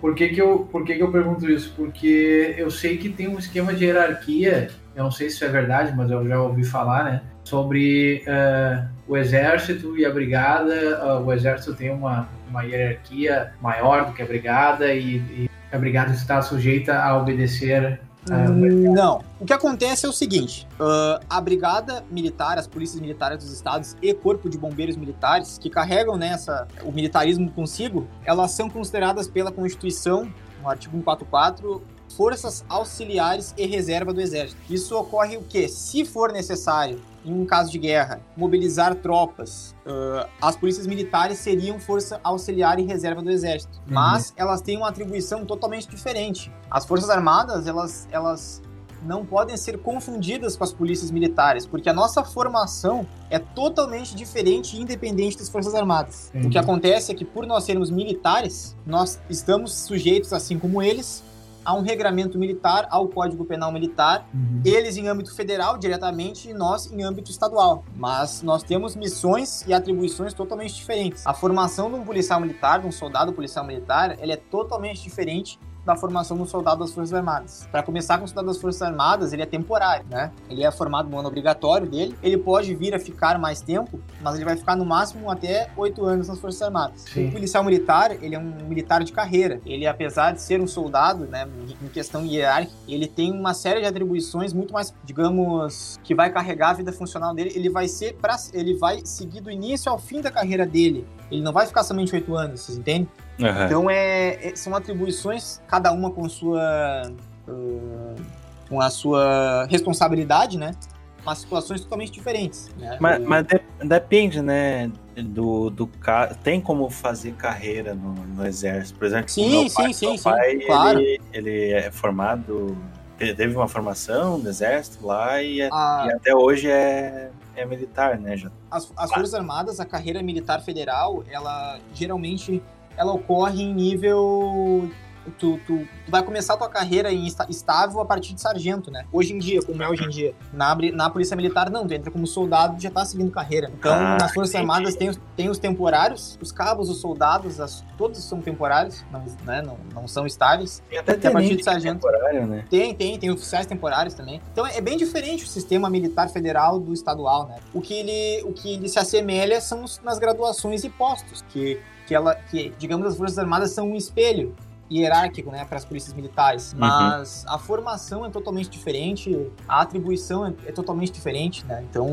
Por 0.00 0.14
que, 0.14 0.28
que, 0.30 0.40
eu, 0.40 0.68
por 0.72 0.84
que, 0.84 0.94
que 0.94 1.02
eu 1.02 1.10
pergunto 1.10 1.50
isso? 1.50 1.72
Porque 1.76 2.54
eu 2.56 2.70
sei 2.70 2.96
que 2.96 3.08
tem 3.08 3.28
um 3.28 3.38
esquema 3.38 3.74
de 3.74 3.84
hierarquia 3.84 4.70
eu 4.94 5.04
não 5.04 5.10
sei 5.10 5.28
se 5.28 5.36
isso 5.36 5.44
é 5.44 5.48
verdade, 5.48 5.94
mas 5.96 6.10
eu 6.10 6.26
já 6.26 6.40
ouvi 6.40 6.64
falar, 6.64 7.04
né? 7.04 7.22
Sobre 7.44 8.24
uh, 8.26 8.88
o 9.08 9.16
exército 9.16 9.96
e 9.96 10.04
a 10.04 10.10
brigada. 10.10 11.18
Uh, 11.18 11.24
o 11.24 11.32
exército 11.32 11.74
tem 11.74 11.90
uma, 11.90 12.28
uma 12.48 12.62
hierarquia 12.62 13.52
maior 13.60 14.06
do 14.06 14.12
que 14.12 14.22
a 14.22 14.26
brigada 14.26 14.92
e, 14.92 15.16
e 15.16 15.50
a 15.72 15.78
brigada 15.78 16.12
está 16.12 16.42
sujeita 16.42 16.98
a 16.98 17.16
obedecer 17.16 18.00
Uh, 18.28 18.92
não. 18.92 19.24
O 19.38 19.46
que 19.46 19.52
acontece 19.52 20.04
é 20.04 20.08
o 20.08 20.12
seguinte: 20.12 20.68
uh, 20.78 21.24
a 21.28 21.40
brigada 21.40 22.04
militar, 22.10 22.58
as 22.58 22.66
polícias 22.66 23.00
militares 23.00 23.38
dos 23.38 23.50
estados 23.50 23.96
e 24.02 24.12
corpo 24.12 24.50
de 24.50 24.58
bombeiros 24.58 24.96
militares 24.96 25.56
que 25.56 25.70
carregam 25.70 26.16
nessa 26.16 26.68
né, 26.74 26.82
o 26.84 26.92
militarismo 26.92 27.50
consigo, 27.50 28.06
elas 28.24 28.50
são 28.50 28.68
consideradas 28.68 29.26
pela 29.26 29.50
Constituição, 29.50 30.30
no 30.62 30.68
artigo 30.68 30.96
144, 30.98 31.82
forças 32.16 32.64
auxiliares 32.68 33.54
e 33.56 33.66
reserva 33.66 34.12
do 34.12 34.20
exército. 34.20 34.60
Isso 34.68 34.96
ocorre 34.96 35.36
o 35.36 35.42
que? 35.42 35.68
Se 35.68 36.04
for 36.04 36.32
necessário, 36.32 37.00
em 37.24 37.32
um 37.32 37.44
caso 37.44 37.70
de 37.70 37.78
guerra, 37.78 38.20
mobilizar 38.36 38.94
tropas, 38.96 39.74
uh, 39.86 40.28
as 40.40 40.56
polícias 40.56 40.86
militares 40.86 41.38
seriam 41.38 41.78
força 41.78 42.20
auxiliar 42.24 42.78
e 42.78 42.82
reserva 42.82 43.22
do 43.22 43.30
exército. 43.30 43.78
Uhum. 43.86 43.94
Mas 43.94 44.32
elas 44.36 44.60
têm 44.60 44.76
uma 44.76 44.88
atribuição 44.88 45.44
totalmente 45.44 45.88
diferente. 45.88 46.50
As 46.70 46.86
forças 46.86 47.10
armadas, 47.10 47.66
elas, 47.66 48.08
elas 48.10 48.62
não 49.02 49.24
podem 49.24 49.56
ser 49.56 49.78
confundidas 49.78 50.56
com 50.56 50.64
as 50.64 50.72
polícias 50.72 51.10
militares, 51.10 51.66
porque 51.66 51.88
a 51.88 51.92
nossa 51.92 52.24
formação 52.24 53.06
é 53.28 53.38
totalmente 53.38 54.14
diferente 54.14 54.76
e 54.76 54.80
independente 54.80 55.38
das 55.38 55.48
Forças 55.48 55.74
Armadas. 55.74 56.30
Uhum. 56.34 56.46
O 56.46 56.50
que 56.50 56.58
acontece 56.58 57.12
é 57.12 57.14
que, 57.14 57.24
por 57.24 57.46
nós 57.46 57.64
sermos 57.64 57.90
militares, 57.90 58.76
nós 58.86 59.20
estamos 59.28 59.72
sujeitos, 59.72 60.32
assim 60.32 60.58
como 60.58 60.82
eles, 60.82 61.22
a 61.70 61.74
um 61.74 61.82
regramento 61.82 62.36
militar, 62.36 62.88
ao 62.90 63.06
Código 63.06 63.44
Penal 63.44 63.70
Militar, 63.70 64.28
uhum. 64.34 64.60
eles 64.64 64.96
em 64.96 65.06
âmbito 65.06 65.32
federal 65.32 65.78
diretamente 65.78 66.50
e 66.50 66.52
nós 66.52 66.90
em 66.90 67.04
âmbito 67.04 67.30
estadual. 67.30 67.84
Mas 67.94 68.42
nós 68.42 68.64
temos 68.64 68.96
missões 68.96 69.64
e 69.68 69.72
atribuições 69.72 70.34
totalmente 70.34 70.74
diferentes. 70.74 71.24
A 71.24 71.32
formação 71.32 71.88
de 71.88 71.94
um 71.94 72.04
policial 72.04 72.40
militar, 72.40 72.80
de 72.80 72.88
um 72.88 72.92
soldado 72.92 73.32
policial 73.32 73.64
militar, 73.64 74.16
ele 74.20 74.32
é 74.32 74.36
totalmente 74.36 75.00
diferente 75.00 75.60
da 75.90 75.96
formação 75.96 76.36
do 76.36 76.46
soldado 76.46 76.80
das 76.80 76.92
Forças 76.92 77.12
Armadas. 77.12 77.68
Para 77.70 77.82
começar 77.82 78.18
com 78.18 78.24
o 78.24 78.28
soldado 78.28 78.46
das 78.46 78.58
Forças 78.58 78.80
Armadas, 78.80 79.32
ele 79.32 79.42
é 79.42 79.46
temporário, 79.46 80.06
né? 80.08 80.30
Ele 80.48 80.64
é 80.64 80.70
formado 80.70 81.08
no 81.08 81.18
ano 81.18 81.28
obrigatório 81.28 81.88
dele, 81.88 82.16
ele 82.22 82.38
pode 82.38 82.74
vir 82.74 82.94
a 82.94 82.98
ficar 82.98 83.38
mais 83.38 83.60
tempo, 83.60 84.00
mas 84.20 84.36
ele 84.36 84.44
vai 84.44 84.56
ficar 84.56 84.76
no 84.76 84.84
máximo 84.84 85.30
até 85.30 85.68
oito 85.76 86.04
anos 86.04 86.28
nas 86.28 86.38
Forças 86.38 86.62
Armadas. 86.62 87.02
Sim. 87.02 87.28
O 87.28 87.32
policial 87.32 87.64
militar, 87.64 88.12
ele 88.22 88.34
é 88.34 88.38
um 88.38 88.68
militar 88.68 89.02
de 89.02 89.12
carreira. 89.12 89.60
Ele, 89.66 89.86
apesar 89.86 90.32
de 90.32 90.40
ser 90.40 90.60
um 90.60 90.66
soldado, 90.66 91.26
né, 91.26 91.48
em 91.82 91.88
questão 91.88 92.24
hierárquica, 92.24 92.76
ele 92.86 93.08
tem 93.08 93.32
uma 93.32 93.52
série 93.52 93.80
de 93.80 93.86
atribuições 93.86 94.52
muito 94.52 94.72
mais, 94.72 94.94
digamos, 95.04 95.98
que 96.04 96.14
vai 96.14 96.30
carregar 96.30 96.70
a 96.70 96.74
vida 96.74 96.92
funcional 96.92 97.34
dele. 97.34 97.52
Ele 97.54 97.68
vai 97.68 97.88
ser, 97.88 98.14
pra, 98.14 98.36
ele 98.52 98.76
vai 98.76 99.00
seguir 99.04 99.40
do 99.40 99.50
início 99.50 99.90
ao 99.90 99.98
fim 99.98 100.20
da 100.20 100.30
carreira 100.30 100.64
dele. 100.64 101.06
Ele 101.30 101.42
não 101.42 101.52
vai 101.52 101.66
ficar 101.66 101.82
somente 101.82 102.14
oito 102.14 102.34
anos, 102.34 102.60
vocês 102.60 102.78
entendem? 102.78 103.08
Uhum. 103.40 103.64
Então 103.64 103.90
é, 103.90 104.48
é, 104.48 104.56
são 104.56 104.74
atribuições, 104.74 105.60
cada 105.66 105.92
uma 105.92 106.10
com 106.10 106.28
sua 106.28 107.10
uh, 107.48 108.14
com 108.68 108.80
a 108.80 108.90
sua 108.90 109.66
responsabilidade, 109.66 110.58
né? 110.58 110.72
Mas 111.24 111.38
situações 111.38 111.82
totalmente 111.82 112.12
diferentes. 112.12 112.70
Né? 112.78 112.96
Mas, 113.00 113.22
mas 113.22 113.46
de, 113.46 113.60
depende, 113.84 114.40
né? 114.40 114.90
Do, 115.16 115.68
do 115.68 115.90
tem 116.42 116.60
como 116.60 116.88
fazer 116.88 117.32
carreira 117.32 117.94
no, 117.94 118.14
no 118.14 118.46
exército, 118.46 118.98
por 118.98 119.06
exemplo. 119.06 119.28
Sim, 119.28 119.68
sim, 119.68 119.92
sim, 119.92 120.16
sim, 120.16 120.22
pai, 120.22 120.56
claro. 120.60 120.98
Ele, 120.98 121.20
ele 121.32 121.72
é 121.72 121.90
formado, 121.90 122.76
teve 123.18 123.54
uma 123.54 123.68
formação 123.68 124.38
no 124.38 124.48
exército 124.48 125.06
lá 125.06 125.42
e, 125.42 125.60
é, 125.60 125.68
ah. 125.70 126.06
e 126.08 126.12
até 126.14 126.34
hoje 126.34 126.70
é 126.70 127.30
é 127.60 127.66
militar, 127.66 128.18
né? 128.18 128.36
Já. 128.36 128.50
As, 128.70 128.90
as 128.96 129.10
Forças 129.10 129.34
Armadas, 129.34 129.80
a 129.80 129.84
carreira 129.84 130.22
militar 130.22 130.62
federal, 130.62 131.24
ela 131.30 131.78
geralmente 131.92 132.62
ela 132.96 133.12
ocorre 133.12 133.62
em 133.62 133.74
nível 133.74 134.90
Tu, 135.24 135.30
tu, 135.38 135.60
tu, 135.66 135.88
vai 136.08 136.22
começar 136.22 136.54
a 136.54 136.56
tua 136.56 136.68
carreira 136.68 137.12
em 137.12 137.26
estável 137.48 138.00
a 138.00 138.04
partir 138.04 138.34
de 138.34 138.40
sargento, 138.40 138.90
né? 138.90 139.04
Hoje 139.12 139.32
em 139.32 139.38
dia, 139.38 139.60
como 139.62 139.82
é 139.82 139.88
hoje 139.88 140.04
em 140.04 140.08
dia. 140.08 140.34
Na, 140.52 140.74
na 140.74 141.10
Polícia 141.10 141.36
Militar, 141.36 141.70
não. 141.70 141.86
Tu 141.86 141.94
entra 141.94 142.10
como 142.10 142.26
soldado 142.26 142.76
e 142.78 142.82
já 142.82 142.90
tá 142.90 143.04
seguindo 143.04 143.30
carreira. 143.30 143.70
Então, 143.72 143.92
ah, 143.92 144.16
nas 144.20 144.32
Forças 144.32 144.54
entendi. 144.54 144.70
Armadas 144.70 144.96
tem, 144.96 145.12
tem 145.36 145.48
os 145.48 145.58
temporários, 145.58 146.38
os 146.40 146.50
cabos, 146.50 146.88
os 146.88 147.00
soldados, 147.00 147.60
as, 147.60 147.84
todos 147.96 148.22
são 148.24 148.40
temporários, 148.40 149.04
não, 149.10 149.24
né? 149.44 149.62
não, 149.62 149.78
não 149.94 150.08
são 150.08 150.26
estáveis. 150.26 150.82
Tem 150.88 150.98
até 150.98 151.28
a 151.28 151.30
partir 151.30 151.56
de 151.56 151.64
sargento. 151.64 152.00
Temporário, 152.00 152.46
né? 152.46 152.64
Tem, 152.70 152.94
tem, 152.94 153.18
tem 153.18 153.30
oficiais 153.30 153.66
temporários 153.66 154.14
também. 154.14 154.40
Então, 154.52 154.66
é 154.66 154.80
bem 154.80 154.96
diferente 154.96 155.44
o 155.44 155.48
sistema 155.48 155.90
militar 155.90 156.28
federal 156.28 156.78
do 156.78 156.92
estadual, 156.92 157.48
né? 157.48 157.56
O 157.74 157.80
que 157.80 157.94
ele, 157.94 158.42
o 158.44 158.52
que 158.52 158.74
ele 158.74 158.88
se 158.88 158.98
assemelha 158.98 159.60
são 159.60 159.84
nas 160.02 160.18
graduações 160.18 160.84
e 160.84 160.88
postos, 160.88 161.44
que 161.48 161.80
que 162.10 162.14
ela, 162.16 162.34
que 162.34 162.72
digamos 162.76 163.06
as 163.06 163.16
forças 163.16 163.38
armadas 163.38 163.70
são 163.70 163.92
um 163.92 163.94
espelho 163.94 164.52
hierárquico, 164.90 165.50
né, 165.50 165.64
para 165.64 165.78
as 165.78 165.84
polícias 165.84 166.14
militares, 166.14 166.72
uhum. 166.72 166.80
mas 166.80 167.44
a 167.46 167.58
formação 167.58 168.26
é 168.26 168.30
totalmente 168.30 168.68
diferente, 168.68 169.48
a 169.68 169.82
atribuição 169.82 170.46
é, 170.46 170.52
é 170.66 170.72
totalmente 170.72 171.12
diferente, 171.12 171.64
né? 171.64 171.84
Então, 171.88 172.06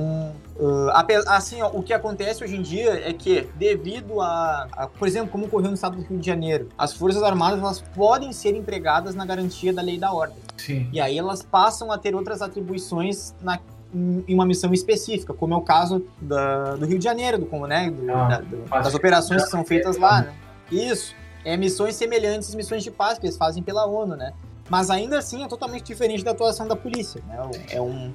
uh, 0.58 0.90
assim, 1.28 1.62
ó, 1.62 1.70
o 1.70 1.82
que 1.82 1.94
acontece 1.94 2.44
hoje 2.44 2.56
em 2.56 2.62
dia 2.62 3.08
é 3.08 3.14
que 3.14 3.48
devido 3.56 4.22
a, 4.22 4.68
a, 4.72 4.88
por 4.88 5.08
exemplo, 5.08 5.30
como 5.30 5.46
ocorreu 5.46 5.70
no 5.70 5.76
estado 5.76 5.98
do 5.98 6.04
Rio 6.04 6.20
de 6.20 6.26
Janeiro, 6.26 6.70
as 6.78 6.94
forças 6.94 7.24
armadas 7.24 7.60
elas 7.60 7.82
podem 7.82 8.32
ser 8.32 8.56
empregadas 8.56 9.16
na 9.16 9.26
garantia 9.26 9.74
da 9.74 9.82
lei 9.82 9.96
e 9.96 10.00
da 10.00 10.12
ordem. 10.12 10.38
Sim. 10.58 10.88
E 10.92 11.00
aí 11.00 11.18
elas 11.18 11.42
passam 11.42 11.92
a 11.92 11.98
ter 11.98 12.14
outras 12.14 12.42
atribuições 12.42 13.34
na 13.42 13.60
em 13.94 14.34
uma 14.34 14.46
missão 14.46 14.74
específica, 14.74 15.34
como 15.34 15.54
é 15.54 15.58
o 15.58 15.62
caso 15.62 16.06
da, 16.22 16.76
do 16.76 16.86
Rio 16.86 17.00
de 17.00 17.04
Janeiro, 17.06 17.40
do, 17.40 17.46
como, 17.46 17.66
né, 17.66 17.90
do, 17.90 18.12
ah, 18.12 18.28
da, 18.28 18.42
do, 18.42 18.58
das 18.70 18.94
operações 18.94 19.46
que 19.46 19.50
são 19.50 19.64
feitas 19.64 19.98
lá, 19.98 20.24
né? 20.24 20.34
Isso. 20.70 21.16
É 21.48 21.56
missões 21.56 21.96
semelhantes 21.96 22.50
às 22.50 22.56
missões 22.56 22.84
de 22.84 22.92
paz 22.92 23.18
que 23.18 23.26
eles 23.26 23.38
fazem 23.38 23.64
pela 23.64 23.86
ONU, 23.86 24.18
né? 24.18 24.34
Mas 24.70 24.90
ainda 24.90 25.18
assim 25.18 25.46
é 25.46 25.48
totalmente 25.48 25.84
diferente 25.84 26.22
da 26.22 26.32
atuação 26.32 26.68
da 26.68 26.76
polícia, 26.76 27.22
né? 27.26 27.38
É 27.72 27.80
um, 27.80 28.14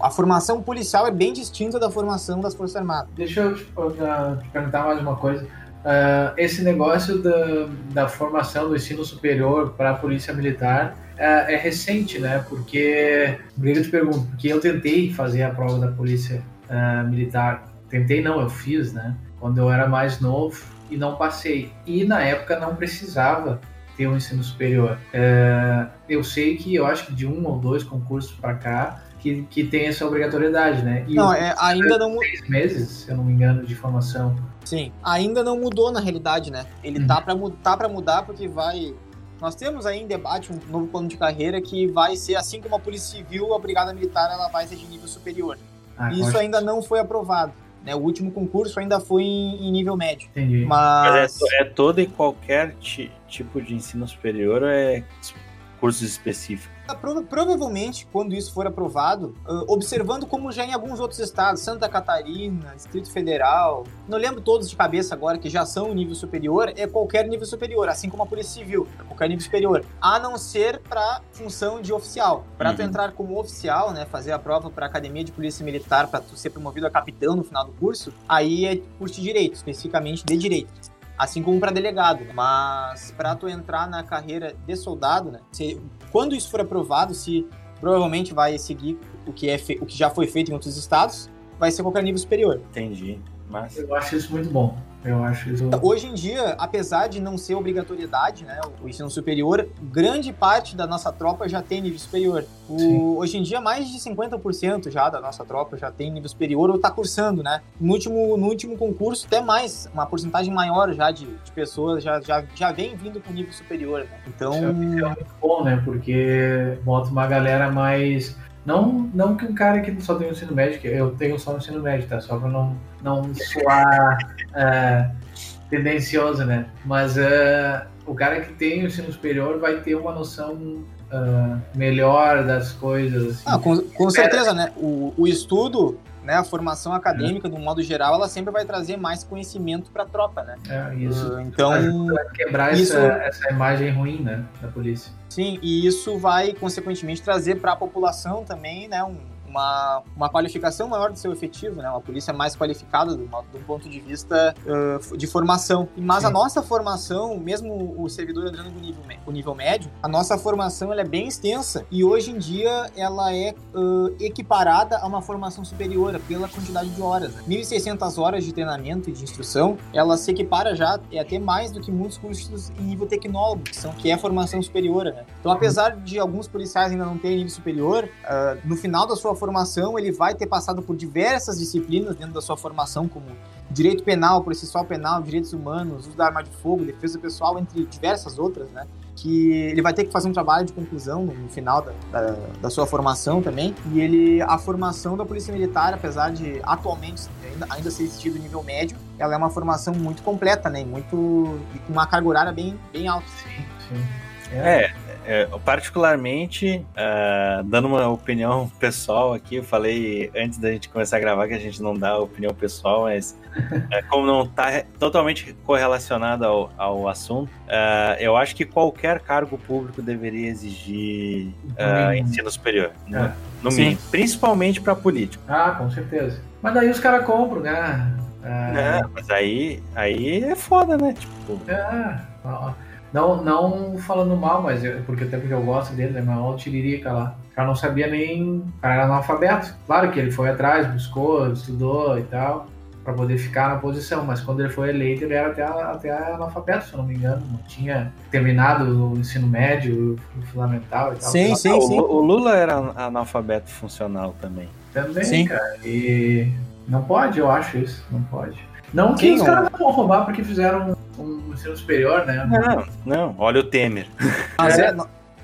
a, 0.00 0.10
formação 0.10 0.62
policial 0.62 1.06
é 1.06 1.10
bem 1.10 1.34
distinta 1.34 1.78
da 1.78 1.90
formação 1.90 2.40
das 2.40 2.54
Forças 2.54 2.76
Armadas. 2.76 3.10
Deixa 3.14 3.40
eu 3.40 3.54
te, 3.54 3.64
te 3.64 4.48
perguntar 4.50 4.86
mais 4.86 5.00
uma 5.00 5.16
coisa. 5.16 5.44
Uh, 5.44 6.32
esse 6.38 6.62
negócio 6.62 7.20
da, 7.20 7.68
da 7.92 8.08
formação 8.08 8.68
do 8.68 8.76
ensino 8.76 9.04
superior 9.04 9.74
para 9.76 9.90
a 9.90 9.94
polícia 9.94 10.32
militar 10.32 10.96
é, 11.18 11.54
é, 11.54 11.56
recente, 11.58 12.18
né? 12.18 12.42
Porque, 12.48 13.38
por 13.54 13.68
eu 13.68 13.82
te 13.82 13.90
porque 13.90 14.48
eu 14.48 14.60
tentei 14.60 15.12
fazer 15.12 15.42
a 15.42 15.50
prova 15.50 15.78
da 15.78 15.88
polícia 15.88 16.42
uh, 16.70 17.06
militar. 17.06 17.64
Tentei 17.90 18.22
não, 18.22 18.40
eu 18.40 18.48
fiz, 18.48 18.92
né? 18.94 19.14
Quando 19.38 19.58
eu 19.58 19.70
era 19.70 19.86
mais 19.86 20.20
novo. 20.20 20.71
E 20.92 20.96
não 20.96 21.16
passei. 21.16 21.72
E 21.86 22.04
na 22.04 22.22
época 22.22 22.58
não 22.58 22.76
precisava 22.76 23.60
ter 23.96 24.06
um 24.06 24.16
ensino 24.16 24.42
superior. 24.42 24.98
É, 25.12 25.86
eu 26.08 26.22
sei 26.22 26.56
que 26.56 26.74
eu 26.74 26.86
acho 26.86 27.06
que 27.06 27.14
de 27.14 27.26
um 27.26 27.46
ou 27.46 27.58
dois 27.58 27.82
concursos 27.82 28.32
para 28.32 28.54
cá 28.54 29.02
que, 29.18 29.42
que 29.44 29.64
tem 29.64 29.86
essa 29.86 30.06
obrigatoriedade, 30.06 30.82
né? 30.82 31.04
E 31.06 31.14
não, 31.14 31.32
é, 31.32 31.54
ainda 31.58 31.96
não 31.96 32.18
seis 32.18 32.48
meses, 32.48 32.88
se 32.88 33.10
eu 33.10 33.16
não 33.16 33.24
me 33.24 33.32
engano, 33.32 33.64
de 33.64 33.74
formação. 33.74 34.36
Sim, 34.64 34.92
ainda 35.02 35.42
não 35.42 35.58
mudou 35.58 35.92
na 35.92 36.00
realidade, 36.00 36.50
né? 36.50 36.66
Ele 36.82 37.00
uhum. 37.00 37.06
tá 37.06 37.20
para 37.20 37.34
tá 37.62 37.76
para 37.76 37.88
mudar 37.88 38.22
porque 38.22 38.48
vai 38.48 38.94
nós 39.40 39.56
temos 39.56 39.86
aí 39.86 40.00
em 40.00 40.06
debate 40.06 40.52
um 40.52 40.58
novo 40.70 40.86
plano 40.86 41.08
de 41.08 41.16
carreira 41.16 41.60
que 41.60 41.88
vai 41.88 42.14
ser 42.14 42.36
assim 42.36 42.60
como 42.60 42.76
a 42.76 42.78
Polícia 42.78 43.18
Civil, 43.18 43.52
a 43.52 43.58
Brigada 43.58 43.92
Militar 43.92 44.30
ela 44.30 44.48
vai 44.48 44.68
ser 44.68 44.76
de 44.76 44.86
nível 44.86 45.08
superior. 45.08 45.58
Ah, 45.98 46.12
Isso 46.12 46.38
ainda 46.38 46.60
não 46.60 46.80
foi 46.80 47.00
aprovado. 47.00 47.52
Né? 47.84 47.94
O 47.94 47.98
último 47.98 48.30
concurso 48.30 48.78
ainda 48.78 49.00
foi 49.00 49.22
em, 49.22 49.68
em 49.68 49.72
nível 49.72 49.96
médio. 49.96 50.28
Entendi. 50.30 50.64
Mas, 50.64 51.38
Mas 51.40 51.52
é, 51.52 51.62
é, 51.62 51.64
todo 51.64 52.00
e 52.00 52.06
qualquer 52.06 52.74
tipo 53.28 53.60
de 53.60 53.74
ensino 53.74 54.06
superior 54.06 54.62
ou 54.62 54.68
é 54.68 55.04
cursos 55.80 56.02
específicos? 56.02 56.71
Ah, 56.88 56.96
provavelmente, 56.96 58.06
quando 58.12 58.34
isso 58.34 58.52
for 58.52 58.66
aprovado, 58.66 59.34
observando 59.68 60.26
como 60.26 60.50
já 60.50 60.64
em 60.64 60.72
alguns 60.72 60.98
outros 60.98 61.20
estados, 61.20 61.62
Santa 61.62 61.88
Catarina, 61.88 62.74
Distrito 62.74 63.10
Federal, 63.10 63.84
não 64.08 64.18
lembro 64.18 64.40
todos 64.40 64.68
de 64.68 64.74
cabeça 64.74 65.14
agora 65.14 65.38
que 65.38 65.48
já 65.48 65.64
são 65.64 65.94
nível 65.94 66.14
superior, 66.14 66.72
é 66.76 66.86
qualquer 66.86 67.28
nível 67.28 67.46
superior, 67.46 67.88
assim 67.88 68.10
como 68.10 68.24
a 68.24 68.26
Polícia 68.26 68.60
Civil, 68.60 68.88
é 68.98 69.04
qualquer 69.04 69.28
nível 69.28 69.44
superior, 69.44 69.84
a 70.00 70.18
não 70.18 70.36
ser 70.36 70.80
para 70.80 71.20
função 71.32 71.80
de 71.80 71.92
oficial. 71.92 72.44
Para 72.58 72.70
uhum. 72.70 72.76
tu 72.76 72.82
entrar 72.82 73.12
como 73.12 73.38
oficial, 73.38 73.92
né, 73.92 74.04
fazer 74.04 74.32
a 74.32 74.38
prova 74.38 74.68
para 74.68 74.86
Academia 74.86 75.22
de 75.22 75.30
Polícia 75.32 75.64
Militar, 75.64 76.08
para 76.08 76.20
tu 76.20 76.36
ser 76.36 76.50
promovido 76.50 76.86
a 76.86 76.90
capitão 76.90 77.36
no 77.36 77.44
final 77.44 77.64
do 77.64 77.72
curso, 77.72 78.12
aí 78.28 78.66
é 78.66 78.76
curso 78.98 79.16
de 79.16 79.22
direito, 79.22 79.54
especificamente 79.54 80.24
de 80.24 80.36
direito 80.36 80.91
assim 81.22 81.42
como 81.42 81.60
para 81.60 81.70
delegado. 81.70 82.24
Mas 82.34 83.12
para 83.16 83.34
tu 83.36 83.48
entrar 83.48 83.88
na 83.88 84.02
carreira 84.02 84.54
de 84.66 84.76
soldado, 84.76 85.30
né? 85.30 85.40
Se, 85.52 85.80
quando 86.10 86.34
isso 86.34 86.50
for 86.50 86.60
aprovado, 86.60 87.14
se 87.14 87.46
provavelmente 87.80 88.34
vai 88.34 88.58
seguir 88.58 88.98
o 89.26 89.32
que 89.32 89.48
é 89.48 89.56
o 89.80 89.86
que 89.86 89.96
já 89.96 90.10
foi 90.10 90.26
feito 90.26 90.50
em 90.50 90.54
outros 90.54 90.76
estados, 90.76 91.30
vai 91.58 91.70
ser 91.70 91.82
qualquer 91.82 92.02
nível 92.02 92.18
superior. 92.18 92.60
Entendi. 92.70 93.18
Mas... 93.48 93.76
Eu 93.78 93.94
acho 93.94 94.16
isso 94.16 94.32
muito 94.32 94.50
bom. 94.50 94.76
Eu 95.04 95.22
acho 95.24 95.50
isso... 95.50 95.68
Hoje 95.82 96.06
em 96.06 96.14
dia, 96.14 96.54
apesar 96.58 97.08
de 97.08 97.20
não 97.20 97.36
ser 97.36 97.54
obrigatoriedade, 97.54 98.44
né, 98.44 98.60
o 98.82 98.88
ensino 98.88 99.10
superior, 99.10 99.68
grande 99.82 100.32
parte 100.32 100.76
da 100.76 100.86
nossa 100.86 101.12
tropa 101.12 101.48
já 101.48 101.60
tem 101.60 101.80
nível 101.80 101.98
superior. 101.98 102.44
O, 102.68 103.18
hoje 103.18 103.38
em 103.38 103.42
dia, 103.42 103.60
mais 103.60 103.88
de 103.88 103.98
50% 103.98 104.90
já 104.90 105.08
da 105.08 105.20
nossa 105.20 105.44
tropa 105.44 105.76
já 105.76 105.90
tem 105.90 106.10
nível 106.10 106.28
superior 106.28 106.70
ou 106.70 106.76
está 106.76 106.90
cursando, 106.90 107.42
né? 107.42 107.60
No 107.80 107.92
último, 107.92 108.36
no 108.36 108.46
último 108.46 108.76
concurso, 108.76 109.26
até 109.26 109.40
mais, 109.40 109.88
uma 109.92 110.06
porcentagem 110.06 110.52
maior 110.52 110.92
já 110.92 111.10
de, 111.10 111.26
de 111.26 111.52
pessoas 111.52 112.02
já, 112.02 112.20
já, 112.20 112.44
já 112.54 112.72
vem 112.72 112.96
vindo 112.96 113.20
com 113.20 113.32
nível 113.32 113.52
superior, 113.52 114.00
né? 114.00 114.20
Então... 114.26 114.54
Isso 114.54 114.64
é 114.64 114.72
muito 114.72 115.34
bom, 115.40 115.64
né? 115.64 115.82
Porque 115.84 116.78
bota 116.84 117.10
uma 117.10 117.26
galera 117.26 117.70
mais 117.70 118.36
não, 118.64 119.10
não 119.12 119.36
que 119.36 119.44
um 119.44 119.54
cara 119.54 119.80
que 119.80 120.00
só 120.00 120.14
tem 120.14 120.28
o 120.28 120.30
ensino 120.30 120.54
médio, 120.54 120.80
que 120.80 120.86
eu 120.86 121.10
tenho 121.12 121.38
só 121.38 121.54
o 121.54 121.56
ensino 121.56 121.80
médio, 121.80 122.08
tá? 122.08 122.20
Só 122.20 122.36
pra 122.36 122.48
não, 122.48 122.76
não 123.02 123.34
soar 123.34 124.18
é, 124.54 125.10
tendencioso, 125.68 126.44
né? 126.44 126.66
Mas 126.84 127.16
é, 127.18 127.86
o 128.06 128.14
cara 128.14 128.40
que 128.40 128.52
tem 128.52 128.84
o 128.84 128.86
ensino 128.86 129.10
superior 129.10 129.58
vai 129.58 129.80
ter 129.80 129.94
uma 129.96 130.12
noção 130.12 130.54
uh, 130.54 131.60
melhor 131.74 132.44
das 132.44 132.72
coisas. 132.72 133.30
Assim. 133.30 133.42
Ah, 133.46 133.58
com, 133.58 133.78
com 133.78 134.10
certeza, 134.10 134.52
né? 134.54 134.72
O, 134.76 135.12
o 135.16 135.26
estudo 135.26 135.98
né, 136.22 136.34
a 136.34 136.44
formação 136.44 136.92
acadêmica, 136.92 137.48
de 137.48 137.54
um 137.54 137.60
modo 137.60 137.82
geral, 137.82 138.14
ela 138.14 138.28
sempre 138.28 138.52
vai 138.52 138.64
trazer 138.64 138.96
mais 138.96 139.24
conhecimento 139.24 139.90
para 139.90 140.04
a 140.04 140.06
tropa, 140.06 140.42
né? 140.42 140.56
É, 140.68 140.94
isso. 140.94 141.34
Uh, 141.34 141.40
então, 141.40 142.06
vai 142.06 142.28
quebrar 142.30 142.74
isso, 142.74 142.96
essa, 142.96 143.24
essa 143.24 143.50
imagem 143.50 143.90
ruim, 143.90 144.20
né, 144.20 144.44
da 144.60 144.68
polícia. 144.68 145.12
Sim, 145.28 145.58
e 145.62 145.86
isso 145.86 146.18
vai, 146.18 146.52
consequentemente, 146.52 147.22
trazer 147.22 147.56
para 147.56 147.72
a 147.72 147.76
população 147.76 148.44
também, 148.44 148.88
né, 148.88 149.02
um, 149.02 149.16
uma, 149.52 150.02
uma 150.16 150.28
qualificação 150.30 150.88
maior 150.88 151.12
do 151.12 151.18
seu 151.18 151.30
efetivo, 151.30 151.76
né? 151.82 151.88
Uma 151.88 152.00
polícia 152.00 152.32
mais 152.32 152.56
qualificada 152.56 153.14
do, 153.14 153.24
do 153.24 153.58
ponto 153.66 153.88
de 153.88 154.00
vista 154.00 154.54
uh, 154.66 155.16
de 155.16 155.26
formação. 155.26 155.88
Mas 155.96 156.20
Sim. 156.20 156.26
a 156.26 156.30
nossa 156.30 156.62
formação, 156.62 157.38
mesmo 157.38 157.94
o 158.02 158.08
servidor 158.08 158.46
entrando 158.46 158.70
no 158.70 158.80
nível, 158.80 159.02
o 159.26 159.30
nível 159.30 159.54
médio, 159.54 159.90
a 160.02 160.08
nossa 160.08 160.38
formação 160.38 160.90
ela 160.90 161.02
é 161.02 161.04
bem 161.04 161.28
extensa 161.28 161.84
e 161.90 162.02
hoje 162.02 162.30
em 162.30 162.38
dia 162.38 162.90
ela 162.96 163.34
é 163.34 163.54
uh, 163.74 164.14
equiparada 164.18 164.98
a 164.98 165.06
uma 165.06 165.20
formação 165.20 165.64
superior 165.64 166.18
pela 166.26 166.48
quantidade 166.48 166.88
de 166.88 167.02
horas. 167.02 167.34
Né? 167.34 167.42
1.600 167.48 168.18
horas 168.18 168.44
de 168.44 168.52
treinamento 168.52 169.10
e 169.10 169.12
de 169.12 169.22
instrução, 169.22 169.76
ela 169.92 170.16
se 170.16 170.30
equipara 170.30 170.74
já, 170.74 170.98
é 171.10 171.20
até 171.20 171.38
mais 171.38 171.70
do 171.70 171.80
que 171.80 171.92
muitos 171.92 172.16
cursos 172.16 172.70
em 172.70 172.82
nível 172.82 173.06
tecnólogo, 173.06 173.64
que, 173.64 173.76
são, 173.76 173.92
que 173.92 174.10
é 174.10 174.16
formação 174.16 174.62
superior. 174.62 175.04
Né? 175.04 175.24
Então, 175.40 175.52
apesar 175.52 175.96
de 175.96 176.18
alguns 176.18 176.48
policiais 176.48 176.90
ainda 176.90 177.04
não 177.04 177.18
terem 177.18 177.38
nível 177.38 177.50
superior, 177.50 178.04
uh, 178.04 178.58
no 178.64 178.76
final 178.76 179.06
da 179.06 179.14
sua 179.14 179.34
formação, 179.42 179.98
ele 179.98 180.12
vai 180.12 180.36
ter 180.36 180.46
passado 180.46 180.80
por 180.80 180.94
diversas 180.94 181.58
disciplinas 181.58 182.14
dentro 182.14 182.32
da 182.32 182.40
sua 182.40 182.56
formação, 182.56 183.08
como 183.08 183.26
direito 183.68 184.04
penal, 184.04 184.40
processual 184.40 184.84
penal, 184.84 185.20
direitos 185.20 185.52
humanos, 185.52 186.06
uso 186.06 186.16
da 186.16 186.26
arma 186.26 186.44
de 186.44 186.50
fogo, 186.50 186.84
defesa 186.84 187.18
pessoal, 187.18 187.58
entre 187.58 187.84
diversas 187.86 188.38
outras, 188.38 188.70
né? 188.70 188.86
Que 189.16 189.50
ele 189.50 189.82
vai 189.82 189.92
ter 189.92 190.04
que 190.04 190.12
fazer 190.12 190.28
um 190.28 190.32
trabalho 190.32 190.64
de 190.64 190.72
conclusão 190.72 191.24
no, 191.24 191.48
final 191.48 191.82
da, 191.82 191.92
da, 192.12 192.36
da, 192.60 192.70
sua 192.70 192.86
formação 192.86 193.42
também. 193.42 193.74
E 193.92 194.00
ele, 194.00 194.40
a 194.42 194.56
formação 194.58 195.16
da 195.16 195.24
Polícia 195.24 195.52
Militar, 195.52 195.92
apesar 195.92 196.30
de 196.30 196.60
atualmente 196.62 197.22
ainda, 197.44 197.66
ainda 197.68 197.90
ser 197.90 198.04
existido 198.04 198.38
nível 198.38 198.62
médio, 198.62 198.96
ela 199.18 199.34
é 199.34 199.36
uma 199.36 199.50
formação 199.50 199.92
muito 199.92 200.22
completa, 200.22 200.70
né? 200.70 200.84
Muito, 200.84 201.58
e 201.74 201.78
com 201.80 201.92
uma 201.92 202.06
carga 202.06 202.28
horária 202.28 202.52
bem, 202.52 202.78
bem 202.92 203.08
alta. 203.08 203.26
Sim, 203.26 203.64
sim. 203.88 204.32
É, 204.52 204.84
é 204.84 204.92
é, 205.24 205.46
particularmente, 205.64 206.84
uh, 206.92 207.62
dando 207.64 207.88
uma 207.88 208.08
opinião 208.08 208.70
pessoal 208.78 209.32
aqui, 209.32 209.56
eu 209.56 209.64
falei 209.64 210.30
antes 210.36 210.58
da 210.58 210.70
gente 210.72 210.88
começar 210.88 211.16
a 211.16 211.20
gravar 211.20 211.48
que 211.48 211.54
a 211.54 211.58
gente 211.58 211.82
não 211.82 211.94
dá 211.94 212.18
opinião 212.18 212.52
pessoal, 212.52 213.02
mas 213.02 213.38
uh, 213.56 214.08
como 214.08 214.26
não 214.26 214.42
está 214.44 214.82
totalmente 214.98 215.54
correlacionado 215.64 216.44
ao, 216.44 216.70
ao 216.76 217.08
assunto, 217.08 217.50
uh, 217.50 218.16
eu 218.18 218.36
acho 218.36 218.56
que 218.56 218.64
qualquer 218.64 219.20
cargo 219.20 219.56
público 219.58 220.02
deveria 220.02 220.48
exigir 220.48 221.52
ensino 222.16 222.50
superior. 222.50 222.90
No, 223.06 223.18
é. 223.18 223.32
no 223.62 223.70
mínimo. 223.70 223.98
Principalmente 224.10 224.80
para 224.80 224.94
político. 224.94 225.42
Ah, 225.48 225.72
com 225.72 225.90
certeza. 225.90 226.40
Mas 226.60 226.74
daí 226.74 226.90
os 226.90 227.00
caras 227.00 227.24
compram, 227.24 227.60
né? 227.62 228.16
É, 228.44 229.02
mas 229.14 229.30
aí, 229.30 229.82
aí 229.94 230.42
é 230.42 230.56
foda, 230.56 230.96
né? 230.96 231.14
Tipo... 231.14 231.60
É, 231.70 232.20
ó. 232.44 232.72
Não, 233.12 233.42
não 233.42 233.98
falando 233.98 234.34
mal, 234.36 234.62
mas 234.62 234.82
eu, 234.82 235.02
porque 235.02 235.24
até 235.24 235.36
porque 235.36 235.52
eu 235.52 235.62
gosto 235.62 235.94
dele, 235.94 236.12
né? 236.12 236.22
Mas 236.24 236.38
o 236.38 236.56
Tiririca 236.56 237.12
lá. 237.12 237.36
O 237.52 237.54
cara 237.54 237.68
não 237.68 237.74
sabia 237.74 238.06
nem. 238.06 238.58
O 238.58 238.72
cara 238.80 238.94
era 238.94 239.04
analfabeto. 239.04 239.74
Claro 239.86 240.10
que 240.10 240.18
ele 240.18 240.30
foi 240.30 240.48
atrás, 240.48 240.86
buscou, 240.86 241.52
estudou 241.52 242.18
e 242.18 242.22
tal, 242.22 242.66
para 243.04 243.12
poder 243.12 243.36
ficar 243.36 243.68
na 243.68 243.76
posição. 243.76 244.24
Mas 244.24 244.40
quando 244.40 244.60
ele 244.60 244.70
foi 244.70 244.88
eleito, 244.88 245.24
ele 245.24 245.34
era 245.34 245.48
até, 245.48 245.62
até 245.62 246.10
analfabeto, 246.10 246.86
se 246.86 246.94
eu 246.94 246.98
não 246.98 247.04
me 247.04 247.14
engano. 247.14 247.42
Não 247.50 247.58
tinha 247.68 248.10
terminado 248.30 249.12
o 249.12 249.18
ensino 249.18 249.46
médio, 249.46 250.18
o 250.38 250.42
fundamental 250.46 251.12
e 251.12 251.16
tal. 251.16 251.30
Sim, 251.30 251.54
sim, 251.54 251.80
sim. 251.82 252.00
O, 252.00 252.04
o 252.04 252.20
Lula 252.20 252.56
era 252.56 252.76
analfabeto 252.96 253.70
funcional 253.70 254.34
também. 254.40 254.68
Também, 254.94 255.24
sim. 255.24 255.44
cara. 255.46 255.76
E 255.84 256.50
não 256.88 257.02
pode, 257.02 257.38
eu 257.38 257.50
acho 257.50 257.76
isso. 257.76 258.02
Não 258.10 258.22
pode. 258.22 258.71
Não 258.92 259.14
que 259.14 259.26
Sim, 259.28 259.34
os 259.34 259.42
caras 259.42 259.70
não 259.70 259.78
vão 259.78 259.90
roubar 259.90 260.24
porque 260.24 260.44
fizeram 260.44 260.96
um 261.18 261.52
ensino 261.52 261.76
superior, 261.76 262.26
né? 262.26 262.46
Não, 262.46 262.86
não. 263.06 263.34
Olha 263.38 263.60
o 263.60 263.64
Temer. 263.64 264.06
Mas, 264.58 264.78
é, 264.78 264.94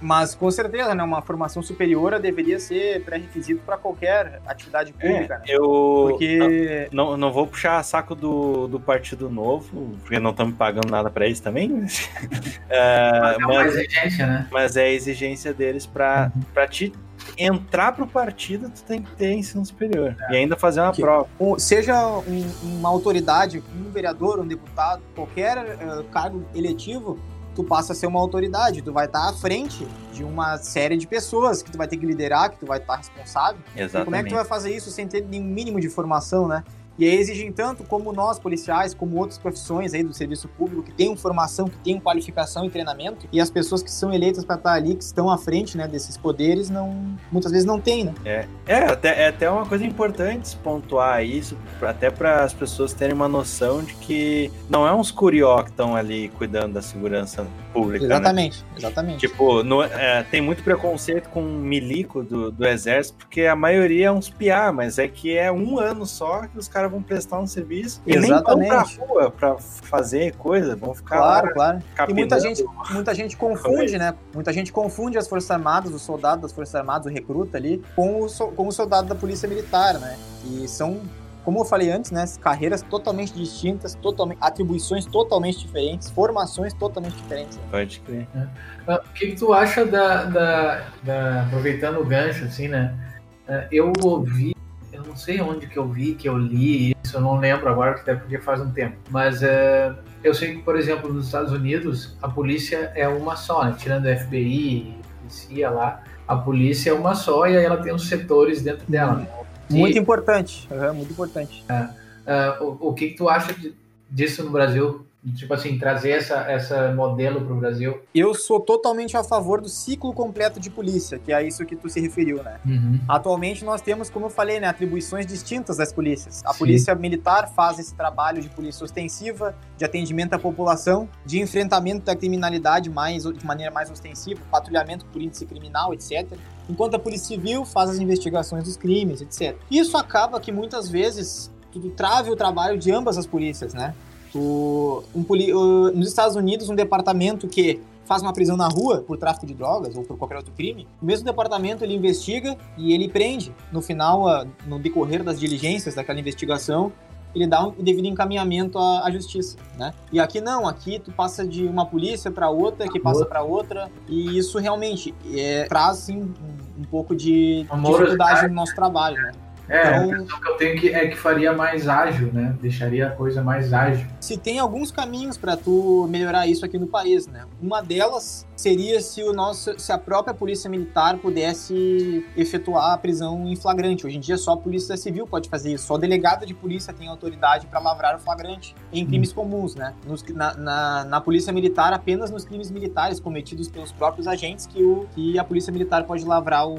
mas 0.00 0.34
com 0.34 0.50
certeza, 0.50 0.94
né? 0.94 1.02
Uma 1.02 1.22
formação 1.22 1.62
superior 1.62 2.18
deveria 2.20 2.58
ser 2.60 3.02
pré-requisito 3.04 3.62
para 3.64 3.76
qualquer 3.76 4.40
atividade 4.46 4.92
pública. 4.92 5.34
É, 5.34 5.38
né? 5.38 5.44
Eu 5.48 6.08
porque... 6.10 6.88
não, 6.92 7.16
não 7.16 7.32
vou 7.32 7.46
puxar 7.46 7.82
saco 7.82 8.14
do, 8.14 8.68
do 8.68 8.78
Partido 8.78 9.28
Novo, 9.28 9.96
porque 10.02 10.20
não 10.20 10.30
estamos 10.30 10.54
pagando 10.54 10.90
nada 10.90 11.10
para 11.10 11.26
eles 11.26 11.40
também. 11.40 11.68
Mas, 11.68 12.08
é, 12.68 13.20
mas, 13.20 13.36
é 13.36 13.46
mas, 13.46 13.74
exigência, 13.74 14.26
né? 14.26 14.46
mas 14.50 14.76
é 14.76 14.84
a 14.84 14.90
exigência 14.90 15.52
deles 15.52 15.84
para 15.84 16.30
uhum. 16.34 16.66
te 16.66 16.92
entrar 17.36 17.92
pro 17.92 18.06
partido, 18.06 18.70
tu 18.70 18.82
tem 18.84 19.02
que 19.02 19.10
ter 19.16 19.32
ensino 19.32 19.64
superior. 19.64 20.16
É. 20.28 20.32
E 20.32 20.36
ainda 20.36 20.56
fazer 20.56 20.80
uma 20.80 20.92
que, 20.92 21.02
prova. 21.02 21.28
seja 21.58 22.06
um, 22.06 22.50
uma 22.62 22.88
autoridade, 22.88 23.62
um 23.76 23.90
vereador, 23.90 24.40
um 24.40 24.46
deputado, 24.46 25.02
qualquer 25.14 25.58
uh, 25.58 26.04
cargo 26.04 26.44
eletivo, 26.54 27.18
tu 27.54 27.64
passa 27.64 27.92
a 27.92 27.96
ser 27.96 28.06
uma 28.06 28.20
autoridade, 28.20 28.82
tu 28.82 28.92
vai 28.92 29.06
estar 29.06 29.28
à 29.28 29.32
frente 29.32 29.86
de 30.12 30.22
uma 30.22 30.58
série 30.58 30.96
de 30.96 31.08
pessoas 31.08 31.60
que 31.62 31.72
tu 31.72 31.76
vai 31.76 31.88
ter 31.88 31.96
que 31.96 32.06
liderar, 32.06 32.50
que 32.50 32.58
tu 32.58 32.66
vai 32.66 32.78
estar 32.78 32.96
responsável. 32.96 33.60
Exatamente. 33.74 34.02
E 34.02 34.04
como 34.04 34.16
é 34.16 34.22
que 34.22 34.28
tu 34.28 34.34
vai 34.36 34.44
fazer 34.44 34.74
isso 34.74 34.90
sem 34.90 35.08
ter 35.08 35.24
nenhum 35.24 35.44
mínimo 35.44 35.80
de 35.80 35.88
formação, 35.88 36.46
né? 36.46 36.62
E 36.98 37.04
aí 37.04 37.16
exigem 37.16 37.52
tanto 37.52 37.84
como 37.84 38.12
nós, 38.12 38.38
policiais, 38.38 38.92
como 38.92 39.16
outras 39.16 39.38
profissões 39.38 39.94
aí 39.94 40.02
do 40.02 40.12
serviço 40.12 40.48
público, 40.48 40.82
que 40.82 40.92
têm 40.92 41.16
formação, 41.16 41.68
que 41.68 41.78
têm 41.78 42.00
qualificação 42.00 42.64
e 42.64 42.70
treinamento, 42.70 43.28
e 43.32 43.40
as 43.40 43.50
pessoas 43.50 43.82
que 43.82 43.90
são 43.90 44.12
eleitas 44.12 44.44
para 44.44 44.56
estar 44.56 44.72
ali, 44.72 44.96
que 44.96 45.04
estão 45.04 45.30
à 45.30 45.38
frente 45.38 45.76
né, 45.76 45.86
desses 45.86 46.16
poderes, 46.16 46.68
não 46.68 47.16
muitas 47.30 47.52
vezes 47.52 47.66
não 47.66 47.80
têm, 47.80 48.04
né? 48.04 48.14
É, 48.24 48.46
é, 48.66 48.78
até, 48.84 49.22
é 49.22 49.28
até 49.28 49.50
uma 49.50 49.66
coisa 49.66 49.84
importante 49.84 50.56
pontuar 50.56 51.24
isso, 51.24 51.56
até 51.80 52.10
para 52.10 52.42
as 52.42 52.52
pessoas 52.52 52.92
terem 52.92 53.14
uma 53.14 53.28
noção 53.28 53.82
de 53.82 53.94
que 53.94 54.50
não 54.68 54.86
é 54.86 54.94
uns 54.94 55.10
curió 55.10 55.62
que 55.62 55.70
estão 55.70 55.94
ali 55.94 56.28
cuidando 56.30 56.74
da 56.74 56.82
segurança 56.82 57.46
pública. 57.82 58.04
Exatamente, 58.04 58.62
né? 58.62 58.68
exatamente. 58.76 59.28
Tipo, 59.28 59.62
no, 59.62 59.82
é, 59.82 60.22
tem 60.24 60.40
muito 60.40 60.62
preconceito 60.62 61.28
com 61.28 61.42
milico 61.42 62.22
do, 62.22 62.50
do 62.50 62.66
exército, 62.66 63.18
porque 63.18 63.42
a 63.42 63.56
maioria 63.56 64.06
é 64.06 64.12
uns 64.12 64.28
piar, 64.28 64.72
mas 64.72 64.98
é 64.98 65.08
que 65.08 65.36
é 65.36 65.50
um 65.50 65.78
ano 65.78 66.06
só 66.06 66.46
que 66.46 66.58
os 66.58 66.68
caras 66.68 66.90
vão 66.90 67.02
prestar 67.02 67.38
um 67.38 67.46
serviço 67.46 68.00
e 68.06 68.14
Exatamente. 68.14 68.70
nem 68.70 68.70
vão 68.70 68.84
pra 68.84 69.06
rua 69.06 69.30
pra 69.30 69.56
fazer 69.58 70.34
coisa, 70.36 70.76
vão 70.76 70.94
ficar 70.94 71.18
Claro, 71.18 71.46
lá 71.48 71.52
claro. 71.52 72.10
E 72.10 72.14
muita 72.14 72.40
gente, 72.40 72.64
muita 72.90 73.14
gente 73.14 73.36
confunde, 73.36 73.98
né? 73.98 74.14
Muita 74.34 74.52
gente 74.52 74.72
confunde 74.72 75.18
as 75.18 75.28
Forças 75.28 75.50
Armadas, 75.50 75.92
o 75.92 75.98
soldado 75.98 76.42
das 76.42 76.52
Forças 76.52 76.74
Armadas, 76.74 77.06
o 77.06 77.14
recruta 77.14 77.56
ali, 77.56 77.82
com 77.94 78.22
o, 78.22 78.28
com 78.52 78.68
o 78.68 78.72
soldado 78.72 79.08
da 79.08 79.14
Polícia 79.14 79.48
Militar, 79.48 79.98
né? 79.98 80.16
E 80.44 80.68
são, 80.68 81.00
como 81.48 81.60
eu 81.60 81.64
falei 81.64 81.90
antes, 81.90 82.10
né? 82.10 82.22
Carreiras 82.42 82.82
totalmente 82.82 83.32
distintas, 83.32 83.94
totalmente, 83.94 84.36
atribuições 84.38 85.06
totalmente 85.06 85.60
diferentes, 85.60 86.10
formações 86.10 86.74
totalmente 86.74 87.16
diferentes. 87.16 87.56
né? 87.56 87.62
Pode 87.70 88.00
crer. 88.00 88.28
Ah, 88.86 89.00
O 89.02 89.12
que, 89.14 89.28
que 89.28 89.36
tu 89.36 89.54
acha 89.54 89.86
da, 89.86 90.24
da, 90.24 90.82
da- 91.02 91.42
Aproveitando 91.44 92.00
o 92.00 92.04
gancho, 92.04 92.44
assim, 92.44 92.68
né? 92.68 92.94
Ah, 93.48 93.64
Eu 93.72 93.90
ouvi, 94.02 94.54
eu 94.92 95.02
não 95.02 95.16
sei 95.16 95.40
onde 95.40 95.66
que 95.66 95.78
eu 95.78 95.88
vi, 95.88 96.12
que 96.14 96.28
eu 96.28 96.36
li 96.36 96.94
isso, 97.02 97.16
eu 97.16 97.20
não 97.22 97.38
lembro 97.38 97.66
agora, 97.70 97.94
que 97.94 98.00
até 98.02 98.14
porque 98.14 98.36
faz 98.38 98.60
um 98.60 98.70
tempo. 98.70 98.98
Mas 99.08 99.42
eh, 99.42 99.94
eu 100.22 100.34
sei 100.34 100.54
que, 100.54 100.60
por 100.62 100.76
exemplo, 100.76 101.10
nos 101.10 101.24
Estados 101.24 101.50
Unidos, 101.50 102.14
a 102.20 102.28
polícia 102.28 102.92
é 102.94 103.08
uma 103.08 103.36
só, 103.36 103.64
né? 103.64 103.74
Tirando 103.78 104.06
a 104.06 104.14
FBI, 104.14 104.94
polícia 105.22 105.70
lá, 105.70 106.02
a 106.26 106.36
polícia 106.36 106.90
é 106.90 106.92
uma 106.92 107.14
só 107.14 107.46
e 107.46 107.56
aí 107.56 107.64
ela 107.64 107.78
tem 107.78 107.94
os 107.94 108.06
setores 108.06 108.60
dentro 108.60 108.84
dela. 108.86 109.14
né? 109.14 109.26
Muito 109.70 109.96
E, 109.96 110.00
importante, 110.00 110.68
aham, 110.72 110.94
muito 110.94 111.12
importante. 111.12 111.64
ah, 111.68 112.58
o, 112.60 112.88
o 112.88 112.94
que, 112.94 113.10
que 113.10 113.16
tu 113.16 113.28
acha 113.28 113.52
de- 113.52 113.74
disso 114.10 114.42
no 114.44 114.50
Brasil? 114.50 115.04
Tipo 115.34 115.54
assim, 115.54 115.78
trazer 115.78 116.10
essa, 116.10 116.36
essa 116.50 116.92
modelo 116.92 117.44
para 117.44 117.54
o 117.54 117.56
Brasil? 117.56 118.00
Eu 118.14 118.34
sou 118.34 118.60
totalmente 118.60 119.16
a 119.16 119.24
favor 119.24 119.60
do 119.60 119.68
ciclo 119.68 120.12
completo 120.12 120.60
de 120.60 120.70
polícia, 120.70 121.18
que 121.18 121.32
é 121.32 121.46
isso 121.46 121.64
que 121.64 121.76
tu 121.76 121.88
se 121.88 122.00
referiu, 122.00 122.42
né? 122.42 122.58
Uhum. 122.64 123.00
Atualmente 123.08 123.64
nós 123.64 123.80
temos, 123.80 124.10
como 124.10 124.26
eu 124.26 124.30
falei, 124.30 124.60
né, 124.60 124.66
atribuições 124.66 125.26
distintas 125.26 125.76
das 125.76 125.92
polícias. 125.92 126.42
A 126.44 126.52
Sim. 126.52 126.58
polícia 126.58 126.94
militar 126.94 127.48
faz 127.54 127.78
esse 127.78 127.94
trabalho 127.94 128.40
de 128.40 128.48
polícia 128.48 128.84
ostensiva, 128.84 129.54
de 129.76 129.84
atendimento 129.84 130.34
à 130.34 130.38
população, 130.38 131.08
de 131.24 131.40
enfrentamento 131.40 132.04
da 132.04 132.14
criminalidade 132.14 132.90
mais, 132.90 133.24
de 133.24 133.46
maneira 133.46 133.72
mais 133.72 133.90
ostensiva, 133.90 134.40
patrulhamento 134.50 135.04
por 135.06 135.20
índice 135.20 135.46
criminal, 135.46 135.92
etc. 135.94 136.26
Enquanto 136.68 136.94
a 136.94 136.98
polícia 136.98 137.28
civil 137.28 137.64
faz 137.64 137.90
as 137.90 137.98
investigações 137.98 138.64
dos 138.64 138.76
crimes, 138.76 139.20
etc. 139.20 139.56
Isso 139.70 139.96
acaba 139.96 140.40
que 140.40 140.52
muitas 140.52 140.88
vezes 140.88 141.50
tu 141.70 141.90
trave 141.90 142.30
o 142.30 142.36
trabalho 142.36 142.78
de 142.78 142.90
ambas 142.90 143.16
as 143.16 143.26
polícias, 143.26 143.74
né? 143.74 143.94
Tu, 144.32 145.02
um 145.14 145.22
poli- 145.22 145.52
uh, 145.52 145.90
nos 145.96 146.08
Estados 146.08 146.36
Unidos, 146.36 146.68
um 146.68 146.74
departamento 146.74 147.46
que 147.48 147.80
faz 148.04 148.22
uma 148.22 148.32
prisão 148.32 148.56
na 148.56 148.68
rua 148.68 149.04
por 149.06 149.18
tráfico 149.18 149.44
de 149.46 149.52
drogas 149.52 149.94
ou 149.94 150.02
por 150.02 150.16
qualquer 150.16 150.36
outro 150.36 150.52
crime, 150.56 150.86
o 151.02 151.04
mesmo 151.04 151.26
departamento 151.26 151.84
ele 151.84 151.94
investiga 151.94 152.56
e 152.76 152.92
ele 152.94 153.08
prende. 153.08 153.52
No 153.70 153.82
final, 153.82 154.46
no 154.66 154.78
decorrer 154.78 155.22
das 155.22 155.38
diligências 155.38 155.94
daquela 155.94 156.18
investigação, 156.18 156.90
ele 157.34 157.46
dá 157.46 157.66
um 157.66 157.72
devido 157.72 158.06
encaminhamento 158.06 158.78
à, 158.78 159.06
à 159.06 159.10
justiça, 159.10 159.58
né? 159.78 159.92
E 160.10 160.18
aqui 160.18 160.40
não, 160.40 160.66
aqui 160.66 160.98
tu 160.98 161.12
passa 161.12 161.46
de 161.46 161.66
uma 161.66 161.84
polícia 161.84 162.30
para 162.30 162.48
outra, 162.48 162.88
que 162.88 162.98
passa 162.98 163.26
para 163.26 163.42
outra, 163.42 163.90
e 164.08 164.38
isso 164.38 164.58
realmente 164.58 165.14
é, 165.34 165.64
traz 165.64 165.98
assim, 165.98 166.22
um, 166.22 166.80
um 166.80 166.84
pouco 166.84 167.14
de 167.14 167.66
Uma 167.70 167.76
dificuldade 167.90 167.90
morosidade. 168.16 168.48
no 168.48 168.54
nosso 168.54 168.74
trabalho, 168.74 169.16
né? 169.20 169.32
É, 169.68 169.78
a 169.82 169.96
Então, 169.98 170.04
impressão 170.06 170.40
que 170.40 170.48
eu 170.48 170.56
tenho 170.56 170.80
que, 170.80 170.88
é 170.94 171.08
que 171.08 171.16
faria 171.16 171.52
mais 171.52 171.86
ágil, 171.88 172.32
né? 172.32 172.56
Deixaria 172.60 173.08
a 173.08 173.10
coisa 173.10 173.42
mais 173.42 173.72
ágil. 173.72 174.06
se 174.20 174.36
tem 174.36 174.58
alguns 174.58 174.90
caminhos 174.90 175.36
para 175.36 175.56
tu 175.56 176.06
melhorar 176.10 176.46
isso 176.46 176.64
aqui 176.64 176.78
no 176.78 176.86
país, 176.86 177.26
né? 177.26 177.44
Uma 177.60 177.82
delas 177.82 178.46
seria 178.56 179.00
se 179.00 179.22
o 179.22 179.32
nosso, 179.32 179.78
se 179.78 179.92
a 179.92 179.98
própria 179.98 180.32
polícia 180.34 180.68
militar 180.70 181.18
pudesse 181.18 182.26
efetuar 182.36 182.92
a 182.92 182.98
prisão 182.98 183.46
em 183.46 183.54
flagrante. 183.56 184.06
Hoje 184.06 184.16
em 184.16 184.20
dia 184.20 184.36
só 184.36 184.52
a 184.52 184.56
polícia 184.56 184.96
civil 184.96 185.26
pode 185.26 185.48
fazer 185.48 185.72
isso, 185.74 185.86
só 185.86 185.94
o 185.94 185.98
delegado 185.98 186.46
de 186.46 186.54
polícia 186.54 186.92
tem 186.92 187.08
autoridade 187.08 187.66
para 187.66 187.78
lavrar 187.80 188.16
o 188.16 188.18
flagrante 188.18 188.74
em 188.92 189.04
crimes 189.06 189.32
comuns, 189.32 189.74
né? 189.74 189.94
Nos- 190.06 190.22
na, 190.34 190.54
na, 190.54 191.04
na 191.04 191.20
polícia 191.20 191.52
militar 191.52 191.92
apenas 191.92 192.30
nos 192.30 192.44
crimes 192.44 192.70
militares 192.70 193.20
cometidos 193.20 193.68
pelos 193.68 193.92
próprios 193.92 194.26
agentes 194.26 194.66
que, 194.66 194.82
o, 194.82 195.06
que 195.14 195.38
a 195.38 195.44
polícia 195.44 195.72
militar 195.72 196.04
pode 196.04 196.24
lavrar 196.24 196.66
o 196.68 196.78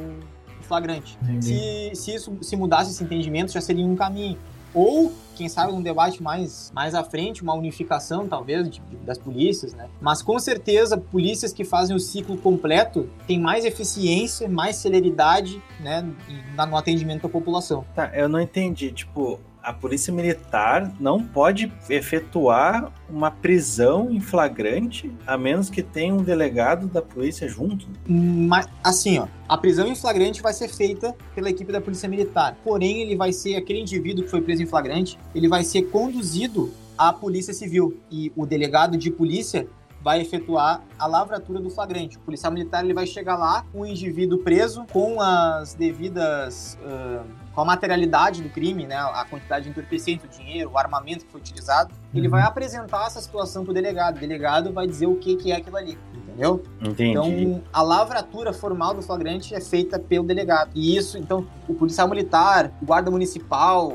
flagrante. 0.69 1.17
Entendi. 1.21 1.45
Se, 1.45 1.91
se 1.95 2.13
isso 2.15 2.37
se 2.41 2.55
mudasse 2.55 2.91
esse 2.91 3.03
entendimento, 3.03 3.51
já 3.51 3.59
seria 3.59 3.85
um 3.85 3.95
caminho. 3.95 4.37
Ou, 4.71 5.11
quem 5.35 5.49
sabe, 5.49 5.73
um 5.73 5.81
debate 5.81 6.21
mais, 6.21 6.71
mais 6.75 6.93
à 6.93 7.03
frente, 7.03 7.41
uma 7.41 7.55
unificação, 7.55 8.27
talvez, 8.27 8.69
de- 8.69 8.79
das 9.03 9.17
polícias, 9.17 9.73
né? 9.73 9.87
Mas, 9.99 10.21
com 10.21 10.37
certeza, 10.37 10.95
polícias 10.95 11.51
que 11.51 11.63
fazem 11.65 11.95
o 11.95 11.99
ciclo 11.99 12.37
completo 12.37 13.09
têm 13.25 13.39
mais 13.39 13.65
eficiência, 13.65 14.47
mais 14.47 14.75
celeridade, 14.75 15.59
né, 15.79 16.05
no 16.55 16.77
atendimento 16.77 17.25
à 17.25 17.29
população. 17.29 17.83
Tá, 17.95 18.11
eu 18.13 18.29
não 18.29 18.39
entendi. 18.39 18.91
Tipo, 18.91 19.39
a 19.63 19.73
polícia 19.73 20.11
militar 20.13 20.91
não 20.99 21.23
pode 21.23 21.71
efetuar 21.89 22.91
uma 23.09 23.29
prisão 23.29 24.09
em 24.11 24.19
flagrante 24.19 25.11
a 25.25 25.37
menos 25.37 25.69
que 25.69 25.83
tenha 25.83 26.13
um 26.13 26.23
delegado 26.23 26.87
da 26.87 27.01
polícia 27.01 27.47
junto. 27.47 27.87
Mas, 28.07 28.67
assim, 28.83 29.19
ó, 29.19 29.27
a 29.47 29.57
prisão 29.57 29.87
em 29.87 29.95
flagrante 29.95 30.41
vai 30.41 30.53
ser 30.53 30.69
feita 30.69 31.15
pela 31.35 31.49
equipe 31.49 31.71
da 31.71 31.81
Polícia 31.81 32.07
Militar. 32.07 32.57
Porém, 32.63 33.01
ele 33.01 33.15
vai 33.15 33.33
ser, 33.33 33.55
aquele 33.55 33.79
indivíduo 33.79 34.23
que 34.23 34.29
foi 34.29 34.41
preso 34.41 34.63
em 34.63 34.65
flagrante, 34.65 35.19
ele 35.35 35.47
vai 35.47 35.63
ser 35.63 35.83
conduzido 35.83 36.71
à 36.97 37.11
Polícia 37.11 37.53
Civil. 37.53 37.99
E 38.11 38.31
o 38.35 38.45
delegado 38.45 38.97
de 38.97 39.11
polícia 39.11 39.67
vai 40.01 40.21
efetuar 40.21 40.81
a 40.97 41.05
lavratura 41.07 41.59
do 41.59 41.69
flagrante. 41.69 42.17
O 42.17 42.21
policial 42.21 42.51
militar 42.53 42.83
ele 42.83 42.93
vai 42.93 43.05
chegar 43.05 43.35
lá 43.35 43.65
com 43.71 43.81
o 43.81 43.85
indivíduo 43.85 44.39
preso, 44.39 44.85
com 44.91 45.21
as 45.21 45.73
devidas. 45.73 46.77
ah, 46.85 47.23
com 47.53 47.61
a 47.63 47.65
materialidade 47.65 48.41
do 48.41 48.47
crime, 48.49 48.87
né, 48.87 48.95
a 48.95 49.25
quantidade 49.29 49.65
de 49.65 49.71
entorpecente, 49.71 50.25
o 50.25 50.29
dinheiro, 50.29 50.69
o 50.71 50.77
armamento 50.77 51.25
que 51.25 51.31
foi 51.31 51.41
utilizado, 51.41 51.93
ele 52.13 52.27
Uhum. 52.27 52.31
vai 52.31 52.43
apresentar 52.43 53.07
essa 53.07 53.19
situação 53.19 53.65
pro 53.65 53.73
delegado. 53.73 54.15
O 54.15 54.19
delegado 54.19 54.71
vai 54.71 54.87
dizer 54.87 55.07
o 55.07 55.15
que, 55.15 55.35
que 55.35 55.51
é 55.51 55.57
aquilo 55.57 55.75
ali, 55.75 55.97
entendeu? 56.15 56.63
Entendi. 56.79 57.09
Então, 57.43 57.61
a 57.73 57.81
lavratura 57.81 58.53
formal 58.53 58.93
do 58.93 59.01
flagrante 59.01 59.53
é 59.53 59.59
feita 59.59 59.99
pelo 59.99 60.25
delegado. 60.25 60.69
E 60.73 60.95
isso, 60.95 61.17
então, 61.17 61.45
o 61.67 61.73
policial 61.73 62.07
militar, 62.07 62.71
o 62.81 62.85
guarda 62.85 63.11
municipal, 63.11 63.91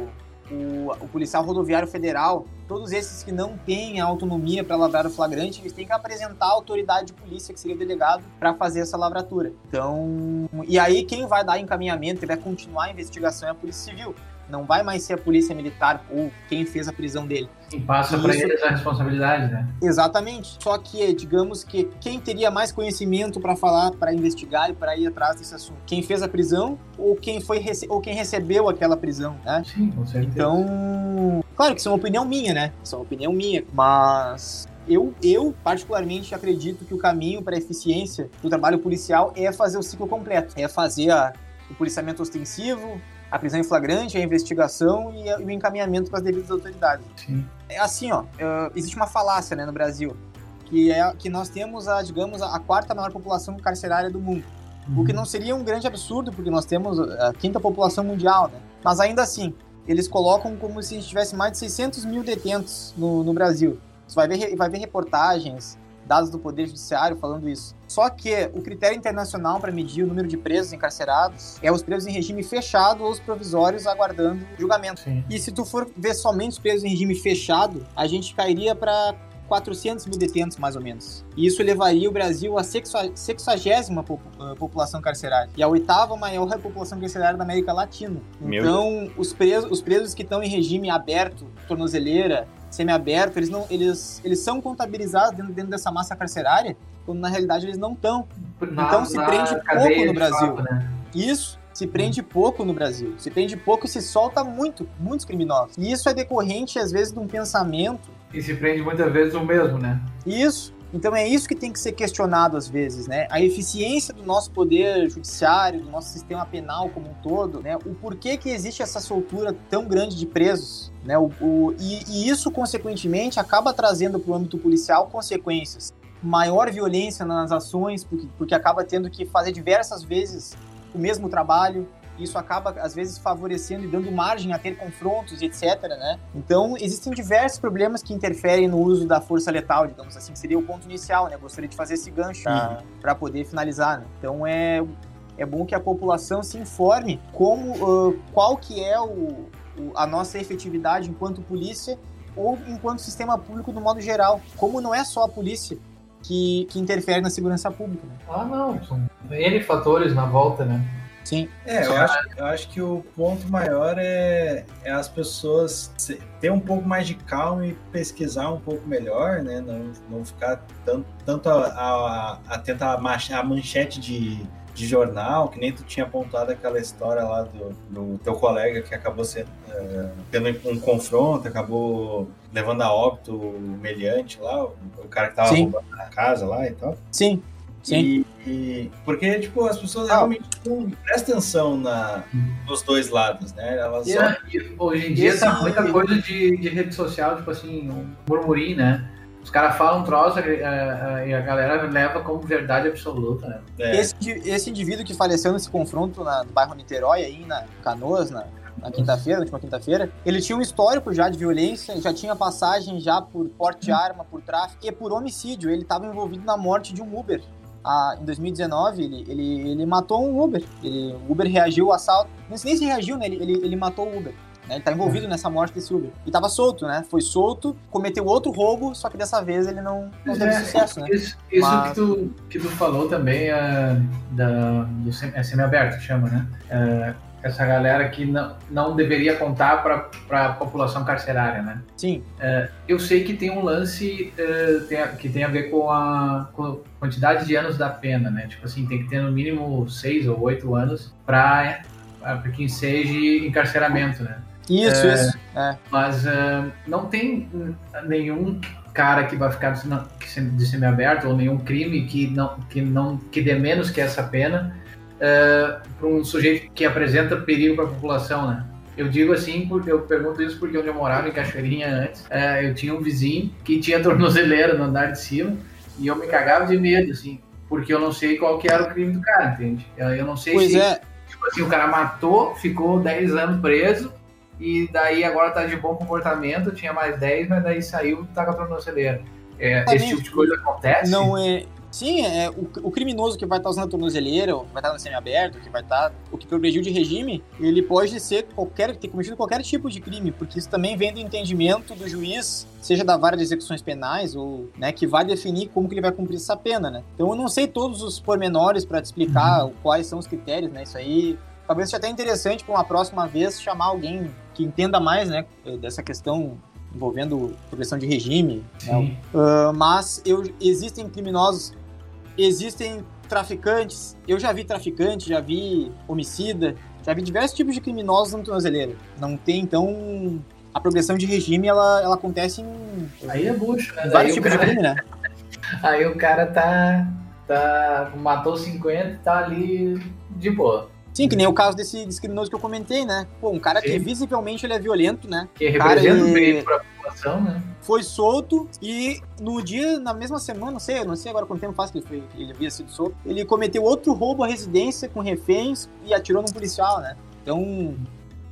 o, 0.50 0.90
o 1.00 1.08
policial 1.08 1.42
rodoviário 1.42 1.88
federal, 1.88 2.44
todos 2.66 2.92
esses 2.92 3.22
que 3.22 3.32
não 3.32 3.56
têm 3.56 4.00
a 4.00 4.04
autonomia 4.04 4.64
para 4.64 4.76
lavrar 4.76 5.06
o 5.06 5.10
flagrante, 5.10 5.60
eles 5.60 5.72
têm 5.72 5.86
que 5.86 5.92
apresentar 5.92 6.46
a 6.46 6.52
autoridade 6.52 7.08
de 7.08 7.12
polícia, 7.12 7.52
que 7.52 7.60
seria 7.60 7.76
o 7.76 7.78
delegado, 7.78 8.22
para 8.38 8.54
fazer 8.54 8.80
essa 8.80 8.96
lavratura. 8.96 9.52
Então, 9.68 10.48
e 10.66 10.78
aí 10.78 11.04
quem 11.04 11.26
vai 11.26 11.44
dar 11.44 11.58
encaminhamento 11.58 12.24
e 12.24 12.26
vai 12.26 12.36
continuar 12.36 12.84
a 12.84 12.90
investigação 12.90 13.48
é 13.48 13.52
a 13.52 13.54
Polícia 13.54 13.92
Civil. 13.92 14.14
Não 14.48 14.64
vai 14.64 14.82
mais 14.82 15.02
ser 15.02 15.14
a 15.14 15.18
Polícia 15.18 15.54
Militar 15.54 16.04
ou 16.10 16.30
quem 16.48 16.64
fez 16.66 16.86
a 16.88 16.92
prisão 16.92 17.26
dele. 17.26 17.48
E 17.72 17.80
passa 17.80 18.18
para 18.18 18.34
eles 18.34 18.62
a 18.62 18.68
responsabilidade, 18.70 19.52
né? 19.52 19.66
Exatamente. 19.82 20.56
Só 20.62 20.76
que, 20.78 21.12
digamos 21.14 21.64
que 21.64 21.90
quem 22.00 22.20
teria 22.20 22.50
mais 22.50 22.70
conhecimento 22.70 23.40
para 23.40 23.56
falar, 23.56 23.90
para 23.92 24.12
investigar 24.14 24.70
e 24.70 24.74
para 24.74 24.96
ir 24.96 25.06
atrás 25.06 25.36
desse 25.36 25.54
assunto? 25.54 25.78
Quem 25.86 26.02
fez 26.02 26.22
a 26.22 26.28
prisão 26.28 26.78
ou 26.98 27.16
quem 27.16 27.40
foi 27.40 27.64
ou 27.88 28.00
quem 28.00 28.14
recebeu 28.14 28.68
aquela 28.68 28.96
prisão, 28.96 29.36
né? 29.44 29.62
Sim, 29.64 29.90
com 29.90 30.06
certeza. 30.06 30.32
Então, 30.34 31.42
claro 31.56 31.74
que 31.74 31.80
isso 31.80 31.88
é 31.88 31.92
uma 31.92 31.98
opinião 31.98 32.24
minha, 32.24 32.52
né? 32.54 32.72
Isso 32.82 32.94
é 32.94 32.98
uma 32.98 33.04
opinião 33.04 33.32
minha, 33.32 33.64
mas 33.72 34.68
eu, 34.86 35.14
eu 35.22 35.54
particularmente 35.64 36.34
acredito 36.34 36.84
que 36.84 36.92
o 36.94 36.98
caminho 36.98 37.42
para 37.42 37.54
a 37.54 37.58
eficiência 37.58 38.30
do 38.42 38.48
trabalho 38.48 38.78
policial 38.78 39.32
é 39.34 39.50
fazer 39.50 39.78
o 39.78 39.82
ciclo 39.82 40.06
completo, 40.06 40.54
é 40.56 40.68
fazer 40.68 41.10
a- 41.10 41.32
o 41.70 41.74
policiamento 41.74 42.20
ostensivo, 42.22 43.00
a 43.34 43.38
prisão 43.38 43.58
em 43.58 43.64
flagrante, 43.64 44.16
a 44.16 44.20
investigação 44.20 45.12
e, 45.12 45.28
a- 45.28 45.40
e 45.40 45.44
o 45.44 45.50
encaminhamento 45.50 46.08
para 46.08 46.20
as 46.20 46.24
devidas 46.24 46.50
autoridades 46.52 47.04
Sim. 47.16 47.44
é 47.68 47.78
assim, 47.80 48.12
ó, 48.12 48.22
existe 48.76 48.94
uma 48.94 49.08
falácia, 49.08 49.56
né, 49.56 49.66
no 49.66 49.72
Brasil, 49.72 50.16
que 50.66 50.92
é 50.92 51.12
que 51.18 51.28
nós 51.28 51.48
temos 51.48 51.88
a, 51.88 52.00
digamos, 52.02 52.40
a 52.40 52.58
quarta 52.60 52.94
maior 52.94 53.10
população 53.10 53.56
carcerária 53.56 54.08
do 54.08 54.20
mundo. 54.20 54.44
O 54.96 55.04
que 55.04 55.12
não 55.12 55.24
seria 55.24 55.56
um 55.56 55.64
grande 55.64 55.86
absurdo, 55.86 56.30
porque 56.30 56.50
nós 56.50 56.64
temos 56.66 56.98
a 57.00 57.32
quinta 57.32 57.58
população 57.58 58.04
mundial, 58.04 58.48
né? 58.48 58.58
Mas 58.84 59.00
ainda 59.00 59.22
assim, 59.22 59.54
eles 59.88 60.06
colocam 60.06 60.56
como 60.56 60.80
se 60.82 60.94
a 60.94 60.98
gente 60.98 61.08
tivesse 61.08 61.34
mais 61.34 61.52
de 61.52 61.58
600 61.58 62.04
mil 62.04 62.22
detentos 62.22 62.92
no, 62.96 63.24
no 63.24 63.32
Brasil. 63.32 63.78
Você 64.06 64.14
vai 64.14 64.28
ver, 64.28 64.54
vai 64.54 64.68
ver 64.68 64.78
reportagens 64.78 65.78
dados 66.06 66.30
do 66.30 66.38
Poder 66.38 66.66
Judiciário 66.66 67.16
falando 67.16 67.48
isso. 67.48 67.74
Só 67.88 68.08
que 68.10 68.50
o 68.54 68.60
critério 68.60 68.96
internacional 68.96 69.60
para 69.60 69.70
medir 69.70 70.04
o 70.04 70.06
número 70.06 70.26
de 70.26 70.36
presos 70.36 70.72
encarcerados 70.72 71.58
é 71.62 71.70
os 71.70 71.82
presos 71.82 72.06
em 72.08 72.12
regime 72.12 72.42
fechado 72.42 73.04
ou 73.04 73.10
os 73.10 73.20
provisórios 73.20 73.86
aguardando 73.86 74.46
julgamento. 74.58 75.00
Sim. 75.00 75.24
E 75.30 75.38
se 75.38 75.52
tu 75.52 75.64
for 75.64 75.88
ver 75.96 76.14
somente 76.14 76.52
os 76.52 76.58
presos 76.58 76.84
em 76.84 76.88
regime 76.88 77.14
fechado, 77.14 77.86
a 77.94 78.06
gente 78.06 78.34
cairia 78.34 78.74
para 78.74 79.14
400 79.48 80.06
mil 80.06 80.18
detentos, 80.18 80.56
mais 80.56 80.76
ou 80.76 80.82
menos. 80.82 81.24
E 81.36 81.46
isso 81.46 81.62
levaria 81.62 82.08
o 82.08 82.12
Brasil 82.12 82.58
à 82.58 82.64
60 82.64 83.14
população 84.58 85.00
carcerária 85.00 85.50
e 85.56 85.62
a 85.62 85.68
oitava 85.68 86.16
maior 86.16 86.48
população 86.58 86.98
carcerária 86.98 87.36
da 87.36 87.44
América 87.44 87.72
Latina. 87.72 88.20
Meu 88.40 88.62
Então, 88.62 89.10
os 89.16 89.32
presos, 89.32 89.70
os 89.70 89.82
presos 89.82 90.14
que 90.14 90.22
estão 90.22 90.42
em 90.42 90.48
regime 90.48 90.90
aberto, 90.90 91.46
tornozeleira, 91.68 92.48
semiaberto, 92.74 93.38
eles, 93.38 93.48
não, 93.48 93.66
eles, 93.70 94.20
eles 94.24 94.40
são 94.40 94.60
contabilizados 94.60 95.36
dentro, 95.36 95.52
dentro 95.52 95.70
dessa 95.70 95.90
massa 95.90 96.14
carcerária, 96.14 96.76
quando 97.06 97.20
na 97.20 97.28
realidade 97.28 97.66
eles 97.66 97.78
não 97.78 97.92
estão. 97.92 98.26
Então 98.60 99.04
se 99.04 99.16
prende 99.16 99.54
pouco 99.54 100.06
no 100.06 100.14
Brasil. 100.14 100.56
fato, 100.56 100.62
né? 100.62 100.90
Isso 101.14 101.58
se 101.72 101.86
prende 101.88 102.22
pouco 102.22 102.64
no 102.64 102.72
Brasil. 102.72 103.14
Se 103.18 103.30
prende 103.30 103.56
pouco 103.56 103.84
e 103.84 103.88
se 103.88 104.00
solta 104.00 104.44
muito, 104.44 104.88
muitos 104.98 105.26
criminosos. 105.26 105.76
E 105.76 105.90
isso 105.90 106.08
é 106.08 106.14
decorrente, 106.14 106.78
às 106.78 106.92
vezes, 106.92 107.12
de 107.12 107.18
um 107.18 107.26
pensamento 107.26 108.10
E 108.32 108.40
se 108.40 108.54
prende 108.54 108.80
muitas 108.80 109.12
vezes 109.12 109.34
o 109.34 109.40
mesmo, 109.40 109.78
né? 109.78 110.00
Isso. 110.24 110.72
Então 110.94 111.14
é 111.14 111.26
isso 111.26 111.48
que 111.48 111.56
tem 111.56 111.72
que 111.72 111.78
ser 111.80 111.90
questionado 111.90 112.56
às 112.56 112.68
vezes, 112.68 113.08
né? 113.08 113.26
A 113.28 113.40
eficiência 113.40 114.14
do 114.14 114.22
nosso 114.22 114.52
poder 114.52 115.10
judiciário, 115.10 115.82
do 115.82 115.90
nosso 115.90 116.08
sistema 116.10 116.46
penal 116.46 116.88
como 116.88 117.10
um 117.10 117.14
todo, 117.14 117.60
né? 117.60 117.76
O 117.76 117.94
porquê 117.96 118.36
que 118.36 118.48
existe 118.48 118.80
essa 118.80 119.00
soltura 119.00 119.52
tão 119.68 119.86
grande 119.88 120.16
de 120.16 120.24
presos, 120.24 120.92
né? 121.04 121.18
O, 121.18 121.32
o- 121.40 121.74
e, 121.80 122.04
e 122.08 122.28
isso, 122.28 122.48
consequentemente, 122.48 123.40
acaba 123.40 123.74
trazendo 123.74 124.20
para 124.20 124.30
o 124.30 124.34
âmbito 124.36 124.56
policial 124.56 125.08
consequências. 125.08 125.92
Maior 126.22 126.70
violência 126.70 127.26
nas 127.26 127.50
ações, 127.50 128.04
porque, 128.04 128.28
porque 128.38 128.54
acaba 128.54 128.84
tendo 128.84 129.10
que 129.10 129.26
fazer 129.26 129.50
diversas 129.50 130.04
vezes 130.04 130.56
o 130.94 130.98
mesmo 130.98 131.28
trabalho, 131.28 131.88
isso 132.18 132.38
acaba, 132.38 132.70
às 132.80 132.94
vezes, 132.94 133.18
favorecendo 133.18 133.84
e 133.84 133.88
dando 133.88 134.10
margem 134.12 134.52
a 134.52 134.58
ter 134.58 134.76
confrontos, 134.76 135.40
etc. 135.42 135.82
Né? 135.82 136.18
Então, 136.34 136.76
existem 136.76 137.12
diversos 137.12 137.58
problemas 137.58 138.02
que 138.02 138.12
interferem 138.14 138.68
no 138.68 138.78
uso 138.78 139.06
da 139.06 139.20
força 139.20 139.50
letal, 139.50 139.86
digamos 139.86 140.16
assim, 140.16 140.32
que 140.32 140.38
seria 140.38 140.58
o 140.58 140.62
ponto 140.62 140.84
inicial, 140.84 141.28
né? 141.28 141.36
Gostaria 141.36 141.68
de 141.68 141.76
fazer 141.76 141.94
esse 141.94 142.10
gancho 142.10 142.44
para 143.00 143.14
poder 143.14 143.44
finalizar. 143.44 143.98
Né? 144.00 144.06
Então, 144.18 144.46
é, 144.46 144.84
é 145.36 145.44
bom 145.44 145.64
que 145.66 145.74
a 145.74 145.80
população 145.80 146.42
se 146.42 146.56
informe 146.58 147.20
como, 147.32 147.74
ah, 147.84 148.14
qual 148.32 148.56
que 148.56 148.82
é 148.82 149.00
o, 149.00 149.48
o- 149.76 149.92
a 149.96 150.06
nossa 150.06 150.38
efetividade 150.38 151.10
enquanto 151.10 151.40
polícia 151.42 151.98
ou 152.36 152.58
enquanto 152.68 153.00
sistema 153.00 153.36
público 153.38 153.72
no 153.72 153.80
modo 153.80 154.00
geral. 154.00 154.40
Como 154.56 154.80
não 154.80 154.94
é 154.94 155.04
só 155.04 155.24
a 155.24 155.28
polícia 155.28 155.76
que, 156.22 156.66
que 156.70 156.78
interfere 156.80 157.20
na 157.20 157.28
segurança 157.30 157.70
pública. 157.70 158.06
Né? 158.06 158.14
Ah, 158.28 158.44
não. 158.44 158.82
São 158.84 159.00
N 159.30 159.62
fatores 159.62 160.14
na 160.14 160.26
volta, 160.26 160.64
né? 160.64 160.82
Sim. 161.24 161.48
É, 161.64 161.86
eu 161.86 161.96
acho, 161.96 162.18
eu 162.36 162.44
acho 162.44 162.68
que 162.68 162.82
o 162.82 163.02
ponto 163.16 163.48
maior 163.48 163.96
é, 163.98 164.64
é 164.84 164.90
as 164.92 165.08
pessoas 165.08 165.90
ter 166.38 166.52
um 166.52 166.60
pouco 166.60 166.86
mais 166.86 167.06
de 167.06 167.14
calma 167.14 167.66
e 167.66 167.72
pesquisar 167.90 168.50
um 168.50 168.60
pouco 168.60 168.86
melhor, 168.86 169.42
né? 169.42 169.60
Não, 169.60 169.92
não 170.10 170.24
ficar 170.24 170.62
tanto, 170.84 171.06
tanto 171.24 171.48
a, 171.48 171.66
a, 171.66 172.38
atento 172.54 172.84
à 172.84 172.98
mach- 172.98 173.30
à 173.32 173.42
manchete 173.42 173.98
de, 174.00 174.46
de 174.74 174.86
jornal, 174.86 175.48
que 175.48 175.58
nem 175.58 175.72
tu 175.72 175.82
tinha 175.84 176.04
apontado 176.04 176.52
aquela 176.52 176.78
história 176.78 177.24
lá 177.24 177.42
do, 177.42 177.70
do 177.88 178.18
teu 178.18 178.34
colega 178.34 178.82
que 178.82 178.94
acabou 178.94 179.24
sendo, 179.24 179.48
eh, 179.70 180.10
tendo 180.30 180.48
um 180.68 180.78
confronto, 180.78 181.48
acabou 181.48 182.28
levando 182.52 182.82
a 182.82 182.92
óbito 182.92 183.34
o 183.34 183.78
meliante 183.80 184.38
lá, 184.40 184.62
o, 184.64 184.76
o 185.02 185.08
cara 185.08 185.28
que 185.28 185.36
tava 185.36 185.48
Sim. 185.48 185.62
roubando 185.70 185.86
a 185.94 186.04
casa 186.06 186.44
lá 186.44 186.66
e 186.66 186.72
tal. 186.72 186.98
Sim. 187.10 187.42
Sim. 187.82 187.98
E, 188.00 188.26
e- 188.46 188.90
porque, 189.04 189.38
tipo, 189.40 189.64
as 189.66 189.78
pessoas 189.78 190.08
Ah. 190.10 190.16
realmente 190.16 190.44
não 190.66 190.90
prestam 190.90 191.34
atenção 191.34 191.76
na, 191.76 192.22
nos 192.66 192.82
dois 192.82 193.10
lados, 193.10 193.52
né? 193.52 193.78
Elas 193.78 194.06
só... 194.10 194.30
e 194.52 194.74
hoje 194.78 195.10
em 195.10 195.14
dia 195.14 195.30
Esse- 195.30 195.40
tá 195.40 195.60
muita 195.62 195.90
coisa 195.90 196.14
de, 196.20 196.56
de 196.56 196.68
rede 196.68 196.94
social, 196.94 197.36
tipo 197.36 197.50
assim, 197.50 197.88
um 197.90 198.06
murmurim, 198.28 198.74
né? 198.74 199.08
Os 199.42 199.50
caras 199.50 199.76
falam 199.76 200.00
um 200.00 200.04
troço 200.04 200.38
eh, 200.38 201.24
e 201.28 201.34
a 201.34 201.40
galera 201.42 201.82
leva 201.82 202.20
como 202.22 202.40
verdade 202.40 202.88
absoluta, 202.88 203.46
né? 203.46 203.60
é, 203.78 204.00
Esse, 204.00 204.14
esse 204.48 204.70
indivíduo 204.70 205.04
que 205.04 205.12
faleceu 205.12 205.52
nesse 205.52 205.68
confronto 205.68 206.24
na, 206.24 206.44
no 206.44 206.50
bairro 206.50 206.74
Niterói, 206.74 207.22
aí 207.24 207.44
na 207.44 207.62
Canoas, 207.82 208.30
na, 208.30 208.44
na 208.80 208.90
quinta-feira, 208.90 209.40
na 209.40 209.42
última 209.42 209.60
quinta-feira, 209.60 210.08
ele 210.24 210.40
tinha 210.40 210.56
um 210.56 210.62
histórico 210.62 211.12
já 211.12 211.28
de 211.28 211.36
violência, 211.36 212.00
já 212.00 212.10
tinha 212.14 212.34
passagem 212.34 212.98
já 213.00 213.20
por 213.20 213.46
porte 213.50 213.84
de 213.84 213.92
arma, 213.92 214.24
por 214.24 214.40
tráfico 214.40 214.78
e 214.82 214.90
por 214.90 215.12
homicídio. 215.12 215.68
Ele 215.68 215.82
estava 215.82 216.06
envolvido 216.06 216.42
na 216.42 216.56
morte 216.56 216.94
de 216.94 217.02
um 217.02 217.18
Uber. 217.18 217.42
Ah, 217.84 218.16
em 218.20 218.24
2019, 218.24 219.02
ele, 219.02 219.24
ele, 219.28 219.70
ele 219.70 219.86
matou 219.86 220.26
um 220.26 220.42
Uber. 220.42 220.64
Ele, 220.82 221.14
o 221.28 221.32
Uber 221.32 221.46
reagiu 221.50 221.86
ao 221.88 221.92
assalto. 221.92 222.30
Não 222.48 222.56
sei 222.56 222.70
nem 222.72 222.78
se 222.78 222.84
reagiu, 222.86 223.16
né? 223.18 223.26
Ele, 223.26 223.36
ele, 223.42 223.52
ele 223.66 223.76
matou 223.76 224.06
o 224.08 224.16
Uber. 224.18 224.32
né? 224.66 224.76
Ele 224.76 224.80
tá 224.82 224.90
envolvido 224.92 225.28
nessa 225.28 225.50
morte 225.50 225.74
desse 225.74 225.92
Uber. 225.94 226.10
E 226.24 226.30
tava 226.30 226.48
solto, 226.48 226.86
né? 226.86 227.04
Foi 227.10 227.20
solto, 227.20 227.76
cometeu 227.90 228.24
outro 228.24 228.50
roubo, 228.50 228.94
só 228.94 229.10
que 229.10 229.16
dessa 229.18 229.42
vez 229.42 229.66
ele 229.66 229.82
não, 229.82 230.10
não 230.24 230.32
teve 230.32 230.46
É, 230.46 230.60
sucesso, 230.60 231.00
né? 231.00 231.08
Isso, 231.10 231.36
isso 231.52 231.60
Mas- 231.68 231.88
que, 231.90 231.94
tu, 231.94 232.30
que 232.48 232.58
tu 232.58 232.68
falou 232.70 233.06
também 233.08 233.50
é, 233.50 234.00
da, 234.30 234.84
do 234.84 235.10
é 235.34 235.42
semi-aberto, 235.42 236.00
chama, 236.00 236.28
né? 236.30 236.46
É, 236.70 237.14
essa 237.44 237.64
galera 237.66 238.08
que 238.08 238.24
não, 238.24 238.56
não 238.70 238.96
deveria 238.96 239.36
contar 239.36 239.82
para 239.82 240.08
a 240.46 240.52
população 240.54 241.04
carcerária, 241.04 241.60
né? 241.62 241.78
Sim, 241.94 242.22
Eu 242.88 242.98
sei 242.98 243.22
que 243.22 243.34
tem 243.34 243.50
um 243.50 243.62
lance 243.62 244.32
eh, 244.38 244.80
tem 244.88 244.98
a- 245.00 245.08
que 245.08 245.28
tem 245.28 245.44
a 245.44 245.48
ver 245.48 245.64
com 245.70 245.90
a, 245.90 246.48
com 246.54 246.64
a 246.64 246.76
quantidade 246.98 247.44
de 247.46 247.54
anos 247.54 247.76
da 247.76 247.90
pena, 247.90 248.30
né? 248.30 248.46
Tipo 248.48 248.64
assim, 248.64 248.86
tem 248.86 249.02
que 249.02 249.10
ter 249.10 249.20
no 249.20 249.30
mínimo 249.30 249.86
seis 249.90 250.26
ou 250.26 250.40
oito 250.40 250.74
anos 250.74 251.12
para 251.26 251.82
que 252.54 252.64
enseje 252.64 253.46
encarceramento, 253.46 254.22
né? 254.22 254.38
isso, 254.70 255.06
É. 255.06 255.14
isso. 255.14 255.38
É. 255.54 255.76
Mas 255.90 256.24
eh, 256.26 256.64
não 256.86 257.04
tem 257.06 257.46
hum, 257.52 257.74
nenhum 258.06 258.58
cara 258.94 259.24
que 259.24 259.36
vai 259.36 259.52
ficar 259.52 259.72
de 259.72 260.66
semiaberto 260.66 261.28
ou 261.28 261.36
nenhum 261.36 261.58
crime 261.58 262.06
que 262.06 262.28
não 262.28 262.56
que 262.70 262.80
não 262.80 263.18
que 263.18 263.42
dê 263.42 263.54
menos 263.54 263.90
que 263.90 264.00
essa 264.00 264.22
pena 264.22 264.74
para 265.18 266.08
um 266.08 266.24
sujeito 266.24 266.70
que 266.72 266.84
apresenta 266.84 267.36
perigo 267.36 267.76
para 267.76 267.84
a 267.84 267.88
população, 267.88 268.48
né? 268.48 268.64
Eu 268.96 269.08
digo 269.08 269.32
assim 269.32 269.66
porque 269.68 269.90
eu 269.90 270.02
pergunto 270.02 270.42
isso 270.42 270.58
porque 270.58 270.78
onde 270.78 270.86
eu 270.86 270.94
morava 270.94 271.28
em 271.28 271.32
Cachoeirinha 271.32 271.88
antes, 271.88 272.24
eh, 272.30 272.68
eu 272.68 272.74
tinha 272.74 272.94
um 272.94 273.00
vizinho 273.00 273.52
que 273.64 273.80
tinha 273.80 273.98
tornozeleira 274.02 274.74
no 274.74 274.84
andar 274.84 275.12
de 275.12 275.20
cima 275.20 275.56
e 275.98 276.06
eu 276.06 276.14
me 276.14 276.26
cagava 276.26 276.66
de 276.66 276.78
medo 276.78 277.10
assim, 277.10 277.40
porque 277.68 277.92
eu 277.92 277.98
não 277.98 278.12
sei 278.12 278.36
qual 278.36 278.58
que 278.58 278.72
era 278.72 278.84
o 278.84 278.90
crime 278.90 279.12
do 279.12 279.20
cara, 279.20 279.52
entende? 279.52 279.86
Eu, 279.96 280.24
não 280.24 280.36
sei 280.36 280.54
Pois 280.54 280.70
se 280.70 280.78
é, 280.78 281.00
Tipo 281.28 281.46
assim, 281.46 281.62
o 281.62 281.68
cara 281.68 281.86
matou, 281.86 282.54
ficou 282.54 283.00
10 283.00 283.34
anos 283.34 283.60
preso, 283.60 284.12
e 284.60 284.88
daí 284.92 285.24
agora 285.24 285.50
tá 285.50 285.64
de 285.66 285.76
bom 285.76 285.96
comportamento, 285.96 286.70
tinha 286.70 286.92
mais 286.92 287.18
10, 287.18 287.48
mas 287.48 287.62
daí 287.62 287.82
saiu 287.82 288.26
tá 288.34 288.44
com 288.44 288.52
a 288.52 288.54
tornozeleira. 288.54 289.20
É, 289.58 289.84
esse 289.94 290.08
tipo 290.08 290.22
de 290.22 290.30
coisa 290.30 290.54
acontece? 290.54 291.10
Não 291.10 291.36
é. 291.36 291.64
Sim, 291.94 292.22
é 292.22 292.50
o, 292.50 292.88
o 292.88 292.90
criminoso 292.90 293.38
que 293.38 293.46
vai 293.46 293.58
estar 293.58 293.70
usando 293.70 293.84
a 293.84 293.88
tornozeleira, 293.88 294.56
ou 294.56 294.64
que 294.64 294.72
vai 294.72 294.80
estar 294.80 294.92
no 294.92 294.98
semiaberto, 294.98 295.60
que 295.60 295.70
vai 295.70 295.80
estar. 295.80 296.12
O 296.32 296.36
que 296.36 296.44
progrediu 296.44 296.82
de 296.82 296.90
regime, 296.90 297.40
ele 297.60 297.80
pode 297.82 298.18
ser 298.18 298.48
qualquer. 298.52 298.96
ter 298.96 299.06
cometido 299.06 299.36
qualquer 299.36 299.62
tipo 299.62 299.88
de 299.88 300.00
crime, 300.00 300.32
porque 300.32 300.58
isso 300.58 300.68
também 300.68 300.96
vem 300.96 301.14
do 301.14 301.20
entendimento 301.20 301.94
do 301.94 302.08
juiz, 302.08 302.66
seja 302.82 303.04
da 303.04 303.16
vara 303.16 303.36
de 303.36 303.44
execuções 303.44 303.80
penais, 303.80 304.34
ou 304.34 304.68
né, 304.76 304.90
que 304.90 305.06
vai 305.06 305.24
definir 305.24 305.68
como 305.68 305.86
que 305.86 305.94
ele 305.94 306.00
vai 306.00 306.10
cumprir 306.10 306.34
essa 306.34 306.56
pena, 306.56 306.90
né? 306.90 307.04
Então 307.14 307.28
eu 307.28 307.36
não 307.36 307.46
sei 307.46 307.68
todos 307.68 308.02
os 308.02 308.18
pormenores 308.18 308.84
para 308.84 309.00
te 309.00 309.04
explicar 309.04 309.70
quais 309.80 310.08
são 310.08 310.18
os 310.18 310.26
critérios, 310.26 310.72
né? 310.72 310.82
Isso 310.82 310.98
aí. 310.98 311.38
Talvez 311.64 311.90
seja 311.90 311.98
até 311.98 312.08
interessante 312.08 312.64
para 312.64 312.74
uma 312.74 312.84
próxima 312.84 313.24
vez 313.28 313.62
chamar 313.62 313.86
alguém 313.86 314.28
que 314.52 314.64
entenda 314.64 314.98
mais, 314.98 315.28
né, 315.28 315.46
dessa 315.80 316.02
questão 316.02 316.58
envolvendo 316.94 317.54
progressão 317.68 317.98
de 317.98 318.06
regime, 318.06 318.64
né. 318.84 319.16
Uh, 319.32 319.72
mas 319.74 320.22
eu, 320.24 320.44
existem 320.60 321.08
criminosos, 321.08 321.72
existem 322.36 323.04
traficantes. 323.28 324.16
Eu 324.26 324.38
já 324.38 324.52
vi 324.52 324.64
traficante, 324.64 325.28
já 325.28 325.40
vi 325.40 325.90
homicida, 326.06 326.74
já 327.04 327.12
vi 327.12 327.22
diversos 327.22 327.56
tipos 327.56 327.74
de 327.74 327.80
criminosos 327.80 328.34
no 328.34 328.42
tornozeleira. 328.42 328.92
Não 329.18 329.36
tem, 329.36 329.60
então, 329.60 330.42
a 330.72 330.80
progressão 330.80 331.16
de 331.16 331.26
regime, 331.26 331.68
ela, 331.68 332.02
ela 332.02 332.14
acontece 332.14 332.60
em 332.60 333.10
Aí 333.28 333.46
é 333.46 333.52
bucho, 333.52 333.94
né? 333.94 334.08
Vários 334.08 334.34
tipos 334.34 334.50
de 334.50 334.58
cara, 334.58 334.68
crime, 334.68 334.82
né? 334.82 334.96
aí 335.82 336.06
o 336.06 336.16
cara 336.16 336.46
tá, 336.46 337.06
tá. 337.46 338.12
matou 338.16 338.56
50 338.56 339.08
e 339.08 339.16
tá 339.18 339.38
ali 339.38 340.02
de 340.30 340.50
boa. 340.50 340.90
Sim, 341.12 341.28
que 341.28 341.36
nem 341.36 341.46
o 341.46 341.52
caso 341.52 341.76
desse, 341.76 342.04
desse 342.04 342.20
criminoso 342.20 342.50
que 342.50 342.56
eu 342.56 342.60
comentei, 342.60 343.04
né? 343.04 343.28
Pô, 343.40 343.50
um 343.50 343.60
cara 343.60 343.80
que 343.80 343.92
Sim. 343.92 343.98
visivelmente 344.00 344.66
ele 344.66 344.72
é 344.72 344.78
violento, 344.80 345.30
né? 345.30 345.48
Que 345.54 345.68
representa 345.68 346.24
o 346.24 346.32
perigo 346.32 346.64
pra 346.64 346.80
né? 347.40 347.62
Foi 347.80 348.02
solto 348.02 348.68
e 348.80 349.20
no 349.40 349.62
dia, 349.62 349.98
na 349.98 350.14
mesma 350.14 350.38
semana, 350.38 350.72
não 350.72 350.80
sei, 350.80 351.04
não 351.04 351.16
sei 351.16 351.30
agora 351.30 351.46
quanto 351.46 351.60
tempo 351.60 351.74
faz 351.74 351.90
que 351.90 351.98
ele, 351.98 352.06
foi, 352.06 352.22
ele 352.36 352.52
havia 352.52 352.70
sido 352.70 352.90
solto, 352.90 353.16
ele 353.24 353.44
cometeu 353.44 353.82
outro 353.82 354.12
roubo 354.12 354.42
à 354.42 354.46
residência 354.46 355.08
com 355.08 355.20
reféns 355.20 355.88
e 356.04 356.14
atirou 356.14 356.42
num 356.42 356.52
policial, 356.52 357.00
né? 357.00 357.16
Então, 357.42 357.94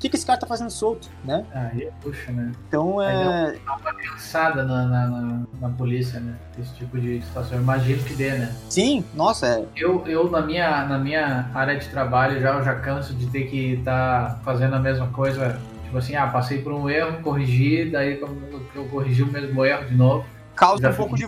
que, 0.02 0.08
que 0.08 0.16
esse 0.16 0.26
cara 0.26 0.40
tá 0.40 0.48
fazendo 0.48 0.70
solto, 0.70 1.08
né? 1.24 1.46
Aí, 1.54 1.88
puxa, 2.00 2.32
né? 2.32 2.50
Então 2.66 3.00
é. 3.00 3.56
Dá 3.64 3.76
uma 3.76 3.94
pensada 3.94 4.64
na, 4.64 4.84
na, 4.84 5.06
na, 5.06 5.42
na 5.60 5.68
polícia, 5.68 6.18
né? 6.18 6.36
Esse 6.58 6.74
tipo 6.74 7.00
de 7.00 7.22
situação. 7.22 7.56
Eu 7.56 7.62
imagino 7.62 8.02
que 8.02 8.14
dê, 8.14 8.32
né? 8.32 8.52
Sim, 8.68 9.04
nossa, 9.14 9.46
é. 9.46 9.64
Eu, 9.76 10.04
eu 10.08 10.28
na, 10.28 10.40
minha, 10.40 10.84
na 10.86 10.98
minha 10.98 11.48
área 11.54 11.78
de 11.78 11.88
trabalho 11.88 12.40
já, 12.40 12.54
eu 12.54 12.64
já 12.64 12.74
canso 12.74 13.14
de 13.14 13.28
ter 13.28 13.44
que 13.44 13.74
estar 13.74 14.30
tá 14.30 14.40
fazendo 14.44 14.74
a 14.74 14.80
mesma 14.80 15.06
coisa. 15.08 15.60
Tipo 15.93 15.99
assim, 15.99 16.16
ah, 16.16 16.26
passei 16.26 16.62
por 16.62 16.72
um 16.72 16.88
erro, 16.88 17.20
corrigi, 17.22 17.90
daí 17.90 18.18
eu, 18.18 18.86
corrigi 18.86 19.22
o 19.22 19.26
mesmo 19.30 19.62
erro 19.62 19.86
de 19.86 19.95
novo. 19.95 20.24
Causa 20.57 20.88
um 20.88 20.95
pouco 20.95 21.14
de. 21.16 21.26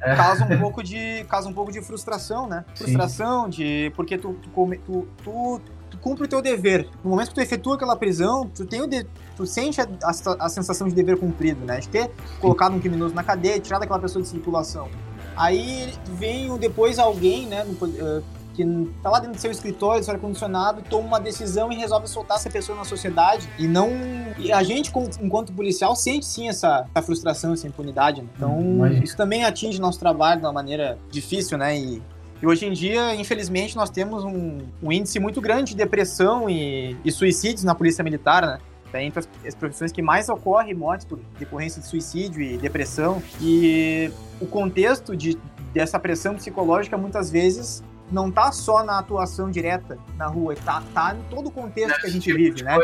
É. 0.00 0.16
Causa 0.16 0.44
um 0.46 0.58
pouco 0.58 0.82
de. 0.82 1.22
Causa 1.28 1.48
um 1.50 1.52
pouco 1.52 1.70
de 1.70 1.82
frustração, 1.82 2.48
né? 2.48 2.64
Sim. 2.74 2.84
Frustração 2.84 3.46
de. 3.46 3.92
Porque 3.94 4.16
tu, 4.16 4.38
tu, 4.42 4.78
tu, 5.22 5.60
tu, 5.90 5.98
cumpre 5.98 6.24
o 6.24 6.28
teu 6.28 6.40
dever. 6.40 6.88
No 7.04 7.10
momento 7.10 7.28
que 7.28 7.34
tu 7.34 7.42
efetua 7.42 7.74
aquela 7.74 7.94
prisão, 7.94 8.48
tu 8.54 8.64
tem 8.64 8.80
o 8.80 8.86
de- 8.86 9.06
tu 9.36 9.44
sente 9.46 9.78
a, 9.82 9.84
a, 10.02 10.46
a 10.46 10.48
sensação 10.48 10.88
de 10.88 10.94
dever 10.94 11.18
cumprido, 11.18 11.62
né? 11.66 11.78
De 11.80 11.88
ter 11.90 12.10
colocado 12.40 12.74
um 12.74 12.80
criminoso 12.80 13.14
na 13.14 13.22
cadeia, 13.22 13.60
tirado 13.60 13.82
aquela 13.82 13.98
pessoa 13.98 14.22
de 14.22 14.28
circulação. 14.30 14.88
Aí 15.36 15.92
vem 16.14 16.50
o- 16.50 16.56
depois 16.56 16.98
alguém, 16.98 17.46
né, 17.46 17.64
no 17.64 17.76
eh, 17.86 18.22
que 18.54 18.64
tá 19.02 19.10
lá 19.10 19.18
dentro 19.18 19.34
do 19.36 19.40
seu 19.40 19.50
escritório, 19.50 20.00
do 20.00 20.04
seu 20.04 20.14
ar-condicionado, 20.14 20.82
toma 20.88 21.06
uma 21.08 21.20
decisão 21.20 21.70
e 21.72 21.76
resolve 21.76 22.08
soltar 22.08 22.36
essa 22.38 22.48
pessoa 22.48 22.78
na 22.78 22.84
sociedade. 22.84 23.48
E 23.58 23.66
não. 23.66 23.90
E 24.38 24.50
a 24.52 24.62
gente, 24.62 24.90
como- 24.90 25.10
enquanto 25.20 25.52
policial, 25.52 25.94
sente 25.94 26.24
sim 26.24 26.48
essa, 26.48 26.86
essa 26.94 27.04
frustração, 27.04 27.52
essa 27.52 27.66
impunidade. 27.66 28.22
né? 28.22 28.28
Então, 28.36 28.60
Imagina. 28.60 29.04
isso 29.04 29.16
também 29.16 29.44
atinge 29.44 29.80
nosso 29.80 29.98
trabalho 29.98 30.40
de 30.40 30.46
uma 30.46 30.52
maneira 30.52 30.96
difícil, 31.10 31.58
né? 31.58 31.76
E, 31.78 32.02
e 32.42 32.46
hoje 32.46 32.64
em 32.66 32.72
dia, 32.72 33.14
infelizmente, 33.14 33.76
nós 33.76 33.90
temos 33.90 34.24
um, 34.24 34.58
um 34.82 34.92
índice 34.92 35.18
muito 35.18 35.40
grande 35.40 35.72
de 35.72 35.76
depressão 35.76 36.48
e, 36.48 36.96
e 37.04 37.10
suicídios 37.12 37.64
na 37.64 37.74
Polícia 37.74 38.02
Militar, 38.04 38.42
né? 38.46 38.58
É 38.92 39.02
entre 39.02 39.18
as, 39.18 39.28
as 39.44 39.56
profissões 39.56 39.90
que 39.90 40.00
mais 40.00 40.28
ocorrem 40.28 40.72
mortes 40.72 41.04
por 41.04 41.18
decorrência 41.36 41.80
de 41.82 41.88
suicídio 41.88 42.40
e 42.40 42.56
depressão. 42.56 43.20
E 43.40 44.08
o 44.40 44.46
contexto 44.46 45.16
de, 45.16 45.36
dessa 45.72 45.98
pressão 45.98 46.36
psicológica, 46.36 46.96
muitas 46.96 47.28
vezes, 47.28 47.82
não 48.12 48.30
tá 48.30 48.52
só 48.52 48.84
na 48.84 48.98
atuação 48.98 49.50
direta 49.50 49.98
na 50.16 50.26
rua, 50.26 50.54
tá, 50.64 50.82
tá 50.92 51.14
em 51.14 51.22
todo 51.34 51.48
o 51.48 51.50
contexto 51.50 52.00
que 52.00 52.06
a 52.06 52.10
gente 52.10 52.32
vive, 52.32 52.62
né? 52.62 52.76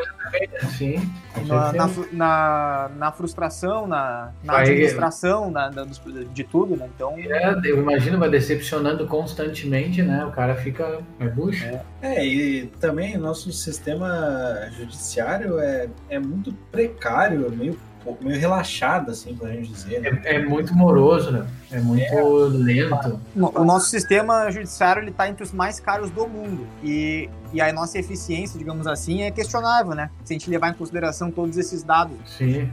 Sim, 0.77 1.11
com 1.35 1.45
Na, 1.45 1.73
na, 1.73 1.89
na, 2.13 2.91
na 2.97 3.13
frustração, 3.13 3.87
na, 3.87 4.33
na 4.43 4.59
administração 4.59 5.51
na, 5.51 5.69
dos- 5.69 6.01
de 6.33 6.45
tudo, 6.45 6.77
né? 6.77 6.89
Então, 6.95 7.15
É, 7.19 7.55
eu 7.65 7.79
imagino, 7.81 8.19
vai 8.19 8.31
decepcionando 8.31 9.07
constantemente, 9.07 10.03
né? 10.03 10.25
O 10.25 10.31
cara 10.33 10.55
fica. 10.57 11.01
É 11.19 11.29
bucho. 11.29 11.65
É, 12.03 12.25
e 12.27 12.67
também 12.81 13.17
o 13.17 13.21
nosso 13.21 13.53
sistema 13.53 14.69
judiciário 14.73 15.59
é, 15.59 15.89
é 16.09 16.19
muito 16.19 16.53
precário, 16.73 17.51
meio, 17.51 17.79
meio 18.21 18.39
relaxado, 18.41 19.11
assim, 19.11 19.35
pra 19.37 19.51
gente 19.51 19.71
dizer. 19.73 20.01
Né? 20.01 20.21
É, 20.25 20.37
é 20.37 20.39
muito 20.47 20.75
moroso, 20.75 21.31
né? 21.31 21.47
É 21.71 21.79
muito 21.81 22.15
lento. 22.49 23.21
no- 23.35 23.53
o 23.55 23.65
nosso 23.65 23.87
sistema 23.91 24.51
judiciário 24.51 25.03
ele 25.03 25.11
tá 25.11 25.29
entre 25.29 25.43
os 25.43 25.53
mais 25.53 25.79
caros 25.79 26.11
do 26.11 26.27
mundo 26.27 26.67
e, 26.83 27.29
e 27.53 27.61
a 27.61 27.73
nossa 27.73 27.99
eficiência, 27.99 28.59
digamos 28.59 28.87
assim, 28.87 29.23
é 29.23 29.31
questionável, 29.31 29.95
né? 29.95 30.11
Se 30.25 30.33
a 30.33 30.39
gente 30.39 30.49
levar 30.51 30.71
em 30.71 30.75
consideração 30.75 31.31
todos 31.31 31.57
esses 31.57 31.83
dados. 31.83 32.17
Sim. 32.27 32.69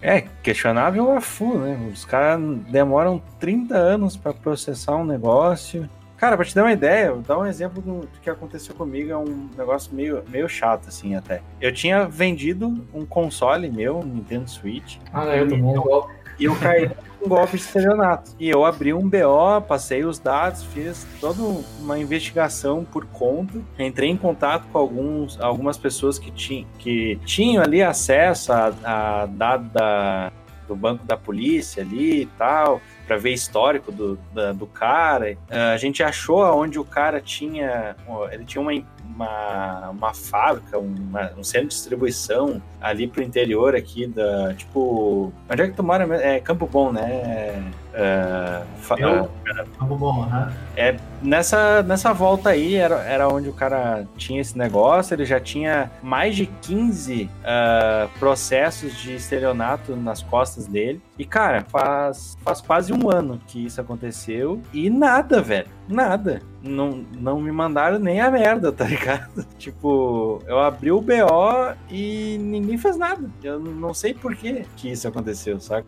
É, 0.00 0.20
questionável 0.42 1.10
a 1.16 1.20
full, 1.20 1.58
né? 1.58 1.90
Os 1.92 2.04
caras 2.04 2.40
demoram 2.70 3.20
30 3.40 3.76
anos 3.76 4.16
pra 4.16 4.32
processar 4.32 4.94
um 4.96 5.04
negócio. 5.04 5.88
Cara, 6.22 6.36
pra 6.36 6.46
te 6.46 6.54
dar 6.54 6.62
uma 6.62 6.72
ideia, 6.72 7.10
vou 7.10 7.20
dar 7.22 7.36
um 7.36 7.44
exemplo 7.44 7.82
do, 7.82 8.02
do 8.02 8.20
que 8.22 8.30
aconteceu 8.30 8.76
comigo, 8.76 9.10
é 9.10 9.16
um 9.16 9.50
negócio 9.58 9.92
meio, 9.92 10.22
meio 10.28 10.48
chato, 10.48 10.86
assim, 10.86 11.16
até. 11.16 11.42
Eu 11.60 11.72
tinha 11.74 12.06
vendido 12.06 12.86
um 12.94 13.04
console 13.04 13.68
meu, 13.68 13.98
um 13.98 14.04
Nintendo 14.04 14.48
Switch, 14.48 14.98
Ah, 15.12 15.26
eu 15.34 15.48
tomou 15.48 15.76
um 15.76 15.80
golpe. 15.80 16.14
E 16.38 16.44
eu 16.44 16.54
caí 16.54 16.88
num 17.20 17.28
golpe 17.28 17.56
de 17.56 17.64
estelionato. 17.64 18.36
e 18.38 18.48
eu 18.48 18.64
abri 18.64 18.94
um 18.94 19.08
BO, 19.08 19.62
passei 19.66 20.04
os 20.04 20.20
dados, 20.20 20.62
fiz 20.62 21.04
toda 21.20 21.42
uma 21.80 21.98
investigação 21.98 22.84
por 22.84 23.04
conta, 23.06 23.60
entrei 23.76 24.08
em 24.08 24.16
contato 24.16 24.64
com 24.72 24.78
alguns, 24.78 25.40
algumas 25.40 25.76
pessoas 25.76 26.20
que, 26.20 26.30
tinham 26.30 26.68
que 26.78 27.18
tinham 27.24 27.64
ali 27.64 27.82
acesso 27.82 28.52
a, 28.52 28.72
a 28.84 29.26
dado 29.26 29.68
da, 29.70 30.30
do 30.66 30.76
banco 30.76 31.04
da 31.04 31.16
polícia 31.16 31.82
ali 31.82 32.22
e 32.22 32.26
tal, 32.38 32.80
para 33.06 33.16
ver 33.16 33.32
histórico 33.32 33.90
do, 33.92 34.18
da- 34.32 34.52
do 34.52 34.66
cara. 34.66 35.36
Ah, 35.50 35.72
a 35.72 35.76
gente 35.76 36.02
achou 36.02 36.42
aonde 36.42 36.78
o 36.78 36.84
cara 36.84 37.20
tinha, 37.20 37.96
ele 38.30 38.44
tinha 38.44 38.62
uma, 38.62 38.72
uma, 39.04 39.90
uma 39.90 40.14
fábrica, 40.14 40.78
uma- 40.78 41.32
um 41.36 41.44
centro 41.44 41.68
de 41.68 41.74
distribuição 41.74 42.62
ali 42.80 43.06
pro 43.06 43.22
interior 43.22 43.74
aqui 43.74 44.06
da, 44.06 44.54
tipo, 44.54 45.32
onde 45.50 45.62
é 45.62 45.68
que 45.68 45.74
tu 45.76 45.82
mora? 45.82 46.04
É 46.22 46.40
Campo 46.40 46.66
Bom, 46.66 46.92
né? 46.92 47.62
É, 47.94 48.62
Eu? 48.98 49.30
Algo 49.78 49.96
bom, 49.96 50.22
aham. 50.22 50.52
Nessa, 51.22 51.82
nessa 51.82 52.12
volta 52.12 52.50
aí 52.50 52.74
era, 52.74 53.02
era 53.02 53.28
onde 53.28 53.48
o 53.48 53.52
cara 53.52 54.06
tinha 54.16 54.40
esse 54.40 54.56
negócio, 54.56 55.14
ele 55.14 55.24
já 55.24 55.38
tinha 55.38 55.90
mais 56.02 56.34
de 56.34 56.46
15 56.46 57.30
ah, 57.44 58.08
processos 58.18 58.96
de 58.96 59.14
estelionato 59.14 59.94
nas 59.94 60.22
costas 60.22 60.66
dele. 60.66 61.00
E, 61.18 61.24
cara, 61.24 61.64
faz, 61.68 62.36
faz 62.42 62.60
quase 62.60 62.92
um 62.92 63.10
ano 63.10 63.40
que 63.46 63.66
isso 63.66 63.80
aconteceu 63.80 64.60
e 64.72 64.88
nada, 64.88 65.40
velho. 65.42 65.68
Nada. 65.88 66.40
Não, 66.62 67.04
não 67.18 67.40
me 67.40 67.50
mandaram 67.50 67.98
nem 67.98 68.20
a 68.20 68.30
merda, 68.30 68.70
tá 68.72 68.84
ligado? 68.84 69.44
Tipo, 69.58 70.40
eu 70.46 70.58
abri 70.60 70.92
o 70.92 71.00
BO 71.00 71.74
e 71.90 72.38
ninguém 72.38 72.78
fez 72.78 72.96
nada. 72.96 73.28
Eu 73.42 73.58
não 73.58 73.92
sei 73.92 74.14
por 74.14 74.34
que 74.36 74.64
que 74.76 74.90
isso 74.90 75.08
aconteceu, 75.08 75.58
saca? 75.60 75.86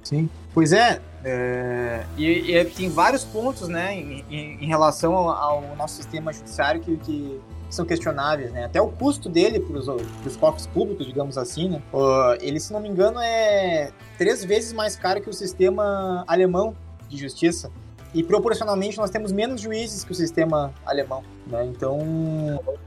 Pois 0.52 0.72
é, 0.72 1.00
é, 1.24 2.04
e, 2.16 2.56
e 2.56 2.64
tem 2.64 2.88
vários 2.88 3.24
pontos, 3.24 3.68
né, 3.68 3.94
em, 3.94 4.24
em- 4.30 4.66
relação 4.66 5.14
ao, 5.14 5.30
ao 5.30 5.76
nosso 5.76 5.94
sistema 5.96 6.32
judiciário 6.32 6.80
que, 6.80 6.96
que 6.98 7.40
são 7.70 7.84
questionáveis, 7.84 8.52
né? 8.52 8.64
Até 8.64 8.80
o 8.80 8.88
custo 8.88 9.28
dele 9.28 9.58
para 9.60 9.78
os 9.78 10.36
cofres 10.36 10.66
públicos, 10.66 11.06
digamos 11.06 11.36
assim, 11.38 11.68
né? 11.68 11.82
Ah, 11.92 12.36
ele, 12.40 12.58
se 12.60 12.72
não 12.72 12.80
me 12.80 12.88
engano, 12.88 13.18
é 13.20 13.90
três 14.18 14.44
vezes 14.44 14.72
mais 14.72 14.96
caro 14.96 15.20
que 15.20 15.28
o 15.30 15.32
sistema 15.32 16.24
alemão 16.26 16.74
de 17.08 17.16
justiça. 17.16 17.70
E 18.14 18.22
proporcionalmente 18.22 18.96
nós 18.96 19.10
temos 19.10 19.32
menos 19.32 19.60
juízes 19.60 20.04
que 20.04 20.12
o 20.12 20.14
sistema 20.14 20.72
alemão, 20.86 21.24
né? 21.46 21.66
Então 21.66 21.98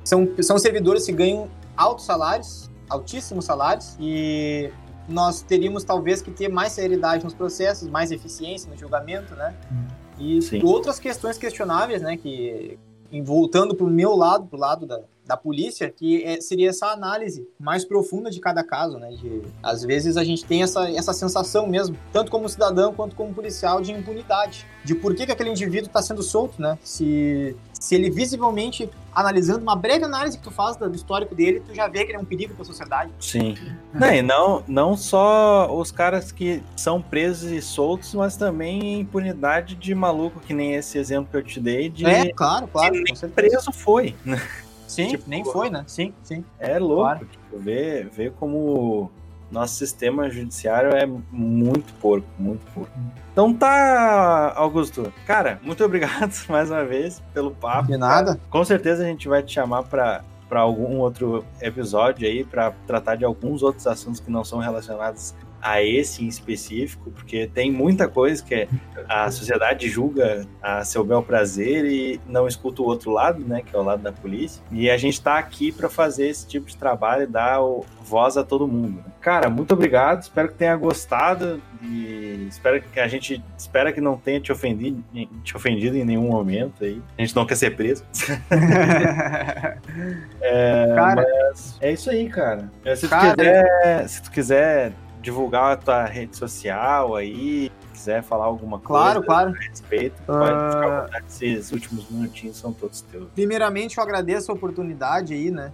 são, 0.04 0.28
são 0.42 0.58
servidores 0.58 1.06
que 1.06 1.12
ganham 1.12 1.50
altos 1.76 2.06
salários, 2.06 2.72
altíssimos 2.90 3.44
salários, 3.44 3.98
e 4.00 4.72
nós 5.08 5.42
teríamos 5.42 5.84
talvez 5.84 6.22
que 6.22 6.32
ter 6.32 6.48
mais 6.48 6.72
seriedade 6.72 7.24
nos 7.26 7.34
processos, 7.34 7.90
mais 7.90 8.12
eficiência 8.12 8.72
no 8.72 8.78
julgamento, 8.78 9.36
né? 9.36 9.54
E 10.18 10.42
Sim. 10.42 10.64
outras 10.64 10.98
questões 10.98 11.38
questionáveis, 11.38 12.02
né? 12.02 12.16
Que 12.16 12.80
voltando 13.24 13.76
para 13.76 13.86
o 13.86 13.90
meu 13.90 14.16
lado, 14.16 14.48
para 14.48 14.58
o 14.58 14.60
lado 14.60 14.86
da, 14.86 15.02
da 15.28 15.36
polícia, 15.36 15.90
que 15.90 16.24
é- 16.24 16.40
seria 16.40 16.70
essa 16.70 16.88
análise 16.88 17.48
mais 17.60 17.84
profunda 17.84 18.32
de 18.32 18.40
cada 18.40 18.64
caso, 18.64 18.98
né? 18.98 19.10
De, 19.12 19.42
às 19.62 19.84
vezes 19.84 20.16
a 20.18 20.24
gente 20.24 20.46
tem 20.46 20.64
essa, 20.64 20.90
essa 20.90 21.14
sensação 21.14 21.68
mesmo, 21.68 21.98
tanto 22.14 22.32
como 22.32 22.48
cidadão 22.48 22.94
quanto 22.94 23.16
como 23.16 23.34
policial, 23.34 23.82
de 23.82 23.92
impunidade, 23.92 24.66
de 24.84 24.96
por 24.96 25.14
que, 25.14 25.26
que 25.26 25.32
aquele 25.32 25.50
indivíduo 25.50 25.88
está 25.88 26.02
sendo 26.02 26.24
solto, 26.24 26.62
né? 26.62 26.78
Se, 26.82 27.56
se 27.74 27.94
ele 27.94 28.10
visivelmente, 28.10 28.90
analisando 29.14 29.62
uma 29.62 29.76
breve 29.76 30.06
análise 30.06 30.38
que 30.38 30.44
tu 30.44 30.52
faz 30.52 30.78
do 30.78 30.96
histórico 30.96 31.36
dele, 31.36 31.60
tu 31.60 31.76
já 31.76 31.88
vê 31.88 32.06
que 32.06 32.12
ele 32.12 32.18
é 32.18 32.20
um 32.22 32.26
perigo 32.26 32.54
para 32.54 32.64
a 32.64 32.66
sociedade. 32.66 33.12
Sim. 33.20 33.56
Não, 33.94 34.14
e 34.14 34.22
não, 34.22 34.64
não 34.68 34.98
só 34.98 35.68
os 35.76 35.92
caras 35.92 36.32
que 36.32 36.64
são 36.76 37.02
presos 37.02 37.52
e 37.52 37.62
soltos, 37.62 38.14
mas 38.14 38.38
também 38.38 39.02
impunidade 39.02 39.76
de 39.76 39.94
maluco, 39.94 40.40
que 40.40 40.54
nem 40.54 40.74
esse 40.76 40.98
exemplo 40.98 41.30
que 41.32 41.38
eu 41.38 41.44
te 41.44 41.60
dei, 41.60 41.90
de 41.90 42.06
É, 42.06 42.32
claro, 42.32 42.68
claro. 42.68 42.94
que 42.94 43.02
nem 43.04 43.32
preso 43.32 43.72
foi. 43.74 44.16
Sim, 44.88 45.10
Tipo, 45.10 45.30
nem 45.30 45.44
foi, 45.44 45.70
né? 45.70 45.84
Sim, 45.86 46.14
sim. 46.24 46.44
É 46.60 46.80
louco. 46.80 47.04
Claro. 47.04 47.26
Tipo, 47.26 47.60
ver, 47.60 48.10
ver 48.10 48.32
como 48.40 49.12
nosso 49.52 49.76
sistema 49.76 50.30
judiciário 50.30 50.92
é 50.96 51.06
muito 51.32 51.94
porco, 51.96 52.28
muito 52.40 52.66
porco. 52.74 52.92
Então 53.32 53.54
tá, 53.54 54.54
Augusto. 54.56 55.14
Cara, 55.26 55.60
muito 55.64 55.84
obrigado 55.86 56.34
mais 56.50 56.70
uma 56.72 56.84
vez 56.84 57.22
pelo 57.34 57.52
papo. 57.52 57.88
De 57.88 57.98
nada. 57.98 58.40
Com 58.50 58.64
certeza 58.66 59.04
a 59.04 59.06
gente 59.06 59.28
vai 59.28 59.44
te 59.44 59.54
chamar 59.54 59.84
para 59.84 60.24
para 60.48 60.62
algum 60.62 61.00
outro 61.00 61.44
episódio 61.62 62.26
aí 62.26 62.42
para 62.42 62.72
tratar 62.86 63.16
de 63.16 63.26
alguns 63.26 63.62
outros 63.62 63.86
assuntos 63.86 64.22
que 64.22 64.32
não 64.32 64.46
são 64.46 64.60
relacionados 64.60 65.36
a 65.62 65.82
esse 65.82 66.24
em 66.24 66.28
específico, 66.28 67.10
porque 67.12 67.48
tem 67.54 67.72
muita 67.72 68.08
coisa 68.08 68.44
que 68.44 68.68
a 69.10 69.30
sociedade 69.32 69.90
julga 69.90 70.46
a 70.62 70.84
seu 70.84 71.04
bel 71.04 71.24
prazer 71.24 71.86
e 71.86 72.20
não 72.28 72.48
escuta 72.48 72.82
o 72.82 72.86
outro 72.86 73.12
lado, 73.12 73.44
né, 73.46 73.62
que 73.66 73.76
é 73.76 73.80
o 73.80 73.84
lado 73.84 74.02
da 74.02 74.12
polícia. 74.12 74.62
E 74.72 74.90
a 74.90 74.98
gente 74.98 75.14
está 75.16 75.38
aqui 75.38 75.72
para 75.72 75.90
fazer 75.90 76.28
esse 76.30 76.48
tipo 76.48 76.68
de 76.68 76.78
trabalho 76.78 77.24
e 77.24 77.28
dar 77.28 77.62
o- 77.62 77.86
voz 78.04 78.38
a 78.38 78.44
todo 78.44 78.68
mundo. 78.68 79.04
Cara, 79.20 79.50
muito 79.50 79.74
obrigado, 79.74 80.22
espero 80.22 80.48
que 80.48 80.54
tenha 80.56 80.76
gostado 80.78 81.62
e 81.84 82.48
espero 82.50 82.82
que 82.82 83.00
a 83.00 83.08
gente 83.08 83.44
espera 83.58 83.92
que 83.92 84.00
não 84.00 84.16
tenha 84.16 84.40
te 84.40 84.50
ofendido, 84.52 85.04
te 85.44 85.56
ofendido 85.58 85.98
em 85.98 86.06
nenhum 86.06 86.30
momento 86.30 86.86
aí. 86.86 87.02
A 87.18 87.22
gente 87.22 87.36
não 87.36 87.46
quer 87.46 87.56
ser 87.56 87.76
preso. 87.76 88.06
É, 90.42 90.94
cara. 90.96 91.26
É 91.82 91.92
isso 91.92 92.10
aí, 92.10 92.30
cara. 92.30 92.72
Se 92.96 93.02
tu, 93.08 93.10
Cara, 93.10 93.36
quiser, 93.36 94.08
se 94.10 94.22
tu 94.24 94.32
quiser 94.32 94.92
divulgar 95.32 95.74
a 95.74 95.76
tua 95.76 96.06
rede 96.06 96.38
social 96.38 97.14
aí, 97.14 97.70
quiser 97.92 98.24
falar 98.24 98.46
alguma 98.46 98.80
Claro, 98.80 99.16
coisa 99.22 99.26
claro. 99.26 99.50
a 99.50 99.60
respeito, 99.60 100.16
pode 100.26 100.50
Ah. 100.54 100.70
ficar 100.72 100.86
à 100.86 101.02
vontade. 101.02 101.26
Esses 101.28 101.72
últimos 101.74 102.10
minutinhos 102.10 102.56
são 102.56 102.72
todos 102.72 103.02
teus. 103.02 103.28
Primeiramente, 103.36 103.98
eu 103.98 104.04
agradeço 104.04 104.50
a 104.52 104.56
oportunidade 104.56 105.34
aí, 105.34 105.52
né? 105.52 105.74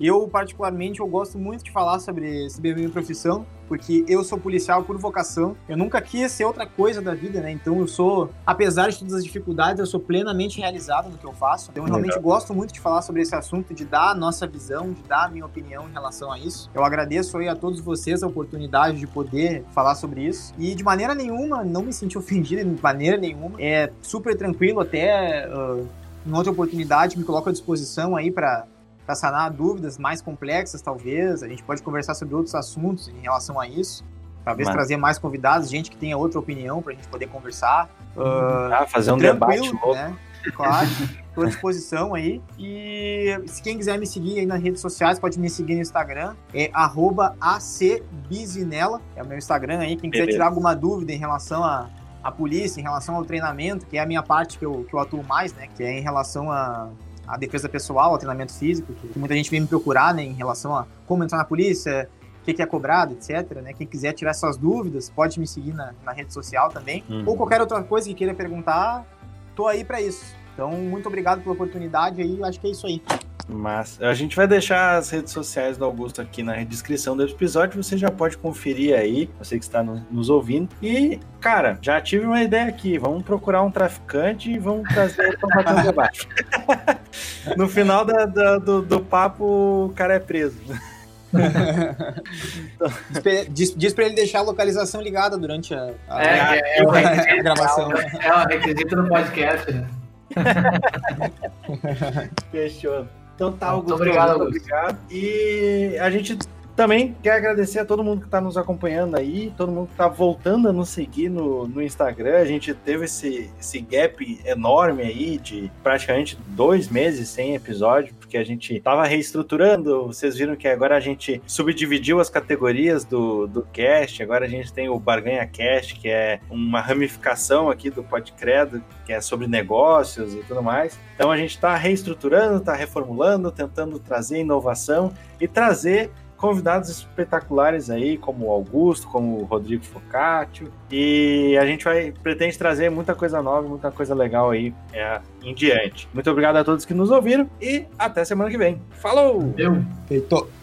Eu, 0.00 0.26
particularmente, 0.26 1.00
eu 1.00 1.06
gosto 1.06 1.38
muito 1.38 1.62
de 1.62 1.70
falar 1.70 1.98
sobre, 1.98 2.48
sobre 2.48 2.72
a 2.72 2.74
minha 2.74 2.88
profissão, 2.88 3.44
porque 3.68 4.02
eu 4.08 4.24
sou 4.24 4.38
policial 4.38 4.82
por 4.82 4.96
vocação. 4.96 5.54
Eu 5.68 5.76
nunca 5.76 6.00
quis 6.00 6.32
ser 6.32 6.46
outra 6.46 6.66
coisa 6.66 7.02
da 7.02 7.14
vida, 7.14 7.40
né? 7.40 7.52
Então 7.52 7.78
eu 7.78 7.86
sou, 7.86 8.30
apesar 8.46 8.88
de 8.88 8.98
todas 8.98 9.12
as 9.12 9.22
dificuldades, 9.22 9.78
eu 9.78 9.86
sou 9.86 10.00
plenamente 10.00 10.58
realizado 10.58 11.10
no 11.10 11.18
que 11.18 11.26
eu 11.26 11.34
faço. 11.34 11.70
Então 11.70 11.84
eu 11.84 11.88
realmente 11.90 12.18
gosto 12.18 12.54
muito 12.54 12.72
de 12.72 12.80
falar 12.80 13.02
sobre 13.02 13.20
esse 13.20 13.34
assunto, 13.34 13.74
de 13.74 13.84
dar 13.84 14.10
a 14.10 14.14
nossa 14.14 14.46
visão, 14.46 14.90
de 14.90 15.02
dar 15.02 15.26
a 15.26 15.28
minha 15.28 15.44
opinião 15.44 15.86
em 15.88 15.92
relação 15.92 16.32
a 16.32 16.38
isso. 16.38 16.70
Eu 16.74 16.82
agradeço 16.82 17.36
aí 17.36 17.46
a 17.46 17.54
todos 17.54 17.78
vocês 17.80 18.22
a 18.22 18.26
oportunidade 18.26 18.98
de 18.98 19.06
poder 19.06 19.64
falar 19.72 19.94
sobre 19.94 20.22
isso. 20.22 20.54
E 20.58 20.74
de 20.74 20.82
maneira 20.82 21.14
nenhuma, 21.14 21.62
não 21.62 21.82
me 21.82 21.92
senti 21.92 22.16
ofendido 22.16 22.64
de 22.64 22.82
maneira 22.82 23.18
nenhuma. 23.18 23.60
É 23.60 23.92
super 24.00 24.34
tranquilo 24.34 24.80
até... 24.80 25.44
ah, 25.44 25.84
em 26.26 26.34
outra 26.34 26.52
oportunidade, 26.52 27.18
me 27.18 27.24
coloco 27.24 27.48
à 27.48 27.52
disposição 27.52 28.14
aí 28.14 28.30
para 28.30 28.66
para 29.10 29.16
sanar 29.16 29.50
dúvidas 29.50 29.98
mais 29.98 30.22
complexas, 30.22 30.80
talvez. 30.80 31.42
A 31.42 31.48
gente 31.48 31.64
pode 31.64 31.82
conversar 31.82 32.14
sobre 32.14 32.32
outros 32.36 32.54
assuntos 32.54 33.08
em 33.08 33.20
relação 33.22 33.58
a 33.58 33.66
isso. 33.66 34.04
Talvez 34.44 34.68
Mas- 34.68 34.74
trazer 34.76 34.96
mais 34.96 35.18
convidados, 35.18 35.68
gente 35.68 35.90
que 35.90 35.96
tenha 35.96 36.16
outra 36.16 36.38
opinião 36.38 36.80
para 36.80 36.92
a 36.92 36.96
gente 36.96 37.08
poder 37.08 37.26
conversar. 37.26 37.90
Ah, 38.16 38.82
Ah, 38.82 38.86
fazer 38.86 39.10
um 39.10 39.18
debate 39.18 39.68
louco. 39.68 39.94
né? 39.94 40.16
Claro, 40.54 40.86
estou 41.28 41.42
à 41.44 41.46
disposição 41.48 42.14
aí. 42.14 42.40
E 42.56 43.36
se 43.46 43.60
quem 43.60 43.76
quiser 43.76 43.98
me 43.98 44.06
seguir 44.06 44.38
aí 44.38 44.46
nas 44.46 44.62
redes 44.62 44.80
sociais, 44.80 45.18
pode 45.18 45.40
me 45.40 45.50
seguir 45.50 45.74
no 45.74 45.80
Instagram. 45.80 46.36
É 46.54 46.70
arroba 46.72 47.34
acbizinela, 47.40 49.00
é 49.16 49.22
o 49.24 49.26
meu 49.26 49.38
Instagram 49.38 49.80
aí. 49.80 49.96
Quem 49.96 50.08
quiser 50.08 50.22
Beleza. 50.22 50.36
tirar 50.38 50.46
alguma 50.46 50.72
dúvida 50.74 51.12
em 51.12 51.18
relação 51.18 51.64
a 51.64 51.88
a 52.22 52.30
polícia, 52.30 52.78
em 52.78 52.82
relação 52.82 53.16
ao 53.16 53.24
treinamento, 53.24 53.86
que 53.86 53.96
é 53.96 54.00
a 54.02 54.04
minha 54.04 54.22
parte 54.22 54.58
que 54.58 54.64
eu, 54.66 54.84
que 54.86 54.92
eu 54.94 54.98
atuo 55.00 55.24
mais, 55.24 55.54
né? 55.54 55.68
Que 55.74 55.82
é 55.82 55.98
em 55.98 56.02
relação 56.02 56.52
a, 56.52 56.90
a 57.30 57.36
defesa 57.36 57.68
pessoal, 57.68 58.10
ao 58.10 58.18
treinamento 58.18 58.52
físico, 58.52 58.92
que, 58.92 59.08
que 59.08 59.18
muita 59.18 59.34
gente 59.36 59.50
vem 59.50 59.60
me 59.60 59.66
procurar, 59.66 60.12
né? 60.12 60.24
Em 60.24 60.32
relação 60.32 60.74
a 60.74 60.84
como 61.06 61.22
entrar 61.22 61.38
na 61.38 61.44
polícia, 61.44 62.08
o 62.42 62.44
que, 62.44 62.54
que 62.54 62.62
é 62.62 62.66
cobrado, 62.66 63.14
etc. 63.14 63.60
Né? 63.62 63.72
Quem 63.72 63.86
quiser 63.86 64.12
tirar 64.14 64.34
suas 64.34 64.56
dúvidas, 64.56 65.08
pode 65.08 65.38
me 65.38 65.46
seguir 65.46 65.72
na, 65.72 65.94
na 66.04 66.12
rede 66.12 66.32
social 66.32 66.70
também. 66.70 67.04
Uhum. 67.08 67.24
Ou 67.26 67.36
qualquer 67.36 67.60
outra 67.60 67.82
coisa 67.82 68.08
que 68.08 68.14
queira 68.14 68.34
perguntar, 68.34 69.06
tô 69.54 69.68
aí 69.68 69.84
para 69.84 70.00
isso. 70.00 70.24
Então, 70.54 70.72
muito 70.72 71.06
obrigado 71.06 71.40
pela 71.40 71.54
oportunidade 71.54 72.20
aí, 72.20 72.42
acho 72.42 72.60
que 72.60 72.66
é 72.66 72.70
isso 72.70 72.86
aí. 72.86 73.00
Mas 73.52 73.98
a 74.00 74.14
gente 74.14 74.36
vai 74.36 74.46
deixar 74.46 74.96
as 74.96 75.10
redes 75.10 75.32
sociais 75.32 75.76
do 75.76 75.84
Augusto 75.84 76.20
aqui 76.22 76.42
na 76.42 76.62
descrição 76.64 77.16
do 77.16 77.22
episódio. 77.24 77.82
Você 77.82 77.98
já 77.98 78.10
pode 78.10 78.38
conferir 78.38 78.96
aí, 78.96 79.28
você 79.38 79.58
que 79.58 79.64
está 79.64 79.82
no- 79.82 80.04
nos 80.10 80.30
ouvindo. 80.30 80.68
E, 80.82 81.20
cara, 81.40 81.78
já 81.82 82.00
tive 82.00 82.24
uma 82.26 82.42
ideia 82.42 82.66
aqui. 82.66 82.96
Vamos 82.98 83.22
procurar 83.22 83.62
um 83.62 83.70
traficante 83.70 84.50
e 84.50 84.58
vamos 84.58 84.88
trazer 84.88 85.22
ele 85.28 85.36
para 85.36 85.62
bater 85.62 85.78
um 85.78 85.82
debate. 85.82 86.28
no 87.56 87.68
final 87.68 88.04
da- 88.04 88.26
da- 88.26 88.58
do, 88.58 88.82
do 88.82 89.00
papo, 89.00 89.86
o 89.90 89.92
cara 89.94 90.14
é 90.14 90.18
preso. 90.18 90.56
Diz 93.10 93.20
pra- 93.22 93.44
Diz, 93.76 93.94
pra 93.94 94.04
ele 94.06 94.14
deixar 94.14 94.40
a 94.40 94.42
localização 94.42 95.00
ligada 95.00 95.38
durante 95.38 95.74
a, 95.74 95.90
a- 96.08 96.22
É, 96.22 96.40
a- 96.40 96.56
é, 96.56 96.78
é 96.78 96.82
o 96.84 96.90
a 96.90 97.42
gravação. 97.42 97.92
é 97.92 98.32
o 98.32 98.46
requisito 98.48 98.96
do 98.96 99.08
podcast, 99.08 99.72
né? 99.72 99.86
Fechou. 102.50 103.06
Então 103.40 103.52
tá, 103.52 103.72
Muito 103.72 103.90
Augusto. 103.94 103.94
obrigado, 103.94 104.28
muito 104.38 104.42
Augusto. 104.42 104.56
obrigado. 104.58 104.98
E 105.10 105.96
a 105.98 106.10
gente 106.10 106.36
também 106.76 107.16
quer 107.22 107.32
agradecer 107.32 107.78
a 107.78 107.86
todo 107.86 108.04
mundo 108.04 108.20
que 108.20 108.26
está 108.26 108.38
nos 108.38 108.58
acompanhando 108.58 109.16
aí, 109.16 109.50
todo 109.56 109.72
mundo 109.72 109.86
que 109.86 109.92
está 109.94 110.08
voltando 110.08 110.68
a 110.68 110.72
nos 110.74 110.90
seguir 110.90 111.30
no, 111.30 111.66
no 111.66 111.82
Instagram. 111.82 112.36
A 112.36 112.44
gente 112.44 112.74
teve 112.74 113.06
esse, 113.06 113.50
esse 113.58 113.80
gap 113.80 114.38
enorme 114.44 115.02
aí 115.02 115.38
de 115.38 115.72
praticamente 115.82 116.38
dois 116.48 116.90
meses 116.90 117.30
sem 117.30 117.54
episódio, 117.54 118.14
porque 118.30 118.38
a 118.38 118.44
gente 118.44 118.78
tava 118.78 119.04
reestruturando. 119.04 120.06
Vocês 120.06 120.36
viram 120.36 120.54
que 120.54 120.68
agora 120.68 120.96
a 120.96 121.00
gente 121.00 121.42
subdividiu 121.48 122.20
as 122.20 122.30
categorias 122.30 123.04
do, 123.04 123.48
do 123.48 123.62
cast. 123.72 124.22
Agora 124.22 124.44
a 124.44 124.48
gente 124.48 124.72
tem 124.72 124.88
o 124.88 125.00
Barganha 125.00 125.44
Cast, 125.48 125.96
que 125.96 126.08
é 126.08 126.38
uma 126.48 126.80
ramificação 126.80 127.68
aqui 127.68 127.90
do 127.90 128.04
Podcredo, 128.04 128.80
que 129.04 129.12
é 129.12 129.20
sobre 129.20 129.48
negócios 129.48 130.32
e 130.32 130.44
tudo 130.44 130.62
mais. 130.62 130.96
Então 131.16 131.32
a 131.32 131.36
gente 131.36 131.56
está 131.56 131.74
reestruturando, 131.74 132.58
está 132.58 132.72
reformulando, 132.72 133.50
tentando 133.50 133.98
trazer 133.98 134.38
inovação 134.38 135.12
e 135.40 135.48
trazer 135.48 136.08
convidados 136.40 136.88
espetaculares 136.88 137.90
aí, 137.90 138.16
como 138.16 138.46
o 138.46 138.50
Augusto, 138.50 139.06
como 139.08 139.42
o 139.42 139.44
Rodrigo 139.44 139.84
Focaccio. 139.84 140.72
E 140.90 141.56
a 141.60 141.66
gente 141.66 141.84
vai 141.84 142.12
pretende 142.22 142.56
trazer 142.56 142.90
muita 142.90 143.14
coisa 143.14 143.42
nova, 143.42 143.68
muita 143.68 143.90
coisa 143.90 144.14
legal 144.14 144.50
aí 144.50 144.72
é, 144.92 145.20
em 145.42 145.54
diante. 145.54 146.08
Muito 146.14 146.30
obrigado 146.30 146.56
a 146.56 146.64
todos 146.64 146.86
que 146.86 146.94
nos 146.94 147.10
ouviram 147.10 147.48
e 147.60 147.84
até 147.98 148.24
semana 148.24 148.50
que 148.50 148.56
vem. 148.56 148.80
Falou! 148.92 149.54
Eu. 149.58 149.84
Feito. 150.08 150.59